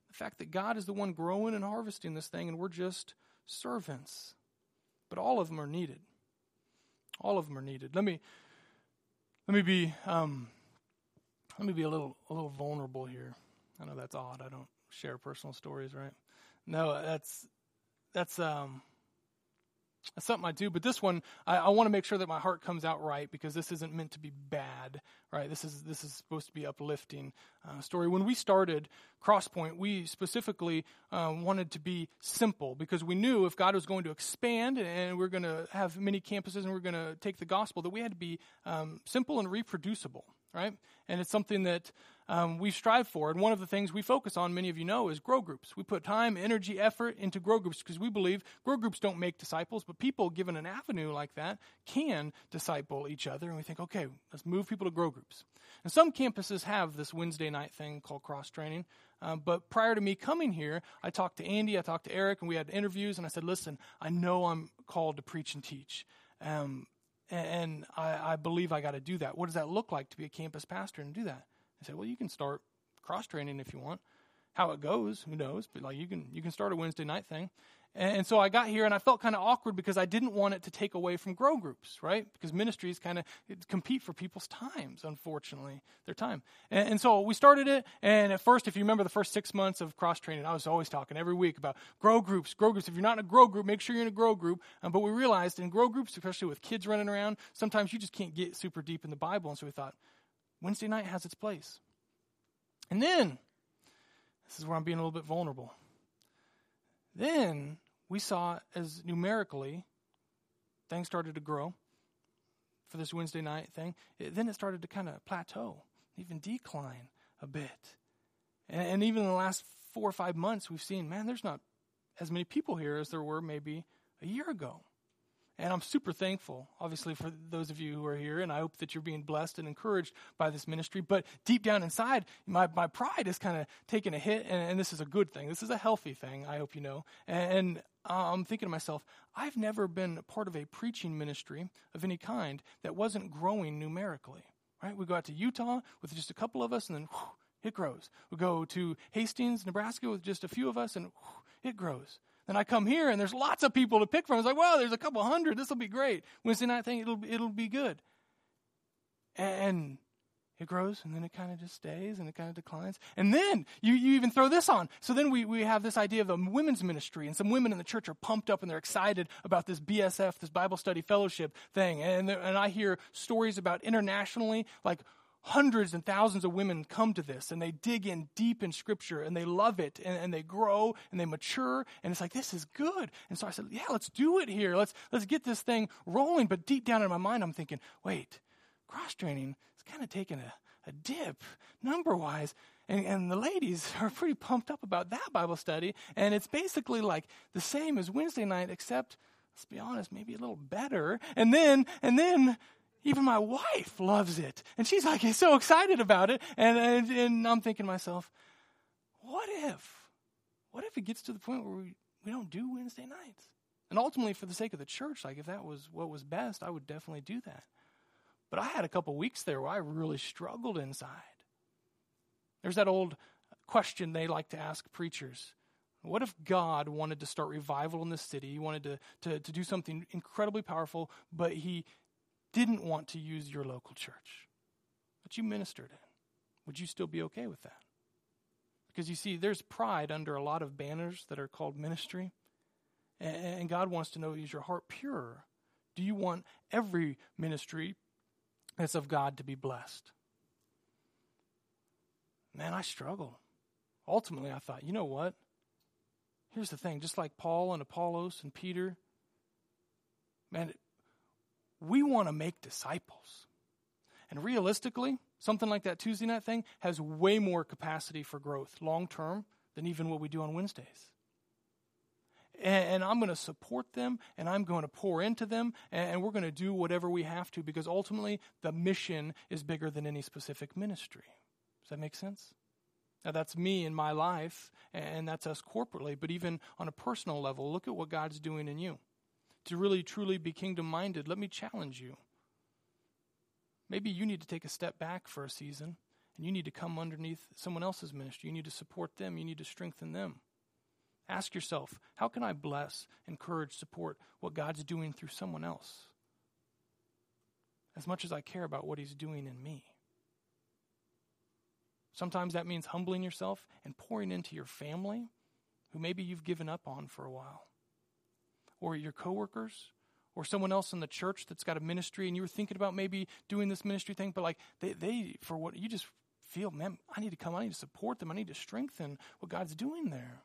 The 0.07 0.13
fact 0.13 0.39
that 0.39 0.51
God 0.51 0.77
is 0.77 0.85
the 0.85 0.93
one 0.93 1.13
growing 1.13 1.53
and 1.53 1.63
harvesting 1.63 2.13
this 2.13 2.27
thing, 2.27 2.47
and 2.47 2.57
we're 2.57 2.69
just 2.69 3.13
servants. 3.47 4.33
But 5.09 5.17
all 5.17 5.39
of 5.39 5.47
them 5.47 5.59
are 5.59 5.67
needed. 5.67 5.99
All 7.21 7.37
of 7.37 7.47
them 7.47 7.57
are 7.57 7.61
needed. 7.61 7.95
Let 7.95 8.03
me 8.03 8.19
let 9.47 9.55
me 9.55 9.61
be 9.61 9.93
um, 10.05 10.47
let 11.57 11.65
me 11.65 11.73
be 11.73 11.83
a 11.83 11.89
little 11.89 12.17
a 12.29 12.33
little 12.33 12.49
vulnerable 12.49 13.05
here. 13.05 13.33
I 13.81 13.85
know 13.85 13.95
that's 13.95 14.13
odd. 14.15 14.41
I 14.45 14.49
don't 14.49 14.67
share 14.89 15.17
personal 15.17 15.53
stories, 15.53 15.93
right? 15.93 16.13
No, 16.67 17.01
that's 17.01 17.47
that's 18.13 18.37
um 18.39 18.81
that's 20.15 20.27
something 20.27 20.47
I 20.47 20.51
do, 20.51 20.69
but 20.69 20.83
this 20.83 21.01
one 21.01 21.21
I, 21.45 21.57
I 21.57 21.69
want 21.69 21.87
to 21.87 21.91
make 21.91 22.05
sure 22.05 22.17
that 22.17 22.27
my 22.27 22.39
heart 22.39 22.61
comes 22.61 22.85
out 22.85 23.03
right 23.03 23.29
because 23.29 23.53
this 23.53 23.71
isn't 23.71 23.93
meant 23.93 24.11
to 24.11 24.19
be 24.19 24.31
bad, 24.49 25.01
right? 25.31 25.49
This 25.49 25.63
is 25.63 25.83
this 25.83 26.03
is 26.03 26.13
supposed 26.13 26.47
to 26.47 26.53
be 26.53 26.65
uplifting 26.65 27.33
uh, 27.67 27.81
story. 27.81 28.07
When 28.07 28.25
we 28.25 28.35
started 28.35 28.89
Crosspoint, 29.23 29.77
we 29.77 30.05
specifically 30.05 30.85
um, 31.11 31.43
wanted 31.43 31.71
to 31.71 31.79
be 31.79 32.09
simple 32.19 32.75
because 32.75 33.03
we 33.03 33.15
knew 33.15 33.45
if 33.45 33.55
God 33.55 33.75
was 33.75 33.85
going 33.85 34.03
to 34.03 34.11
expand 34.11 34.77
and 34.77 35.17
we 35.17 35.25
are 35.25 35.29
going 35.29 35.43
to 35.43 35.67
have 35.71 35.99
many 35.99 36.21
campuses 36.21 36.57
and 36.57 36.67
we 36.67 36.77
are 36.77 36.81
going 36.81 36.93
to 36.93 37.15
take 37.19 37.37
the 37.37 37.45
gospel, 37.45 37.81
that 37.81 37.89
we 37.89 38.01
had 38.01 38.11
to 38.11 38.17
be 38.17 38.39
um, 38.65 39.01
simple 39.05 39.39
and 39.39 39.51
reproducible, 39.51 40.25
right? 40.57 40.73
And 41.07 41.21
it's 41.21 41.29
something 41.29 41.63
that 41.63 41.91
um, 42.27 42.57
we 42.57 42.71
strive 42.71 43.07
for. 43.07 43.29
And 43.29 43.39
one 43.39 43.53
of 43.53 43.59
the 43.59 43.67
things 43.67 43.93
we 43.93 44.01
focus 44.01 44.35
on, 44.35 44.53
many 44.53 44.69
of 44.69 44.77
you 44.77 44.85
know, 44.85 45.07
is 45.09 45.19
grow 45.19 45.39
groups. 45.39 45.77
We 45.77 45.83
put 45.83 46.03
time, 46.03 46.35
energy, 46.35 46.79
effort 46.79 47.15
into 47.19 47.39
grow 47.39 47.59
groups 47.59 47.77
because 47.77 47.99
we 47.99 48.09
believe 48.09 48.43
grow 48.65 48.75
groups 48.75 48.99
don't 48.99 49.19
make 49.19 49.37
disciples, 49.37 49.83
but 49.83 49.99
people 49.99 50.29
given 50.31 50.57
an 50.57 50.65
avenue 50.65 51.13
like 51.13 51.35
that 51.35 51.59
can 51.85 52.33
disciple 52.51 53.07
each 53.07 53.27
other. 53.27 53.47
And 53.47 53.55
we 53.55 53.63
think, 53.63 53.79
okay, 53.79 54.07
let's 54.33 54.45
move 54.45 54.67
people 54.67 54.85
to 54.85 54.91
grow 54.91 55.11
groups. 55.11 55.45
And 55.83 55.93
some 55.93 56.11
campuses 56.11 56.63
have 56.63 56.97
this 56.97 57.13
Wednesday 57.13 57.51
night 57.51 57.73
thing 57.73 58.01
called 58.01 58.23
cross 58.23 58.49
training. 58.49 58.85
Um, 59.21 59.41
but 59.45 59.69
prior 59.69 59.95
to 59.95 60.01
me 60.01 60.15
coming 60.15 60.53
here, 60.53 60.81
I 61.03 61.11
talked 61.11 61.37
to 61.37 61.45
Andy, 61.45 61.77
I 61.77 61.81
talked 61.81 62.05
to 62.05 62.13
Eric, 62.13 62.41
and 62.41 62.49
we 62.49 62.55
had 62.55 62.69
interviews. 62.69 63.17
And 63.17 63.25
I 63.25 63.29
said, 63.29 63.43
listen, 63.43 63.77
I 64.01 64.09
know 64.09 64.45
I'm 64.45 64.69
called 64.87 65.17
to 65.17 65.23
preach 65.23 65.53
and 65.53 65.63
teach. 65.63 66.05
Um, 66.41 66.87
and 67.29 67.85
I, 67.95 68.33
I, 68.33 68.35
believe 68.35 68.71
I 68.71 68.81
got 68.81 68.91
to 68.91 68.99
do 68.99 69.17
that. 69.17 69.37
What 69.37 69.47
does 69.47 69.55
that 69.55 69.69
look 69.69 69.91
like 69.91 70.09
to 70.09 70.17
be 70.17 70.25
a 70.25 70.29
campus 70.29 70.65
pastor 70.65 71.01
and 71.01 71.13
do 71.13 71.23
that? 71.25 71.45
I 71.81 71.85
said, 71.85 71.95
well, 71.95 72.05
you 72.05 72.17
can 72.17 72.29
start 72.29 72.61
cross 73.01 73.27
training 73.27 73.59
if 73.59 73.73
you 73.73 73.79
want. 73.79 74.01
How 74.53 74.71
it 74.71 74.81
goes, 74.81 75.23
who 75.29 75.35
knows? 75.35 75.67
But 75.71 75.83
like 75.83 75.97
you 75.97 76.07
can 76.07 76.27
you 76.31 76.41
can 76.41 76.51
start 76.51 76.73
a 76.73 76.75
Wednesday 76.75 77.03
night 77.03 77.25
thing. 77.29 77.51
And, 77.99 78.27
so 78.27 78.39
I 78.39 78.49
got 78.49 78.67
here 78.67 78.85
and 78.85 78.93
I 78.93 78.99
felt 78.99 79.21
kind 79.21 79.35
of 79.35 79.41
awkward 79.41 79.75
because 79.75 79.97
I 79.97 80.05
didn't 80.05 80.33
want 80.33 80.53
it 80.53 80.61
to 80.63 80.71
take 80.71 80.93
away 80.93 81.17
from 81.17 81.33
grow 81.33 81.57
groups, 81.57 81.97
right? 82.03 82.27
Because 82.31 82.53
ministries 82.53 82.99
kind 82.99 83.17
of 83.17 83.25
compete 83.67 84.03
for 84.03 84.13
people's 84.13 84.47
times, 84.47 85.01
unfortunately, 85.03 85.81
their 86.05 86.13
time. 86.13 86.43
And, 86.69 86.89
and 86.89 87.01
so 87.01 87.21
we 87.21 87.33
started 87.33 87.67
it. 87.67 87.85
And 88.03 88.31
at 88.31 88.39
first, 88.39 88.67
if 88.67 88.75
you 88.75 88.83
remember 88.83 89.03
the 89.03 89.09
first 89.09 89.33
six 89.33 89.51
months 89.51 89.81
of 89.81 89.97
cross 89.97 90.19
training, 90.19 90.45
I 90.45 90.53
was 90.53 90.67
always 90.67 90.89
talking 90.89 91.17
every 91.17 91.33
week 91.33 91.57
about 91.57 91.75
grow 91.99 92.21
groups, 92.21 92.53
grow 92.53 92.71
groups. 92.71 92.87
If 92.87 92.93
you're 92.93 93.01
not 93.01 93.13
in 93.13 93.25
a 93.25 93.27
grow 93.27 93.47
group, 93.47 93.65
make 93.65 93.81
sure 93.81 93.95
you're 93.95 94.03
in 94.03 94.07
a 94.07 94.11
grow 94.11 94.35
group. 94.35 94.61
Um, 94.83 94.91
but 94.91 94.99
we 94.99 95.09
realized 95.09 95.57
in 95.57 95.69
grow 95.69 95.89
groups, 95.89 96.15
especially 96.15 96.49
with 96.49 96.61
kids 96.61 96.85
running 96.85 97.09
around, 97.09 97.37
sometimes 97.53 97.91
you 97.93 97.97
just 97.97 98.13
can't 98.13 98.35
get 98.35 98.55
super 98.55 98.83
deep 98.83 99.05
in 99.05 99.09
the 99.09 99.17
Bible. 99.17 99.49
And 99.49 99.57
so 99.57 99.65
we 99.65 99.71
thought 99.71 99.95
Wednesday 100.61 100.87
night 100.87 101.05
has 101.05 101.25
its 101.25 101.33
place. 101.33 101.79
And 102.91 103.01
then, 103.01 103.39
this 104.47 104.59
is 104.59 104.67
where 104.67 104.77
I'm 104.77 104.83
being 104.83 104.99
a 104.99 105.01
little 105.01 105.11
bit 105.11 105.25
vulnerable. 105.25 105.73
Then 107.15 107.77
we 108.09 108.19
saw 108.19 108.59
as 108.75 109.03
numerically 109.05 109.83
things 110.89 111.07
started 111.07 111.35
to 111.35 111.41
grow 111.41 111.73
for 112.89 112.97
this 112.97 113.13
Wednesday 113.13 113.41
night 113.41 113.69
thing. 113.73 113.95
It, 114.19 114.35
then 114.35 114.47
it 114.47 114.55
started 114.55 114.81
to 114.81 114.87
kind 114.87 115.09
of 115.09 115.23
plateau, 115.25 115.83
even 116.15 116.39
decline 116.39 117.09
a 117.41 117.47
bit. 117.47 117.95
And, 118.69 118.81
and 118.87 119.03
even 119.03 119.23
in 119.23 119.27
the 119.27 119.35
last 119.35 119.63
four 119.93 120.07
or 120.07 120.13
five 120.13 120.35
months, 120.35 120.69
we've 120.69 120.81
seen, 120.81 121.09
man, 121.09 121.25
there's 121.25 121.43
not 121.43 121.59
as 122.19 122.31
many 122.31 122.45
people 122.45 122.75
here 122.75 122.97
as 122.97 123.09
there 123.09 123.21
were 123.21 123.41
maybe 123.41 123.83
a 124.21 124.27
year 124.27 124.49
ago. 124.49 124.81
And 125.59 125.73
I'm 125.73 125.81
super 125.81 126.13
thankful, 126.13 126.69
obviously, 126.79 127.15
for 127.15 127.31
those 127.49 127.71
of 127.71 127.79
you 127.79 127.95
who 127.95 128.05
are 128.05 128.15
here, 128.15 128.41
and 128.41 128.51
I 128.51 128.59
hope 128.59 128.77
that 128.77 128.93
you're 128.93 129.01
being 129.01 129.23
blessed 129.23 129.57
and 129.57 129.67
encouraged 129.67 130.13
by 130.37 130.51
this 130.51 130.67
ministry. 130.67 131.01
But 131.01 131.25
deep 131.45 131.63
down 131.63 131.81
inside, 131.81 132.25
my, 132.45 132.67
my 132.75 132.85
pride 132.85 133.27
is 133.27 133.39
kind 133.39 133.57
of 133.57 133.65
taking 133.87 134.13
a 134.13 134.19
hit, 134.19 134.45
and, 134.47 134.69
and, 134.69 134.79
this 134.79 134.93
is 134.93 135.01
a 135.01 135.05
good 135.05 135.33
thing. 135.33 135.49
This 135.49 135.63
is 135.63 135.71
a 135.71 135.77
healthy 135.77 136.13
thing, 136.13 136.45
I 136.45 136.57
hope 136.57 136.75
you 136.75 136.81
know. 136.81 137.05
And, 137.27 137.51
and 137.51 137.77
uh, 138.07 138.33
I'm 138.33 138.45
thinking 138.45 138.67
to 138.67 138.71
myself, 138.71 139.03
I've 139.35 139.57
never 139.57 139.87
been 139.87 140.19
part 140.27 140.47
of 140.47 140.55
a 140.55 140.65
preaching 140.65 141.17
ministry 141.17 141.69
of 141.95 142.03
any 142.03 142.17
kind 142.17 142.61
that 142.83 142.95
wasn't 142.95 143.31
growing 143.31 143.79
numerically. 143.79 144.43
Right? 144.83 144.95
We 144.95 145.07
go 145.07 145.15
out 145.15 145.25
to 145.25 145.33
Utah 145.33 145.79
with 146.03 146.13
just 146.13 146.29
a 146.29 146.35
couple 146.35 146.61
of 146.61 146.71
us, 146.71 146.87
and 146.87 146.95
then 146.95 147.07
whew, 147.11 147.29
it 147.63 147.73
grows. 147.73 148.11
We 148.29 148.37
go 148.37 148.63
to 148.65 148.95
Hastings, 149.09 149.65
Nebraska 149.65 150.07
with 150.07 150.21
just 150.21 150.43
a 150.43 150.47
few 150.47 150.69
of 150.69 150.77
us, 150.77 150.95
and 150.95 151.05
whew, 151.05 151.43
it 151.63 151.75
grows. 151.75 152.19
Then 152.47 152.55
I 152.55 152.63
come 152.63 152.85
here 152.85 153.09
and 153.09 153.19
there's 153.19 153.33
lots 153.33 153.63
of 153.63 153.73
people 153.73 153.99
to 153.99 154.07
pick 154.07 154.25
from. 154.25 154.39
It's 154.39 154.45
like, 154.45 154.57
well, 154.57 154.77
there's 154.77 154.93
a 154.93 154.97
couple 154.97 155.21
hundred. 155.23 155.57
This 155.57 155.69
will 155.69 155.75
be 155.75 155.87
great. 155.87 156.23
Wednesday 156.43 156.65
night 156.65 156.85
thing, 156.85 156.99
it'll 156.99 157.19
it'll 157.27 157.49
be 157.49 157.67
good. 157.67 158.01
And 159.35 159.97
it 160.59 160.67
grows 160.67 161.01
and 161.03 161.13
then 161.13 161.23
it 161.23 161.33
kind 161.33 161.51
of 161.51 161.59
just 161.59 161.75
stays 161.75 162.19
and 162.19 162.27
it 162.27 162.35
kind 162.35 162.49
of 162.49 162.55
declines. 162.55 162.99
And 163.15 163.33
then 163.33 163.65
you, 163.81 163.93
you 163.93 164.15
even 164.15 164.31
throw 164.31 164.49
this 164.49 164.69
on. 164.69 164.89
So 165.01 165.13
then 165.13 165.29
we, 165.29 165.45
we 165.45 165.63
have 165.63 165.83
this 165.83 165.97
idea 165.97 166.21
of 166.21 166.29
a 166.29 166.35
women's 166.35 166.83
ministry, 166.83 167.27
and 167.27 167.35
some 167.35 167.49
women 167.49 167.71
in 167.71 167.77
the 167.77 167.83
church 167.83 168.09
are 168.09 168.15
pumped 168.15 168.49
up 168.49 168.61
and 168.61 168.71
they're 168.71 168.77
excited 168.77 169.29
about 169.43 169.65
this 169.65 169.79
BSF, 169.79 170.39
this 170.39 170.49
Bible 170.49 170.77
study 170.77 171.01
fellowship 171.01 171.55
thing. 171.73 172.01
And, 172.01 172.29
and 172.29 172.57
I 172.57 172.69
hear 172.69 172.97
stories 173.11 173.57
about 173.57 173.83
internationally, 173.83 174.65
like 174.83 175.01
hundreds 175.47 175.93
and 175.93 176.05
thousands 176.05 176.43
of 176.43 176.53
women 176.53 176.83
come 176.83 177.13
to 177.13 177.21
this 177.21 177.51
and 177.51 177.61
they 177.61 177.71
dig 177.71 178.05
in 178.05 178.27
deep 178.35 178.61
in 178.61 178.73
scripture 178.73 179.21
and 179.21 179.35
they 179.35 179.45
love 179.45 179.79
it 179.79 179.97
and, 180.03 180.17
and, 180.17 180.33
they 180.33 180.43
grow 180.43 180.93
and 181.09 181.19
they 181.19 181.25
mature 181.25 181.85
and 182.03 182.11
it's 182.11 182.19
like 182.19 182.33
this 182.33 182.53
is 182.53 182.65
good. 182.65 183.09
And 183.29 183.39
so 183.39 183.47
i 183.47 183.51
said 183.51 183.67
yeah 183.71 183.83
let's 183.89 184.09
do 184.09 184.39
it 184.39 184.49
here. 184.49 184.75
Let's 184.75 184.93
let's 185.11 185.25
get 185.25 185.45
this 185.45 185.61
thing 185.61 185.87
rolling. 186.05 186.47
But 186.47 186.65
deep 186.65 186.83
down 186.83 187.01
in 187.01 187.09
my 187.09 187.17
mind 187.17 187.43
i'm 187.43 187.53
thinking 187.53 187.79
wait 188.03 188.41
cross 188.87 189.13
training 189.13 189.55
is 189.77 189.83
kind 189.89 190.03
of 190.03 190.09
taking 190.09 190.39
a, 190.39 190.53
a 190.85 190.91
dip 190.91 191.41
number 191.81 192.13
wise 192.13 192.53
and, 192.89 193.05
and 193.05 193.31
the 193.31 193.37
ladies 193.37 193.93
are 194.01 194.09
pretty 194.09 194.35
pumped 194.35 194.69
up 194.69 194.83
about 194.83 195.11
that 195.11 195.31
bible 195.31 195.55
study. 195.55 195.95
And 196.17 196.33
it's 196.33 196.47
basically 196.47 196.99
like 196.99 197.23
the 197.53 197.61
same 197.61 197.97
as 197.97 198.11
wednesday 198.11 198.43
night 198.43 198.69
except 198.69 199.15
let's 199.55 199.63
be 199.63 199.79
honest 199.79 200.11
maybe 200.11 200.33
a 200.33 200.39
little 200.39 200.57
better. 200.57 201.21
And 201.37 201.53
then 201.53 201.85
and 202.01 202.19
then 202.19 202.57
even 203.07 203.23
my 203.23 203.39
wife 203.39 203.99
loves 203.99 204.37
it. 204.37 204.63
And 204.77 204.85
she's 204.85 205.05
like 205.05 205.21
so 205.33 205.55
excited 205.55 206.01
about 206.01 206.29
it. 206.29 206.41
And, 206.57 206.77
and, 206.77 207.09
and 207.09 207.47
I'm 207.47 207.61
thinking 207.61 207.85
to 207.85 207.91
myself, 207.91 208.29
what 209.21 209.49
if? 209.49 209.95
What 210.71 210.83
if 210.83 210.97
it 210.97 211.05
gets 211.05 211.21
to 211.23 211.33
the 211.33 211.39
point 211.39 211.65
where 211.65 211.77
we, 211.77 211.95
we 212.25 212.31
don't 212.31 212.49
do 212.49 212.73
Wednesday 212.73 213.05
nights? 213.05 213.45
And 213.89 213.97
ultimately, 213.97 214.33
for 214.33 214.45
the 214.45 214.53
sake 214.53 214.73
of 214.73 214.79
the 214.79 214.85
church, 214.85 215.23
like 215.23 215.37
if 215.37 215.45
that 215.45 215.63
was 215.63 215.87
what 215.91 216.09
was 216.09 216.25
best, 216.25 216.61
I 216.61 216.69
would 216.69 216.85
definitely 216.85 217.21
do 217.21 217.39
that. 217.45 217.63
But 218.51 218.59
I 218.59 218.65
had 218.65 218.83
a 218.83 218.89
couple 218.89 219.15
weeks 219.15 219.43
there 219.43 219.61
where 219.61 219.71
I 219.71 219.77
really 219.77 220.17
struggled 220.17 220.77
inside. 220.77 221.09
There's 222.61 222.75
that 222.75 222.89
old 222.89 223.15
question 223.67 224.11
they 224.11 224.27
like 224.27 224.49
to 224.49 224.57
ask 224.57 224.91
preachers. 224.91 225.53
What 226.01 226.21
if 226.21 226.33
God 226.43 226.89
wanted 226.89 227.21
to 227.21 227.25
start 227.25 227.47
revival 227.47 228.01
in 228.01 228.09
the 228.09 228.17
city? 228.17 228.51
He 228.51 228.59
wanted 228.59 228.83
to, 228.83 228.99
to, 229.21 229.39
to 229.39 229.51
do 229.51 229.63
something 229.63 230.05
incredibly 230.11 230.61
powerful, 230.61 231.09
but 231.31 231.53
he 231.53 231.85
didn't 232.57 232.83
want 232.83 233.09
to 233.09 233.19
use 233.19 233.53
your 233.53 233.63
local 233.63 233.93
church, 233.93 234.47
that 235.23 235.37
you 235.37 235.43
ministered 235.43 235.91
in, 235.91 235.97
would 236.65 236.79
you 236.79 236.87
still 236.87 237.07
be 237.07 237.21
okay 237.21 237.45
with 237.45 237.61
that? 237.61 237.83
Because 238.87 239.09
you 239.09 239.15
see, 239.15 239.37
there's 239.37 239.61
pride 239.61 240.11
under 240.11 240.33
a 240.33 240.41
lot 240.41 240.63
of 240.63 240.75
banners 240.75 241.25
that 241.29 241.37
are 241.37 241.47
called 241.47 241.77
ministry. 241.77 242.31
And 243.19 243.69
God 243.69 243.89
wants 243.89 244.09
to 244.11 244.19
know 244.19 244.33
is 244.33 244.51
your 244.51 244.63
heart 244.63 244.83
pure? 244.87 245.45
Do 245.95 246.03
you 246.03 246.15
want 246.15 246.45
every 246.71 247.17
ministry 247.37 247.95
that's 248.77 248.95
of 248.95 249.07
God 249.07 249.37
to 249.37 249.43
be 249.43 249.55
blessed? 249.55 250.11
Man, 252.55 252.73
I 252.73 252.81
struggled. 252.81 253.35
Ultimately, 254.07 254.51
I 254.51 254.59
thought, 254.59 254.83
you 254.83 254.93
know 254.93 255.05
what? 255.05 255.35
Here's 256.53 256.69
the 256.69 256.77
thing 256.77 257.01
just 257.01 257.17
like 257.17 257.37
Paul 257.37 257.73
and 257.73 257.81
Apollos 257.81 258.39
and 258.43 258.53
Peter, 258.53 258.97
man, 260.51 260.73
we 261.79 262.03
want 262.03 262.27
to 262.27 262.33
make 262.33 262.61
disciples. 262.61 263.47
And 264.29 264.43
realistically, 264.43 265.19
something 265.39 265.69
like 265.69 265.83
that 265.83 265.99
Tuesday 265.99 266.25
night 266.25 266.43
thing 266.43 266.63
has 266.79 266.99
way 266.99 267.39
more 267.39 267.63
capacity 267.63 268.23
for 268.23 268.39
growth 268.39 268.75
long 268.81 269.07
term 269.07 269.45
than 269.75 269.87
even 269.87 270.09
what 270.09 270.19
we 270.19 270.27
do 270.27 270.41
on 270.41 270.53
Wednesdays. 270.53 271.11
and, 272.61 273.03
I'm 273.03 273.19
going 273.19 273.29
to 273.29 273.35
support 273.35 273.93
them 273.93 274.19
and 274.37 274.49
I'm 274.49 274.63
going 274.63 274.81
to 274.81 274.87
pour 274.87 275.21
into 275.21 275.45
them 275.45 275.73
and, 275.91 276.09
and 276.11 276.23
we're 276.23 276.31
going 276.31 276.43
to 276.43 276.51
do 276.51 276.73
whatever 276.73 277.09
we 277.09 277.23
have 277.23 277.51
to 277.51 277.63
because 277.63 277.87
ultimately 277.87 278.41
the 278.63 278.71
mission 278.71 279.33
is 279.49 279.63
bigger 279.63 279.91
than 279.91 280.07
any 280.07 280.21
specific 280.21 280.75
ministry. 280.75 281.25
Does 281.83 281.91
that 281.91 281.99
make 281.99 282.15
sense? 282.15 282.53
Now, 283.23 283.31
that's 283.31 283.57
me 283.57 283.85
in 283.85 283.93
my 283.93 284.11
life, 284.11 284.71
and 284.93 285.27
that's 285.27 285.47
us 285.47 285.61
corporately, 285.61 286.17
but 286.17 286.31
even 286.31 286.61
on 286.79 286.87
a 286.87 286.93
personal 286.93 287.41
level, 287.41 287.71
look 287.71 287.87
at 287.87 287.95
what 287.95 288.09
God's 288.09 288.39
doing 288.39 288.67
in 288.67 288.77
you. 288.77 288.99
To 289.67 289.77
really, 289.77 290.01
truly 290.01 290.37
be 290.37 290.53
kingdom 290.53 290.85
minded, 290.85 291.27
let 291.27 291.37
me 291.37 291.49
challenge 291.49 291.99
you. 292.01 292.15
Maybe 293.89 294.09
you 294.09 294.25
need 294.25 294.41
to 294.41 294.47
take 294.47 294.63
a 294.63 294.69
step 294.69 294.97
back 294.97 295.27
for 295.27 295.43
a 295.43 295.49
season, 295.49 295.97
and 296.37 296.45
you 296.45 296.51
need 296.53 296.65
to 296.65 296.71
come 296.71 296.97
underneath 296.97 297.47
someone 297.53 297.83
else's 297.83 298.13
ministry. 298.13 298.47
You 298.47 298.53
need 298.53 298.65
to 298.65 298.71
support 298.71 299.17
them, 299.17 299.37
you 299.37 299.43
need 299.43 299.57
to 299.57 299.65
strengthen 299.65 300.13
them. 300.13 300.39
Ask 301.27 301.53
yourself, 301.53 301.99
how 302.15 302.29
can 302.29 302.43
I 302.43 302.53
bless, 302.53 303.07
encourage, 303.27 303.77
support 303.77 304.17
what 304.39 304.53
God's 304.53 304.85
doing 304.85 305.11
through 305.11 305.29
someone 305.29 305.65
else? 305.65 306.07
As 307.97 308.07
much 308.07 308.23
as 308.23 308.31
I 308.31 308.39
care 308.39 308.63
about 308.63 308.87
what 308.87 308.99
He's 308.99 309.15
doing 309.15 309.47
in 309.47 309.61
me. 309.61 309.83
Sometimes 312.13 312.53
that 312.53 312.65
means 312.67 312.87
humbling 312.87 313.21
yourself 313.21 313.65
and 313.83 313.97
pouring 313.97 314.31
into 314.31 314.55
your 314.55 314.65
family, 314.65 315.29
who 315.91 315.99
maybe 315.99 316.23
you've 316.23 316.45
given 316.45 316.69
up 316.69 316.87
on 316.87 317.07
for 317.07 317.25
a 317.25 317.31
while, 317.31 317.67
or 318.79 318.95
your 318.95 319.11
coworkers, 319.11 319.91
or 320.35 320.45
someone 320.45 320.71
else 320.71 320.93
in 320.93 320.99
the 320.99 321.07
church 321.07 321.45
that's 321.47 321.63
got 321.63 321.77
a 321.77 321.79
ministry 321.79 322.27
and 322.27 322.35
you 322.35 322.43
were 322.43 322.47
thinking 322.47 322.77
about 322.77 322.93
maybe 322.93 323.27
doing 323.49 323.69
this 323.69 323.83
ministry 323.83 324.13
thing, 324.13 324.31
but 324.31 324.43
like 324.43 324.57
they, 324.81 324.93
they 324.93 325.35
for 325.41 325.57
what 325.57 325.75
you 325.75 325.89
just 325.89 326.05
feel, 326.49 326.69
man, 326.69 326.97
I 327.15 327.21
need 327.21 327.31
to 327.31 327.35
come, 327.35 327.55
I 327.55 327.63
need 327.63 327.73
to 327.73 327.77
support 327.77 328.19
them, 328.19 328.31
I 328.31 328.35
need 328.35 328.47
to 328.47 328.53
strengthen 328.53 329.17
what 329.39 329.49
God's 329.49 329.75
doing 329.75 330.09
there. 330.09 330.41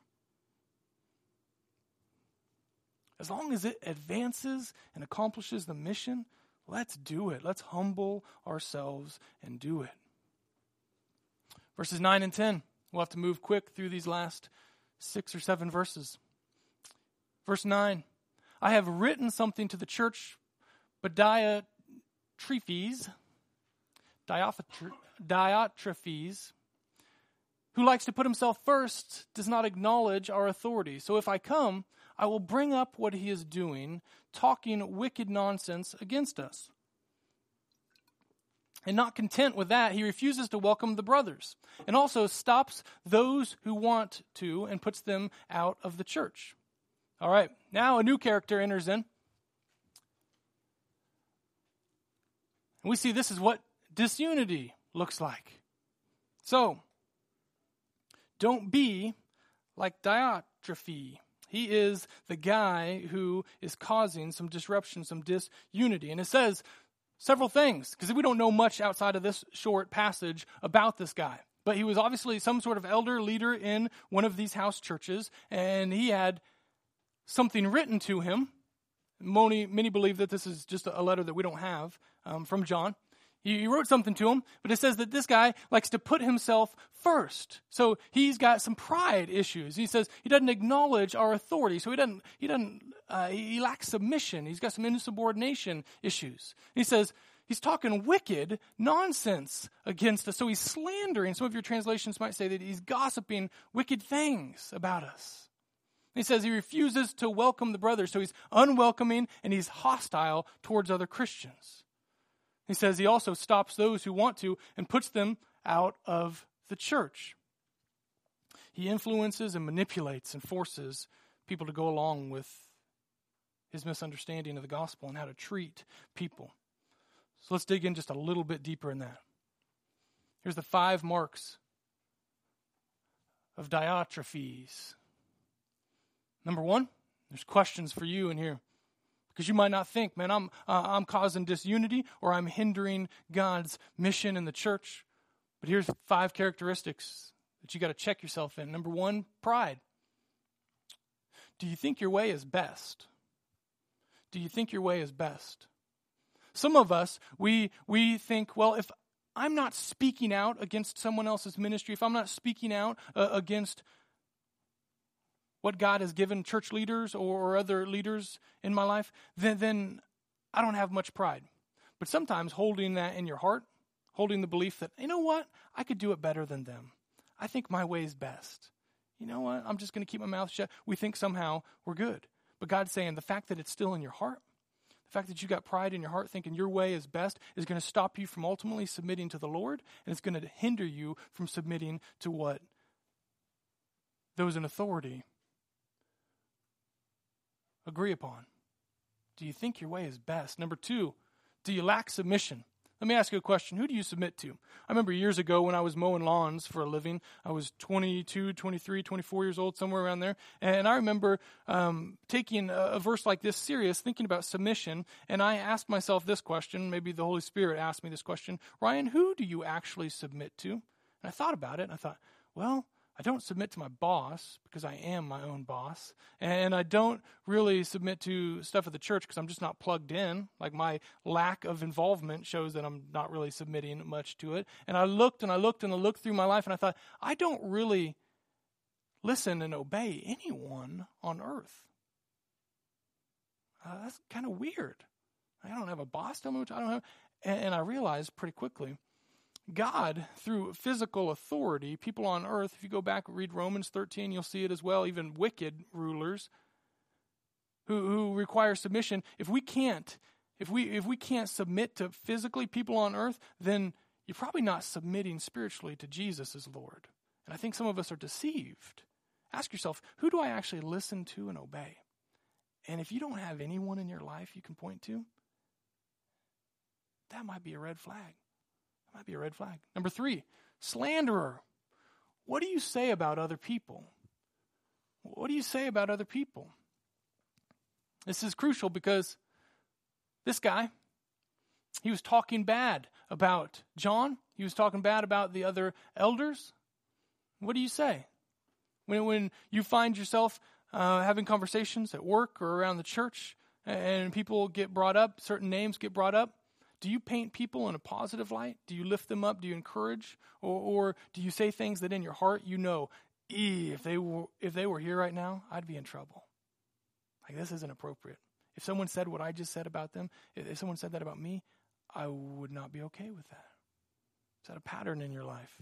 As 3.19 3.29
long 3.29 3.53
as 3.53 3.63
it 3.63 3.77
advances 3.85 4.73
and 4.95 5.03
accomplishes 5.03 5.65
the 5.65 5.73
mission, 5.73 6.25
let's 6.67 6.97
do 6.97 7.29
it. 7.29 7.43
Let's 7.43 7.61
humble 7.61 8.25
ourselves 8.45 9.19
and 9.41 9.59
do 9.59 9.83
it. 9.83 9.91
Verses 11.77 12.01
9 12.01 12.23
and 12.23 12.33
10. 12.33 12.63
We'll 12.91 13.01
have 13.01 13.09
to 13.09 13.19
move 13.19 13.41
quick 13.41 13.69
through 13.69 13.89
these 13.89 14.07
last 14.07 14.49
six 14.99 15.33
or 15.33 15.39
seven 15.39 15.71
verses. 15.71 16.17
Verse 17.45 17.63
9 17.63 18.03
I 18.63 18.71
have 18.71 18.87
written 18.87 19.29
something 19.29 19.67
to 19.67 19.75
the 19.75 19.85
church, 19.85 20.37
but 21.01 21.13
Diotrephes, 21.13 21.65
Diotrephes, 25.27 26.53
who 27.73 27.83
likes 27.83 28.05
to 28.05 28.13
put 28.13 28.25
himself 28.25 28.57
first, 28.63 29.25
does 29.33 29.49
not 29.49 29.65
acknowledge 29.65 30.29
our 30.29 30.47
authority. 30.47 30.97
So 30.99 31.17
if 31.17 31.27
I 31.27 31.39
come, 31.39 31.83
I 32.17 32.25
will 32.25 32.39
bring 32.39 32.73
up 32.73 32.93
what 32.95 33.13
he 33.13 33.29
is 33.29 33.43
doing, 33.43 34.01
talking 34.31 34.95
wicked 34.95 35.29
nonsense 35.29 35.93
against 35.99 36.39
us. 36.39 36.69
And 38.85 38.95
not 38.95 39.13
content 39.13 39.57
with 39.57 39.67
that, 39.67 39.91
he 39.91 40.03
refuses 40.03 40.47
to 40.49 40.57
welcome 40.57 40.95
the 40.95 41.03
brothers 41.03 41.57
and 41.85 41.97
also 41.97 42.27
stops 42.27 42.81
those 43.05 43.57
who 43.65 43.73
want 43.73 44.21
to 44.35 44.63
and 44.63 44.81
puts 44.81 45.01
them 45.01 45.31
out 45.49 45.77
of 45.83 45.97
the 45.97 46.05
church. 46.05 46.55
All 47.23 47.29
right, 47.29 47.49
now 47.71 47.99
a 47.99 48.03
new 48.03 48.17
character 48.17 48.59
enters 48.59 48.89
in. 48.89 48.95
And 48.95 49.05
we 52.83 52.97
see 52.97 53.13
this 53.13 53.31
is 53.31 53.39
what 53.39 53.61
disunity 53.93 54.73
looks 54.93 55.21
like. 55.21 55.61
So, 56.41 56.81
don't 58.41 58.69
be 58.69 59.15
like 59.77 60.01
Diotrephes. 60.01 61.15
He 61.47 61.63
is 61.69 62.09
the 62.27 62.35
guy 62.35 63.03
who 63.09 63.45
is 63.61 63.75
causing 63.75 64.33
some 64.33 64.49
disruption, 64.49 65.05
some 65.05 65.21
disunity. 65.21 66.11
And 66.11 66.19
it 66.19 66.25
says 66.25 66.61
several 67.19 67.47
things 67.47 67.91
because 67.91 68.11
we 68.11 68.21
don't 68.21 68.37
know 68.37 68.51
much 68.51 68.81
outside 68.81 69.15
of 69.15 69.23
this 69.23 69.45
short 69.53 69.91
passage 69.91 70.45
about 70.61 70.97
this 70.97 71.13
guy. 71.13 71.39
But 71.63 71.77
he 71.77 71.85
was 71.85 71.97
obviously 71.97 72.39
some 72.39 72.59
sort 72.59 72.77
of 72.77 72.85
elder 72.85 73.21
leader 73.21 73.53
in 73.53 73.89
one 74.09 74.25
of 74.25 74.35
these 74.35 74.55
house 74.55 74.81
churches, 74.81 75.31
and 75.49 75.93
he 75.93 76.09
had 76.09 76.41
something 77.25 77.67
written 77.67 77.99
to 77.99 78.19
him. 78.19 78.49
Many, 79.19 79.65
many 79.65 79.89
believe 79.89 80.17
that 80.17 80.29
this 80.29 80.45
is 80.45 80.65
just 80.65 80.87
a 80.87 81.01
letter 81.01 81.23
that 81.23 81.33
we 81.33 81.43
don't 81.43 81.59
have 81.59 81.97
um, 82.25 82.45
from 82.45 82.63
John. 82.63 82.95
He 83.43 83.67
wrote 83.67 83.87
something 83.87 84.13
to 84.15 84.29
him, 84.29 84.43
but 84.61 84.71
it 84.71 84.79
says 84.79 84.95
that 84.97 85.11
this 85.11 85.25
guy 85.25 85.53
likes 85.69 85.89
to 85.89 85.99
put 85.99 86.21
himself 86.21 86.73
first. 87.01 87.59
So 87.69 87.97
he's 88.09 88.37
got 88.37 88.61
some 88.61 88.73
pride 88.73 89.29
issues. 89.29 89.75
He 89.75 89.85
says 89.85 90.07
he 90.23 90.29
doesn't 90.29 90.47
acknowledge 90.47 91.13
our 91.13 91.33
authority. 91.33 91.77
So 91.79 91.89
he 91.89 91.97
doesn't, 91.97 92.21
he 92.37 92.47
doesn't, 92.47 92.93
uh, 93.09 93.27
he 93.27 93.59
lacks 93.59 93.89
submission. 93.89 94.45
He's 94.45 94.61
got 94.61 94.71
some 94.71 94.85
insubordination 94.85 95.83
issues. 96.01 96.55
He 96.73 96.85
says 96.85 97.11
he's 97.45 97.59
talking 97.59 98.05
wicked 98.05 98.59
nonsense 98.77 99.69
against 99.85 100.29
us. 100.29 100.37
So 100.37 100.47
he's 100.47 100.59
slandering. 100.59 101.33
Some 101.33 101.45
of 101.45 101.53
your 101.53 101.61
translations 101.61 102.21
might 102.21 102.35
say 102.35 102.47
that 102.47 102.61
he's 102.61 102.79
gossiping 102.79 103.49
wicked 103.73 104.01
things 104.01 104.71
about 104.73 105.03
us. 105.03 105.42
He 106.15 106.23
says 106.23 106.43
he 106.43 106.51
refuses 106.51 107.13
to 107.15 107.29
welcome 107.29 107.71
the 107.71 107.77
brothers. 107.77 108.11
So 108.11 108.19
he's 108.19 108.33
unwelcoming 108.51 109.27
and 109.43 109.51
he's 109.51 109.67
hostile 109.67 110.47
towards 110.61 110.91
other 110.91 111.07
Christians. 111.07 111.83
He 112.67 112.73
says 112.73 112.97
he 112.97 113.05
also 113.05 113.33
stops 113.33 113.75
those 113.75 114.03
who 114.03 114.13
want 114.13 114.37
to 114.37 114.57
and 114.77 114.87
puts 114.87 115.09
them 115.09 115.37
out 115.65 115.95
of 116.05 116.45
the 116.69 116.75
church. 116.75 117.35
He 118.71 118.89
influences 118.89 119.55
and 119.55 119.65
manipulates 119.65 120.33
and 120.33 120.41
forces 120.41 121.07
people 121.47 121.67
to 121.67 121.73
go 121.73 121.87
along 121.87 122.29
with 122.29 122.47
his 123.71 123.85
misunderstanding 123.85 124.55
of 124.55 124.61
the 124.61 124.67
gospel 124.67 125.09
and 125.09 125.17
how 125.17 125.25
to 125.25 125.33
treat 125.33 125.83
people. 126.15 126.53
So 127.41 127.53
let's 127.53 127.65
dig 127.65 127.85
in 127.85 127.95
just 127.95 128.09
a 128.09 128.17
little 128.17 128.43
bit 128.43 128.63
deeper 128.63 128.91
in 128.91 128.99
that. 128.99 129.19
Here's 130.43 130.55
the 130.55 130.61
five 130.61 131.03
marks 131.03 131.57
of 133.57 133.69
Diotrephes. 133.69 134.93
Number 136.45 136.61
one, 136.61 136.89
there's 137.29 137.43
questions 137.43 137.91
for 137.91 138.05
you 138.05 138.29
in 138.29 138.37
here. 138.37 138.59
Because 139.33 139.47
you 139.47 139.53
might 139.55 139.71
not 139.71 139.87
think, 139.87 140.15
man, 140.15 140.29
I'm, 140.29 140.51
uh, 140.67 140.83
I'm 140.85 141.05
causing 141.05 141.45
disunity 141.45 142.05
or 142.21 142.33
I'm 142.33 142.45
hindering 142.45 143.09
God's 143.31 143.79
mission 143.97 144.37
in 144.37 144.45
the 144.45 144.51
church. 144.51 145.05
But 145.59 145.69
here's 145.69 145.89
five 146.05 146.33
characteristics 146.33 147.31
that 147.61 147.73
you 147.73 147.79
got 147.79 147.87
to 147.87 147.93
check 147.95 148.21
yourself 148.21 148.59
in. 148.59 148.71
Number 148.71 148.89
one, 148.89 149.25
pride. 149.41 149.79
Do 151.57 151.65
you 151.65 151.75
think 151.75 151.99
your 151.99 152.11
way 152.11 152.29
is 152.29 152.45
best? 152.45 153.07
Do 154.31 154.39
you 154.39 154.49
think 154.49 154.71
your 154.71 154.81
way 154.81 155.01
is 155.01 155.11
best? 155.11 155.67
Some 156.53 156.75
of 156.75 156.91
us, 156.91 157.19
we, 157.39 157.71
we 157.87 158.17
think, 158.17 158.55
well, 158.55 158.75
if 158.75 158.91
I'm 159.35 159.55
not 159.55 159.73
speaking 159.73 160.31
out 160.31 160.61
against 160.61 160.99
someone 160.99 161.27
else's 161.27 161.57
ministry, 161.57 161.93
if 161.93 162.03
I'm 162.03 162.13
not 162.13 162.29
speaking 162.29 162.71
out 162.71 162.99
uh, 163.15 163.29
against 163.31 163.81
what 165.63 165.77
God 165.77 166.01
has 166.01 166.11
given 166.11 166.43
church 166.43 166.73
leaders 166.73 167.15
or 167.15 167.55
other 167.55 167.87
leaders 167.87 168.37
in 168.61 168.73
my 168.73 168.83
life, 168.83 169.13
then, 169.37 169.59
then 169.59 170.01
I 170.53 170.61
don't 170.61 170.73
have 170.73 170.91
much 170.91 171.13
pride. 171.13 171.43
But 171.99 172.09
sometimes 172.09 172.51
holding 172.51 172.95
that 172.95 173.15
in 173.15 173.25
your 173.25 173.37
heart, 173.37 173.63
holding 174.11 174.41
the 174.41 174.47
belief 174.47 174.77
that, 174.79 174.91
you 174.99 175.07
know 175.07 175.19
what, 175.19 175.47
I 175.73 175.85
could 175.85 175.99
do 175.99 176.11
it 176.11 176.21
better 176.21 176.45
than 176.45 176.65
them. 176.65 176.91
I 177.39 177.47
think 177.47 177.71
my 177.71 177.85
way 177.85 178.03
is 178.03 178.13
best. 178.13 178.71
You 179.21 179.25
know 179.25 179.39
what, 179.39 179.63
I'm 179.65 179.77
just 179.77 179.93
going 179.93 180.05
to 180.05 180.11
keep 180.11 180.19
my 180.19 180.27
mouth 180.27 180.51
shut. 180.51 180.69
We 180.85 180.97
think 180.97 181.15
somehow 181.15 181.61
we're 181.85 181.93
good. 181.93 182.27
But 182.59 182.67
God's 182.67 182.91
saying 182.91 183.15
the 183.15 183.21
fact 183.21 183.47
that 183.47 183.57
it's 183.57 183.71
still 183.71 183.93
in 183.93 184.01
your 184.01 184.11
heart, 184.11 184.39
the 185.07 185.13
fact 185.13 185.29
that 185.29 185.41
you 185.41 185.47
got 185.47 185.63
pride 185.63 185.93
in 185.93 186.01
your 186.01 186.11
heart 186.11 186.29
thinking 186.29 186.55
your 186.55 186.67
way 186.67 186.93
is 186.93 187.07
best 187.07 187.39
is 187.55 187.63
going 187.63 187.79
to 187.79 187.87
stop 187.87 188.19
you 188.19 188.27
from 188.27 188.43
ultimately 188.43 188.85
submitting 188.85 189.29
to 189.29 189.37
the 189.37 189.47
Lord, 189.47 189.81
and 190.05 190.11
it's 190.11 190.19
going 190.19 190.39
to 190.39 190.45
hinder 190.45 190.85
you 190.85 191.15
from 191.31 191.47
submitting 191.47 192.01
to 192.19 192.29
what 192.29 192.61
those 194.35 194.57
in 194.57 194.65
authority 194.65 195.23
agree 197.85 198.11
upon? 198.11 198.45
Do 199.37 199.45
you 199.45 199.53
think 199.53 199.81
your 199.81 199.89
way 199.89 200.05
is 200.05 200.17
best? 200.17 200.59
Number 200.59 200.75
two, 200.75 201.13
do 201.63 201.73
you 201.73 201.81
lack 201.81 202.09
submission? 202.09 202.65
Let 203.03 203.07
me 203.09 203.15
ask 203.15 203.33
you 203.33 203.37
a 203.37 203.41
question. 203.41 203.77
Who 203.77 203.85
do 203.85 203.93
you 203.93 204.01
submit 204.01 204.37
to? 204.37 204.51
I 204.87 204.91
remember 204.93 205.11
years 205.11 205.37
ago 205.37 205.63
when 205.63 205.75
I 205.75 205.81
was 205.81 205.97
mowing 205.97 206.23
lawns 206.23 206.65
for 206.65 206.81
a 206.81 206.85
living. 206.85 207.19
I 207.43 207.51
was 207.51 207.73
22, 207.79 208.53
23, 208.53 209.03
24 209.03 209.43
years 209.43 209.59
old, 209.59 209.75
somewhere 209.75 210.03
around 210.03 210.21
there. 210.21 210.37
And 210.61 210.87
I 210.87 210.95
remember 210.95 211.41
um, 211.67 212.17
taking 212.29 212.69
a, 212.69 212.73
a 212.73 212.99
verse 212.99 213.25
like 213.25 213.41
this 213.41 213.57
serious, 213.57 213.99
thinking 213.99 214.25
about 214.25 214.45
submission. 214.45 215.05
And 215.27 215.43
I 215.43 215.55
asked 215.57 215.89
myself 215.89 216.25
this 216.25 216.39
question. 216.39 216.89
Maybe 216.89 217.11
the 217.11 217.25
Holy 217.25 217.41
Spirit 217.41 217.77
asked 217.77 218.05
me 218.05 218.09
this 218.09 218.21
question 218.21 218.57
Ryan, 218.79 219.07
who 219.07 219.35
do 219.35 219.43
you 219.43 219.65
actually 219.65 220.07
submit 220.07 220.57
to? 220.59 220.71
And 220.71 220.81
I 221.25 221.31
thought 221.31 221.53
about 221.53 221.81
it. 221.81 221.83
And 221.83 221.91
I 221.91 221.97
thought, 221.97 222.19
well, 222.55 222.85
I 223.17 223.21
don't 223.21 223.43
submit 223.43 223.69
to 223.71 223.79
my 223.79 223.89
boss 223.89 224.57
because 224.63 224.83
I 224.83 224.95
am 224.95 225.27
my 225.27 225.43
own 225.43 225.63
boss. 225.63 226.13
And 226.41 226.73
I 226.73 226.81
don't 226.81 227.21
really 227.45 227.83
submit 227.83 228.19
to 228.21 228.63
stuff 228.63 228.87
at 228.87 228.93
the 228.93 228.99
church 228.99 229.23
because 229.23 229.37
I'm 229.37 229.47
just 229.47 229.61
not 229.61 229.79
plugged 229.79 230.11
in. 230.11 230.49
Like 230.59 230.73
my 230.73 230.99
lack 231.23 231.63
of 231.63 231.83
involvement 231.83 232.47
shows 232.47 232.73
that 232.73 232.85
I'm 232.85 233.03
not 233.13 233.31
really 233.31 233.51
submitting 233.51 234.01
much 234.07 234.37
to 234.39 234.55
it. 234.55 234.65
And 234.87 234.97
I 234.97 235.03
looked 235.03 235.43
and 235.43 235.51
I 235.51 235.57
looked 235.57 235.83
and 235.83 235.93
I 235.93 235.95
looked 235.95 236.21
through 236.21 236.33
my 236.33 236.45
life 236.45 236.65
and 236.65 236.73
I 236.73 236.77
thought, 236.77 236.97
I 237.21 237.35
don't 237.35 237.61
really 237.63 238.15
listen 239.21 239.61
and 239.61 239.73
obey 239.75 240.23
anyone 240.25 241.05
on 241.21 241.39
earth. 241.39 241.81
uh, 243.85 244.01
that's 244.01 244.19
kind 244.29 244.45
of 244.45 244.59
weird. 244.59 245.03
I 245.63 245.69
don't 245.69 245.87
have 245.87 245.99
a 245.99 246.05
boss 246.05 246.39
tell 246.39 246.51
me 246.51 246.59
what 246.59 246.71
I 246.71 246.79
don't 246.79 246.89
have. 246.89 247.03
And, 247.43 247.65
and 247.65 247.75
I 247.75 247.79
realized 247.79 248.35
pretty 248.35 248.53
quickly 248.53 248.97
God, 249.71 250.25
through 250.35 250.73
physical 250.73 251.31
authority, 251.31 251.95
people 251.95 252.25
on 252.25 252.45
earth, 252.45 252.73
if 252.75 252.83
you 252.83 252.89
go 252.89 253.01
back 253.01 253.27
and 253.27 253.37
read 253.37 253.53
Romans 253.53 253.89
13, 253.89 254.31
you'll 254.31 254.43
see 254.43 254.63
it 254.63 254.71
as 254.71 254.83
well, 254.83 255.05
even 255.05 255.35
wicked 255.35 255.85
rulers 255.93 256.49
who, 257.87 258.07
who 258.07 258.33
require 258.33 258.75
submission. 258.75 259.23
If 259.39 259.47
we 259.47 259.61
can't, 259.61 260.17
if 260.59 260.69
we 260.69 260.83
if 260.89 261.05
we 261.05 261.15
can't 261.15 261.49
submit 261.49 261.95
to 261.97 262.09
physically 262.09 262.67
people 262.67 262.97
on 262.97 263.15
earth, 263.15 263.39
then 263.59 263.93
you're 264.27 264.35
probably 264.35 264.61
not 264.61 264.83
submitting 264.83 265.39
spiritually 265.39 265.95
to 265.97 266.07
Jesus 266.07 266.55
as 266.55 266.67
Lord. 266.67 267.07
And 267.45 267.53
I 267.53 267.57
think 267.57 267.75
some 267.75 267.87
of 267.87 267.99
us 267.99 268.11
are 268.11 268.17
deceived. 268.17 269.03
Ask 269.53 269.71
yourself, 269.71 270.01
who 270.17 270.29
do 270.29 270.39
I 270.39 270.47
actually 270.47 270.81
listen 270.81 271.25
to 271.25 271.49
and 271.49 271.57
obey? 271.57 271.97
And 272.87 272.99
if 272.99 273.11
you 273.11 273.19
don't 273.19 273.39
have 273.39 273.61
anyone 273.61 273.99
in 273.99 274.09
your 274.09 274.19
life 274.19 274.51
you 274.55 274.61
can 274.61 274.75
point 274.75 275.01
to, 275.03 275.23
that 277.29 277.45
might 277.45 277.63
be 277.63 277.73
a 277.73 277.79
red 277.79 277.99
flag. 277.99 278.35
Might 279.13 279.25
be 279.25 279.33
a 279.33 279.39
red 279.39 279.55
flag. 279.55 279.79
Number 279.95 280.09
three, 280.09 280.43
slanderer. 280.79 281.61
What 282.45 282.61
do 282.61 282.67
you 282.67 282.79
say 282.79 283.11
about 283.11 283.39
other 283.39 283.57
people? 283.57 284.11
What 285.21 285.47
do 285.47 285.53
you 285.53 285.61
say 285.61 285.87
about 285.87 286.09
other 286.09 286.25
people? 286.25 286.69
This 288.25 288.43
is 288.43 288.55
crucial 288.55 288.89
because 288.89 289.37
this 290.45 290.59
guy, 290.59 290.89
he 292.01 292.09
was 292.09 292.21
talking 292.21 292.63
bad 292.63 293.07
about 293.29 293.83
John. 293.97 294.37
He 294.55 294.63
was 294.63 294.73
talking 294.73 295.01
bad 295.01 295.23
about 295.23 295.53
the 295.53 295.63
other 295.63 295.93
elders. 296.15 296.73
What 297.59 297.75
do 297.75 297.81
you 297.81 297.87
say? 297.87 298.25
When, 299.05 299.25
when 299.25 299.51
you 299.71 299.83
find 299.83 300.17
yourself 300.17 300.59
uh, 300.91 301.21
having 301.21 301.45
conversations 301.45 302.13
at 302.13 302.23
work 302.23 302.61
or 302.61 302.79
around 302.79 302.97
the 302.97 303.03
church 303.03 303.57
and 303.85 304.31
people 304.31 304.67
get 304.67 304.93
brought 304.93 305.17
up, 305.17 305.41
certain 305.41 305.69
names 305.69 305.97
get 305.97 306.13
brought 306.13 306.35
up, 306.35 306.55
do 307.03 307.11
you 307.11 307.19
paint 307.19 307.51
people 307.51 307.89
in 307.89 307.95
a 307.95 307.99
positive 307.99 308.49
light? 308.49 308.77
Do 308.87 308.95
you 308.95 309.03
lift 309.03 309.27
them 309.27 309.43
up? 309.43 309.59
Do 309.59 309.67
you 309.67 309.73
encourage? 309.73 310.37
Or, 310.61 310.79
or 310.79 311.15
do 311.33 311.41
you 311.41 311.51
say 311.51 311.69
things 311.69 311.99
that 311.99 312.13
in 312.13 312.21
your 312.21 312.31
heart 312.31 312.61
you 312.63 312.77
know, 312.77 313.09
if 313.49 314.03
they 314.03 314.17
were 314.17 314.45
if 314.61 314.73
they 314.73 314.85
were 314.85 314.99
here 314.99 315.17
right 315.17 315.33
now, 315.33 315.63
I'd 315.69 315.85
be 315.85 315.97
in 315.97 316.05
trouble. 316.05 316.45
Like 317.47 317.57
this 317.59 317.73
isn't 317.73 317.91
appropriate. 317.91 318.37
If 318.77 318.85
someone 318.85 319.09
said 319.09 319.27
what 319.27 319.41
I 319.41 319.51
just 319.51 319.73
said 319.73 319.85
about 319.85 320.13
them, 320.13 320.29
if 320.55 320.77
someone 320.77 320.95
said 320.95 321.11
that 321.11 321.21
about 321.21 321.37
me, 321.37 321.61
I 322.15 322.27
would 322.27 322.71
not 322.71 322.93
be 322.93 323.01
okay 323.01 323.31
with 323.35 323.49
that. 323.49 323.65
Is 324.63 324.69
that 324.69 324.77
a 324.77 324.81
pattern 324.81 325.21
in 325.21 325.33
your 325.33 325.43
life? 325.43 325.81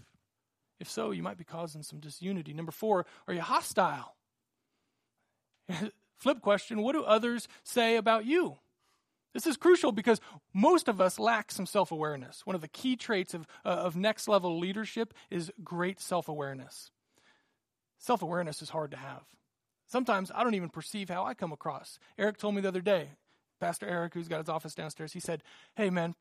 If 0.80 0.90
so, 0.90 1.12
you 1.12 1.22
might 1.22 1.38
be 1.38 1.44
causing 1.44 1.84
some 1.84 2.00
disunity. 2.00 2.52
Number 2.52 2.72
four, 2.72 3.06
are 3.28 3.34
you 3.34 3.42
hostile? 3.42 4.16
Flip 6.16 6.40
question 6.40 6.82
What 6.82 6.94
do 6.94 7.04
others 7.04 7.46
say 7.62 7.94
about 7.94 8.26
you? 8.26 8.56
This 9.34 9.46
is 9.46 9.56
crucial 9.56 9.92
because 9.92 10.20
most 10.52 10.88
of 10.88 11.00
us 11.00 11.18
lack 11.18 11.50
some 11.50 11.66
self 11.66 11.90
awareness. 11.90 12.44
One 12.44 12.54
of 12.54 12.60
the 12.60 12.68
key 12.68 12.96
traits 12.96 13.34
of, 13.34 13.46
uh, 13.64 13.68
of 13.68 13.96
next 13.96 14.28
level 14.28 14.58
leadership 14.58 15.14
is 15.30 15.50
great 15.64 16.00
self 16.00 16.28
awareness. 16.28 16.90
Self 17.98 18.22
awareness 18.22 18.60
is 18.62 18.70
hard 18.70 18.90
to 18.90 18.96
have. 18.96 19.22
Sometimes 19.86 20.30
I 20.34 20.44
don't 20.44 20.54
even 20.54 20.68
perceive 20.68 21.08
how 21.08 21.24
I 21.24 21.34
come 21.34 21.52
across. 21.52 21.98
Eric 22.18 22.38
told 22.38 22.54
me 22.54 22.60
the 22.60 22.68
other 22.68 22.80
day, 22.80 23.10
Pastor 23.60 23.86
Eric, 23.86 24.14
who's 24.14 24.28
got 24.28 24.40
his 24.40 24.48
office 24.48 24.74
downstairs, 24.74 25.12
he 25.12 25.20
said, 25.20 25.42
Hey, 25.76 25.88
man, 25.88 26.14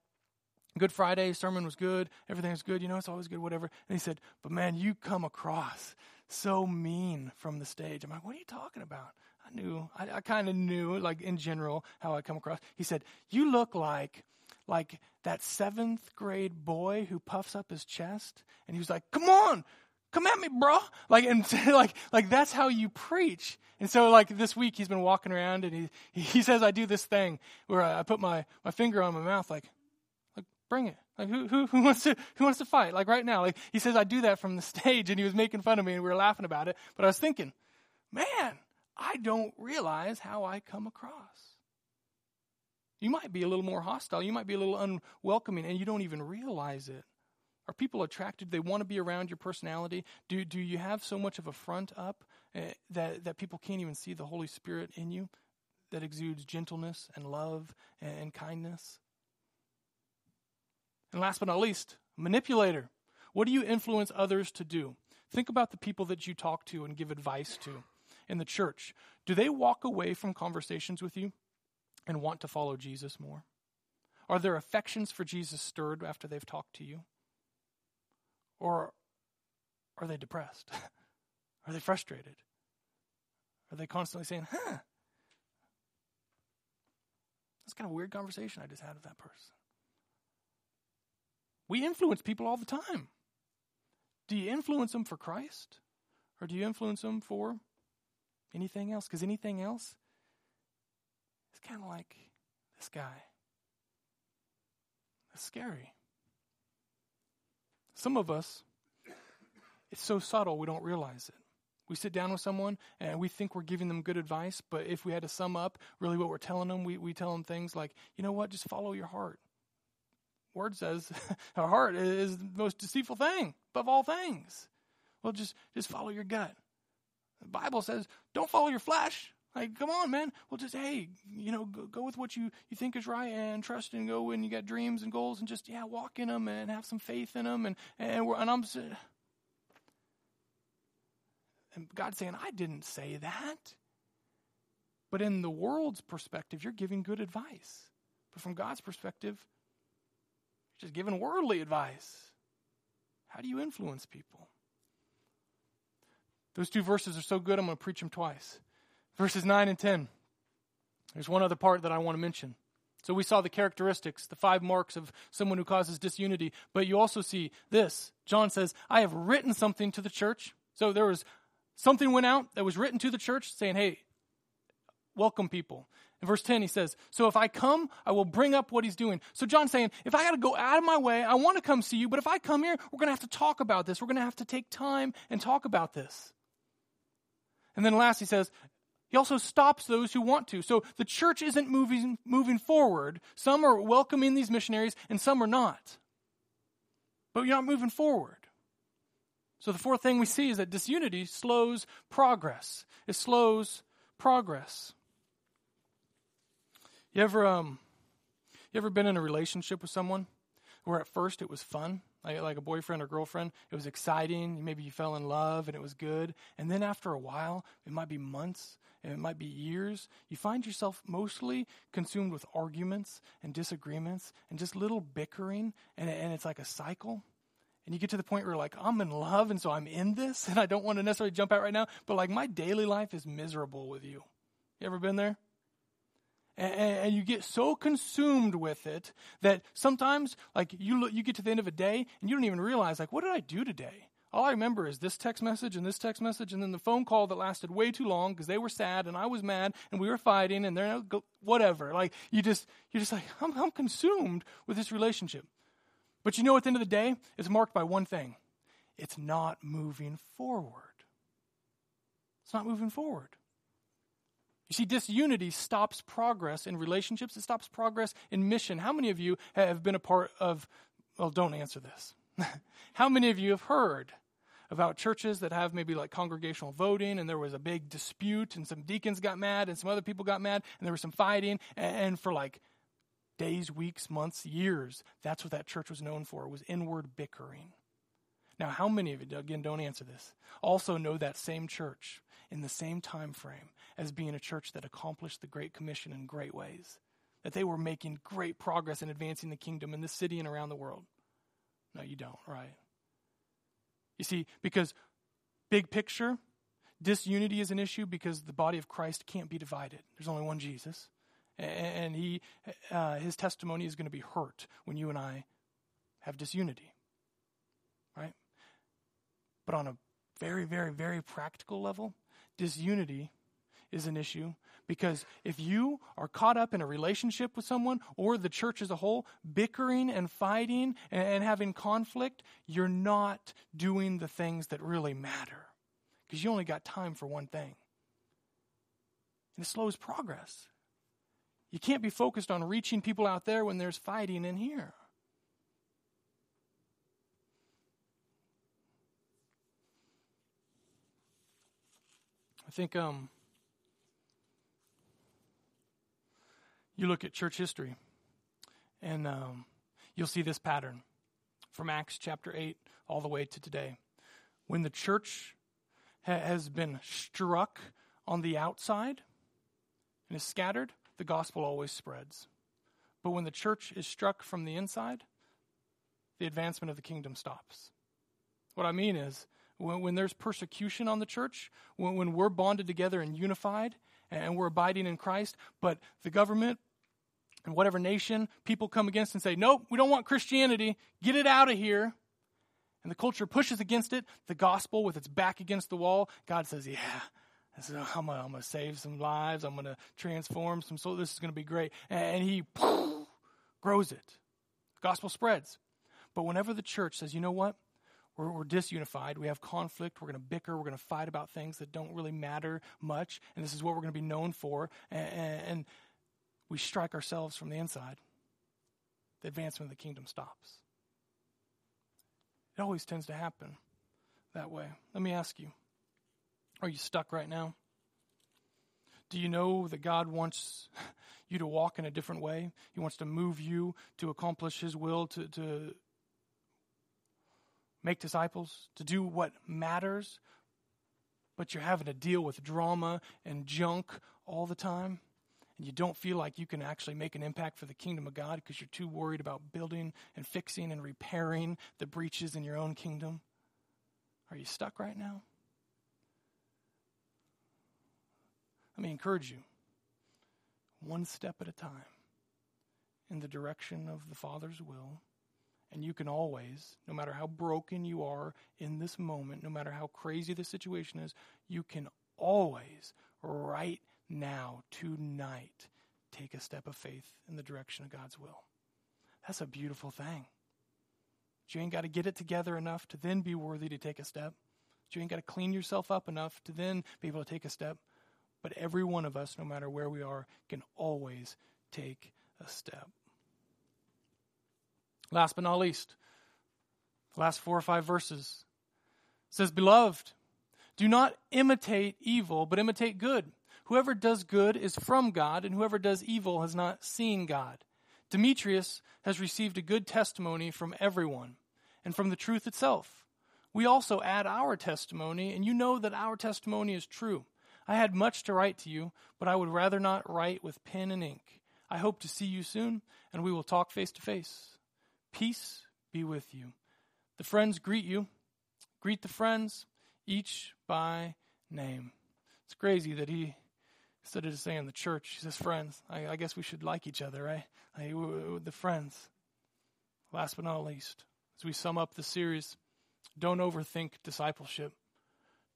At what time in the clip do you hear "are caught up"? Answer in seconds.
326.17-326.73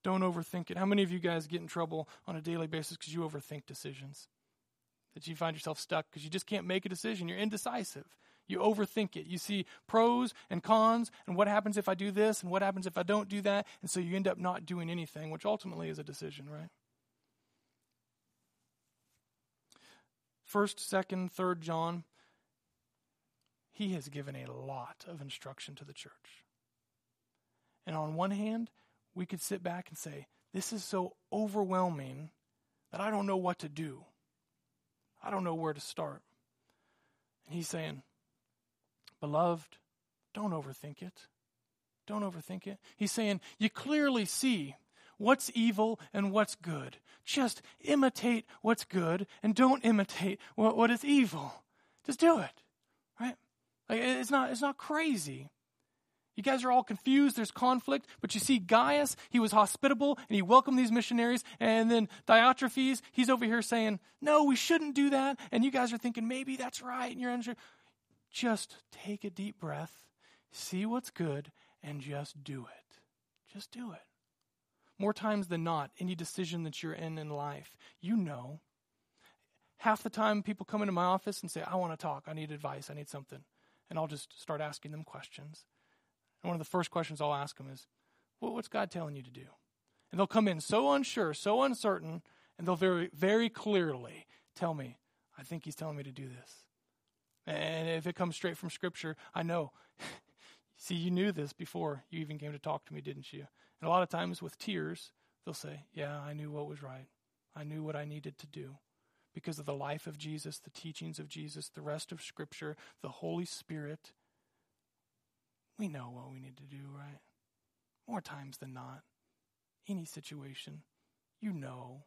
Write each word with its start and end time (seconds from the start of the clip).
Don't 0.04 0.22
overthink 0.22 0.72
it. 0.72 0.78
How 0.78 0.86
many 0.86 1.04
of 1.04 1.12
you 1.12 1.20
guys 1.20 1.48
get 1.48 1.62
in 1.62 1.68
trouble 1.68 2.08
on 2.28 2.36
a 2.36 2.42
daily 2.42 2.68
basis 2.68 2.96
because 2.96 3.14
you 3.14 3.22
overthink 3.22 3.66
decisions? 3.66 4.30
That 5.14 5.28
you 5.28 5.36
find 5.36 5.56
yourself 5.56 5.80
stuck 5.80 6.06
because 6.10 6.24
you 6.24 6.30
just 6.30 6.46
can't 6.46 6.68
make 6.68 6.86
a 6.86 6.90
decision. 6.90 7.28
You're 7.28 7.38
indecisive. 7.38 8.06
You 8.48 8.60
overthink 8.60 9.16
it. 9.16 9.26
You 9.26 9.38
see 9.38 9.66
pros 9.88 10.34
and 10.50 10.62
cons, 10.62 11.10
and 11.26 11.36
what 11.36 11.48
happens 11.48 11.78
if 11.78 11.90
I 11.90 11.96
do 11.96 12.12
this, 12.12 12.42
and 12.42 12.52
what 12.52 12.62
happens 12.62 12.86
if 12.86 12.98
I 12.98 13.04
don't 13.04 13.28
do 13.28 13.42
that, 13.42 13.66
and 13.82 13.90
so 13.90 14.00
you 14.00 14.16
end 14.16 14.28
up 14.28 14.38
not 14.38 14.66
doing 14.66 14.90
anything, 14.90 15.32
which 15.32 15.46
ultimately 15.46 15.90
is 15.90 16.00
a 16.00 16.04
decision, 16.04 16.48
right? 16.50 16.70
First, 20.46 20.80
second, 20.80 21.32
third 21.32 21.62
John, 21.62 22.04
he 23.72 23.94
has 23.94 24.08
given 24.08 24.36
a 24.36 24.52
lot 24.52 25.06
of 25.08 25.22
instruction 25.22 25.76
to 25.76 25.86
the 25.86 25.94
church. 25.94 26.46
And 27.86 27.96
on 27.96 28.16
one 28.16 28.32
hand, 28.32 28.70
we 29.14 29.26
could 29.26 29.42
sit 29.42 29.64
back 29.64 29.90
and 29.90 29.98
say, 29.98 30.28
This 30.54 30.72
is 30.72 30.84
so 30.84 31.16
overwhelming 31.34 32.30
that 32.92 33.02
I 33.02 33.10
don't 33.10 33.28
know 33.28 33.38
what 33.38 33.60
to 33.60 33.70
do. 33.70 34.06
I 35.24 35.32
don't 35.32 35.44
know 35.44 35.56
where 35.56 35.74
to 35.74 35.82
start. 35.82 36.22
And 37.48 37.56
he's 37.56 37.68
saying, 37.68 38.04
Beloved, 39.20 39.78
don't 40.34 40.52
overthink 40.52 41.02
it. 41.02 41.28
Don't 42.08 42.24
overthink 42.24 42.68
it. 42.68 42.78
He's 42.96 43.12
saying, 43.12 43.42
You 43.58 43.70
clearly 43.70 44.26
see 44.26 44.76
what's 45.18 45.52
evil 45.54 46.00
and 46.14 46.32
what's 46.32 46.56
good. 46.56 46.98
Just 47.24 47.62
imitate 47.82 48.46
what's 48.62 48.86
good 48.86 49.28
and 49.42 49.56
don't 49.56 49.84
imitate 49.84 50.40
what, 50.56 50.78
what 50.78 50.92
is 50.92 51.04
evil. 51.04 51.54
Just 52.06 52.20
do 52.20 52.40
it. 52.40 52.64
Right? 53.20 53.36
Like, 53.90 54.02
it's 54.02 54.32
not, 54.32 54.52
it's 54.52 54.62
not 54.62 54.78
crazy. 54.78 55.50
You 56.36 56.44
guys 56.44 56.64
are 56.66 56.72
all 56.72 56.84
confused. 56.84 57.38
There's 57.38 57.52
conflict. 57.52 58.08
But 58.22 58.36
you 58.36 58.42
see, 58.42 58.60
Gaius, 58.60 59.16
he 59.30 59.40
was 59.40 59.54
hospitable 59.54 60.18
and 60.28 60.36
he 60.36 60.42
welcomed 60.42 60.78
these 60.78 60.92
missionaries. 60.92 61.44
And 61.60 61.90
then 61.90 62.10
Diotrephes, 62.28 63.02
he's 63.12 63.30
over 63.30 63.46
here 63.46 63.62
saying, 63.62 64.00
no, 64.22 64.44
we 64.44 64.56
shouldn't 64.56 64.96
do 64.96 65.10
that. 65.12 65.40
And 65.52 65.64
you 65.64 65.72
guys 65.72 65.94
are 65.94 65.98
thinking, 65.98 66.28
maybe 66.28 66.58
that's 66.58 66.82
right. 66.82 67.12
And 67.12 67.22
you're 67.22 67.32
unsure. 67.32 67.56
Just 68.32 68.76
take 68.92 69.24
a 69.24 69.30
deep 69.30 69.60
breath, 69.60 70.04
see 70.52 70.86
what's 70.86 71.10
good, 71.10 71.52
and 71.82 72.02
just 72.02 72.44
do 72.44 72.66
it. 72.66 73.00
Just 73.54 73.72
do 73.72 73.94
it. 73.94 74.00
More 74.98 75.14
times 75.14 75.48
than 75.48 75.64
not, 75.64 75.92
any 76.00 76.16
decision 76.16 76.64
that 76.64 76.82
you're 76.82 76.94
in 76.94 77.18
in 77.18 77.30
life, 77.30 77.76
you 78.02 78.16
know. 78.16 78.62
Half 79.78 80.04
the 80.04 80.10
time, 80.10 80.42
people 80.42 80.66
come 80.66 80.82
into 80.82 80.94
my 80.94 81.04
office 81.04 81.42
and 81.42 81.52
say, 81.52 81.62
I 81.62 81.76
want 81.76 81.92
to 81.92 81.98
talk. 81.98 82.24
I 82.28 82.34
need 82.34 82.52
advice. 82.52 82.90
I 82.90 82.94
need 82.94 83.10
something. 83.10 83.44
And 83.90 84.00
I'll 84.00 84.08
just 84.08 84.40
start 84.40 84.62
asking 84.62 84.92
them 84.92 85.04
questions. 85.04 85.66
And 86.42 86.50
one 86.50 86.56
of 86.56 86.66
the 86.66 86.70
first 86.70 86.92
questions 86.92 87.20
I'll 87.20 87.34
ask 87.34 87.58
them 87.58 87.70
is, 87.72 87.88
well, 88.40 88.54
What's 88.54 88.68
God 88.68 88.90
telling 88.90 89.16
you 89.16 89.22
to 89.24 89.32
do? 89.32 89.48
And 90.12 90.20
they'll 90.20 90.28
come 90.28 90.48
in 90.48 90.62
so 90.62 90.92
unsure, 90.92 91.34
so 91.34 91.64
uncertain, 91.64 92.22
and 92.58 92.68
they'll 92.68 92.76
very, 92.76 93.10
very 93.14 93.50
clearly 93.50 94.28
tell 94.56 94.74
me, 94.74 94.98
I 95.38 95.44
think 95.44 95.66
He's 95.66 95.76
telling 95.76 95.98
me 95.98 96.04
to 96.04 96.12
do 96.12 96.28
this. 96.28 96.64
And 97.46 97.90
if 97.90 98.08
it 98.08 98.16
comes 98.16 98.36
straight 98.36 98.58
from 98.58 98.70
Scripture, 98.70 99.18
I 99.34 99.44
know. 99.44 99.72
See, 100.78 100.96
you 100.96 101.12
knew 101.12 101.32
this 101.32 101.54
before 101.54 102.04
you 102.10 102.20
even 102.20 102.38
came 102.38 102.52
to 102.54 102.60
talk 102.60 102.86
to 102.86 102.94
me, 102.94 103.02
didn't 103.02 103.34
you? 103.34 103.48
And 103.82 103.88
a 103.88 103.92
lot 103.92 104.04
of 104.04 104.10
times 104.10 104.42
with 104.42 104.58
tears, 104.58 105.12
they'll 105.46 105.54
say, 105.54 105.82
Yeah, 105.94 106.20
I 106.20 106.34
knew 106.34 106.52
what 106.52 106.68
was 106.68 106.82
right. 106.82 107.08
I 107.56 107.64
knew 107.64 107.84
what 107.84 107.96
I 107.96 108.06
needed 108.06 108.38
to 108.40 108.48
do. 108.48 108.78
Because 109.34 109.60
of 109.60 109.66
the 109.66 109.74
life 109.74 110.08
of 110.08 110.18
Jesus, 110.18 110.60
the 110.60 110.70
teachings 110.70 111.20
of 111.20 111.28
Jesus, 111.28 111.70
the 111.70 111.82
rest 111.82 112.12
of 112.12 112.22
Scripture, 112.22 112.78
the 113.02 113.10
Holy 113.10 113.44
Spirit, 113.44 114.14
we 115.78 115.90
know 115.90 116.10
what 116.12 116.32
we 116.32 116.40
need 116.40 116.56
to 116.58 116.64
do, 116.64 116.84
right? 116.98 117.20
More 118.08 118.22
times 118.22 118.58
than 118.58 118.74
not. 118.74 119.02
Any 119.88 120.06
situation, 120.06 120.84
you 121.42 121.52
know 121.52 122.06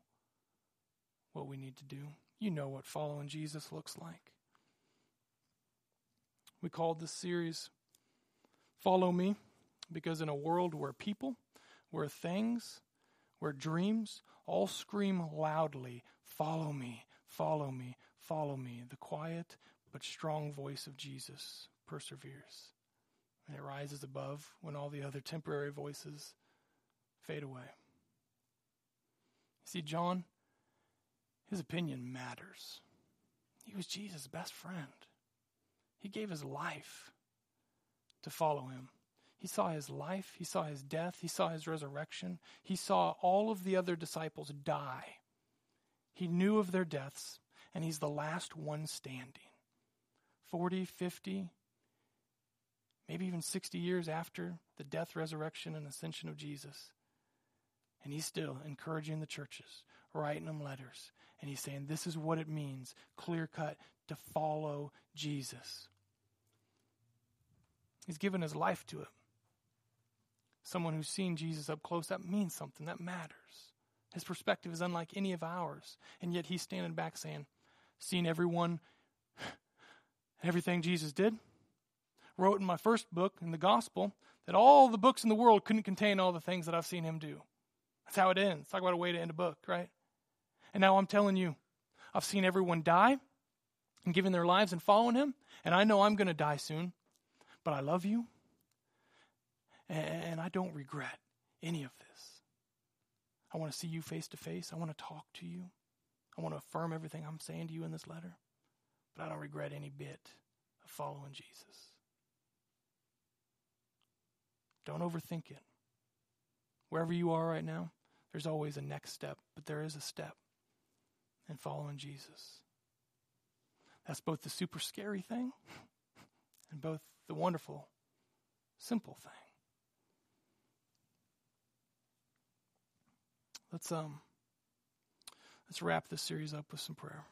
what 1.33 1.47
we 1.47 1.57
need 1.57 1.77
to 1.77 1.85
do. 1.85 2.09
You 2.41 2.51
know 2.51 2.69
what 2.69 2.87
following 2.87 3.29
Jesus 3.29 3.73
looks 3.73 3.97
like. 4.01 4.33
We 6.63 6.69
called 6.69 7.01
this 7.01 7.13
series 7.13 7.71
Follow 8.81 9.13
Me 9.13 9.37
because 9.93 10.21
in 10.21 10.29
a 10.29 10.35
world 10.35 10.75
where 10.75 10.93
people, 10.93 11.37
where 11.91 12.09
things, 12.09 12.81
where 13.39 13.53
dreams 13.53 14.23
all 14.47 14.67
scream 14.67 15.23
loudly, 15.33 16.03
Follow 16.29 16.73
me, 16.73 17.07
follow 17.27 17.71
me, 17.71 17.97
follow 18.21 18.57
me, 18.57 18.83
the 18.89 18.97
quiet 18.97 19.57
but 19.91 20.05
strong 20.05 20.53
voice 20.53 20.87
of 20.87 20.97
Jesus 20.97 21.69
perseveres 21.87 22.75
and 23.47 23.57
it 23.57 23.63
rises 23.63 24.03
above 24.03 24.55
when 24.61 24.77
all 24.77 24.91
the 24.91 25.03
other 25.03 25.21
temporary 25.21 25.71
voices 25.71 26.35
fade 27.23 27.43
away. 27.43 27.73
See, 29.65 29.83
John, 29.83 30.25
his 31.51 31.61
opinion 31.61 32.13
matters. 32.13 32.81
He 33.65 33.75
was 33.75 33.87
Jesus' 33.87 34.29
best 34.29 34.53
friend. 34.53 34.87
He 35.99 36.09
gave 36.09 36.31
his 36.31 36.45
life 36.45 37.11
to 38.23 38.31
follow 38.31 38.67
him. 38.67 38.91
He 39.39 39.47
saw 39.47 39.71
his 39.71 39.89
life, 39.89 40.35
he 40.37 40.45
saw 40.45 40.65
his 40.65 40.83
death, 40.83 41.19
he 41.21 41.29
saw 41.29 41.49
his 41.49 41.69
resurrection, 41.69 42.41
he 42.63 42.75
saw 42.75 43.15
all 43.23 43.51
of 43.51 43.63
the 43.63 43.77
other 43.77 43.95
disciples 43.95 44.53
die. 44.65 45.19
He 46.13 46.27
knew 46.27 46.59
of 46.59 46.73
their 46.73 46.85
deaths, 46.85 47.39
and 47.73 47.85
he's 47.85 48.01
the 48.01 48.09
last 48.09 48.57
one 48.57 48.89
standing. 48.89 49.53
40, 50.51 50.85
50, 50.87 51.51
maybe 53.09 53.27
even 53.27 53.43
60 53.43 53.79
years 53.79 54.09
after 54.09 54.59
the 54.77 54.85
death, 54.85 55.15
resurrection, 55.15 55.77
and 55.77 55.87
ascension 55.87 56.29
of 56.29 56.37
Jesus. 56.37 56.91
And 58.03 58.13
he's 58.13 58.27
still 58.27 58.59
encouraging 58.67 59.21
the 59.21 59.27
churches, 59.27 59.85
writing 60.13 60.47
them 60.47 60.63
letters. 60.63 61.13
And 61.41 61.49
he's 61.49 61.61
saying, 61.61 61.87
This 61.87 62.07
is 62.07 62.19
what 62.19 62.39
it 62.39 62.49
means, 62.49 62.95
clear 63.17 63.47
cut, 63.47 63.77
to 64.09 64.17
follow 64.17 64.91
Jesus. 65.15 65.89
He's 68.07 68.19
given 68.19 68.41
his 68.41 68.57
life 68.57 68.87
to 68.87 69.03
it. 69.03 69.09
Someone 70.69 70.93
who's 70.93 71.09
seen 71.09 71.35
Jesus 71.35 71.71
up 71.71 71.83
close, 71.83 72.09
that 72.09 72.23
means 72.23 72.55
something, 72.55 72.85
that 72.85 73.01
matters. 73.01 73.73
His 74.13 74.23
perspective 74.23 74.71
is 74.71 74.83
unlike 74.83 75.17
any 75.17 75.33
of 75.33 75.43
ours. 75.43 75.97
And 76.21 76.35
yet 76.35 76.45
he's 76.47 76.61
standing 76.61 76.93
back 76.93 77.17
saying, 77.17 77.47
Seen 77.99 78.27
everyone, 78.27 78.81
everything 80.43 80.83
Jesus 80.83 81.15
did, 81.15 81.35
wrote 82.37 82.61
in 82.61 82.67
my 82.67 82.77
first 82.77 83.07
book, 83.11 83.33
in 83.41 83.51
the 83.51 83.57
gospel, 83.57 84.15
that 84.45 84.55
all 84.55 84.89
the 84.89 84.99
books 84.99 85.23
in 85.23 85.31
the 85.31 85.35
world 85.35 85.65
couldn't 85.65 85.85
contain 85.85 86.21
all 86.21 86.33
the 86.33 86.41
things 86.41 86.67
that 86.67 86.75
I've 86.75 86.85
seen 86.85 87.03
him 87.03 87.19
do. 87.19 87.41
That's 88.05 88.19
how 88.19 88.29
it 88.29 88.37
ends. 88.37 88.69
Talk 88.69 88.83
about 88.83 88.93
a 88.93 88.99
way 88.99 89.11
to 89.11 89.19
end 89.19 89.31
a 89.31 89.35
book, 89.35 89.57
right? 89.67 89.89
And 90.75 90.83
now 90.83 90.99
I'm 90.99 91.07
telling 91.07 91.37
you, 91.37 91.57
I've 92.13 92.25
seen 92.25 92.45
everyone 92.45 92.83
die 92.83 93.17
and 94.05 94.13
giving 94.13 94.33
their 94.33 94.47
lives 94.47 94.73
and 94.73 94.83
following 94.83 95.15
him, 95.17 95.35
and 95.65 95.75
I 95.75 95.85
know 95.85 96.03
I'm 96.03 96.15
going 96.15 96.29
to 96.29 96.35
die 96.35 96.57
soon, 96.57 96.93
but 97.65 97.73
I 97.73 97.81
love 97.81 98.05
you, 98.05 98.27
and 99.89 100.41
I 100.41 100.49
don't 100.49 100.75
regret 100.75 101.19
any 101.63 101.83
of 101.85 101.91
this. 101.99 102.43
I 103.53 103.59
want 103.59 103.73
to 103.73 103.79
see 103.79 103.89
you 103.89 104.03
face 104.03 104.29
to 104.29 104.37
face. 104.37 104.73
I 104.73 104.77
want 104.77 104.97
to 104.97 105.05
talk 105.05 105.25
to 105.35 105.47
you. 105.47 105.71
I 106.37 106.43
want 106.43 106.55
to 106.55 106.59
affirm 106.59 106.93
everything 106.93 107.25
I'm 107.27 107.41
saying 107.41 107.69
to 107.69 107.75
you 107.75 107.85
in 107.85 107.91
this 107.91 108.07
letter, 108.07 108.37
but 109.17 109.25
I 109.25 109.29
don't 109.29 109.39
regret 109.39 109.73
any 109.75 109.91
bit 109.91 110.21
of 110.85 110.91
following 110.91 111.33
Jesus. 111.33 111.93
Don't 114.87 115.03
overthink 115.03 115.51
it. 115.51 115.63
Wherever 116.91 117.13
you 117.13 117.33
are 117.33 117.47
right 117.47 117.65
now, 117.65 117.91
there's 118.33 118.47
always 118.47 118.77
a 118.77 118.83
next 118.83 119.13
step, 119.13 119.39
but 119.55 119.67
there 119.67 119.83
is 119.83 119.97
a 119.97 120.01
step. 120.01 120.37
in 121.49 121.57
following 121.57 121.97
Jesus. 121.97 122.61
That's 124.07 124.21
both 124.21 124.43
the 124.43 124.51
super 124.51 124.79
scary 124.79 125.23
thing 125.23 125.53
and 126.71 126.81
both 126.81 127.01
the 127.27 127.35
wonderful, 127.35 127.89
simple 128.79 129.17
thing. 129.23 129.48
Let's 133.73 133.93
um 133.93 134.21
let's 135.69 135.83
wrap 135.83 136.09
this 136.09 136.23
series 136.23 136.55
up 136.55 136.67
with 136.71 136.81
some 136.81 136.95
prayer. 136.95 137.25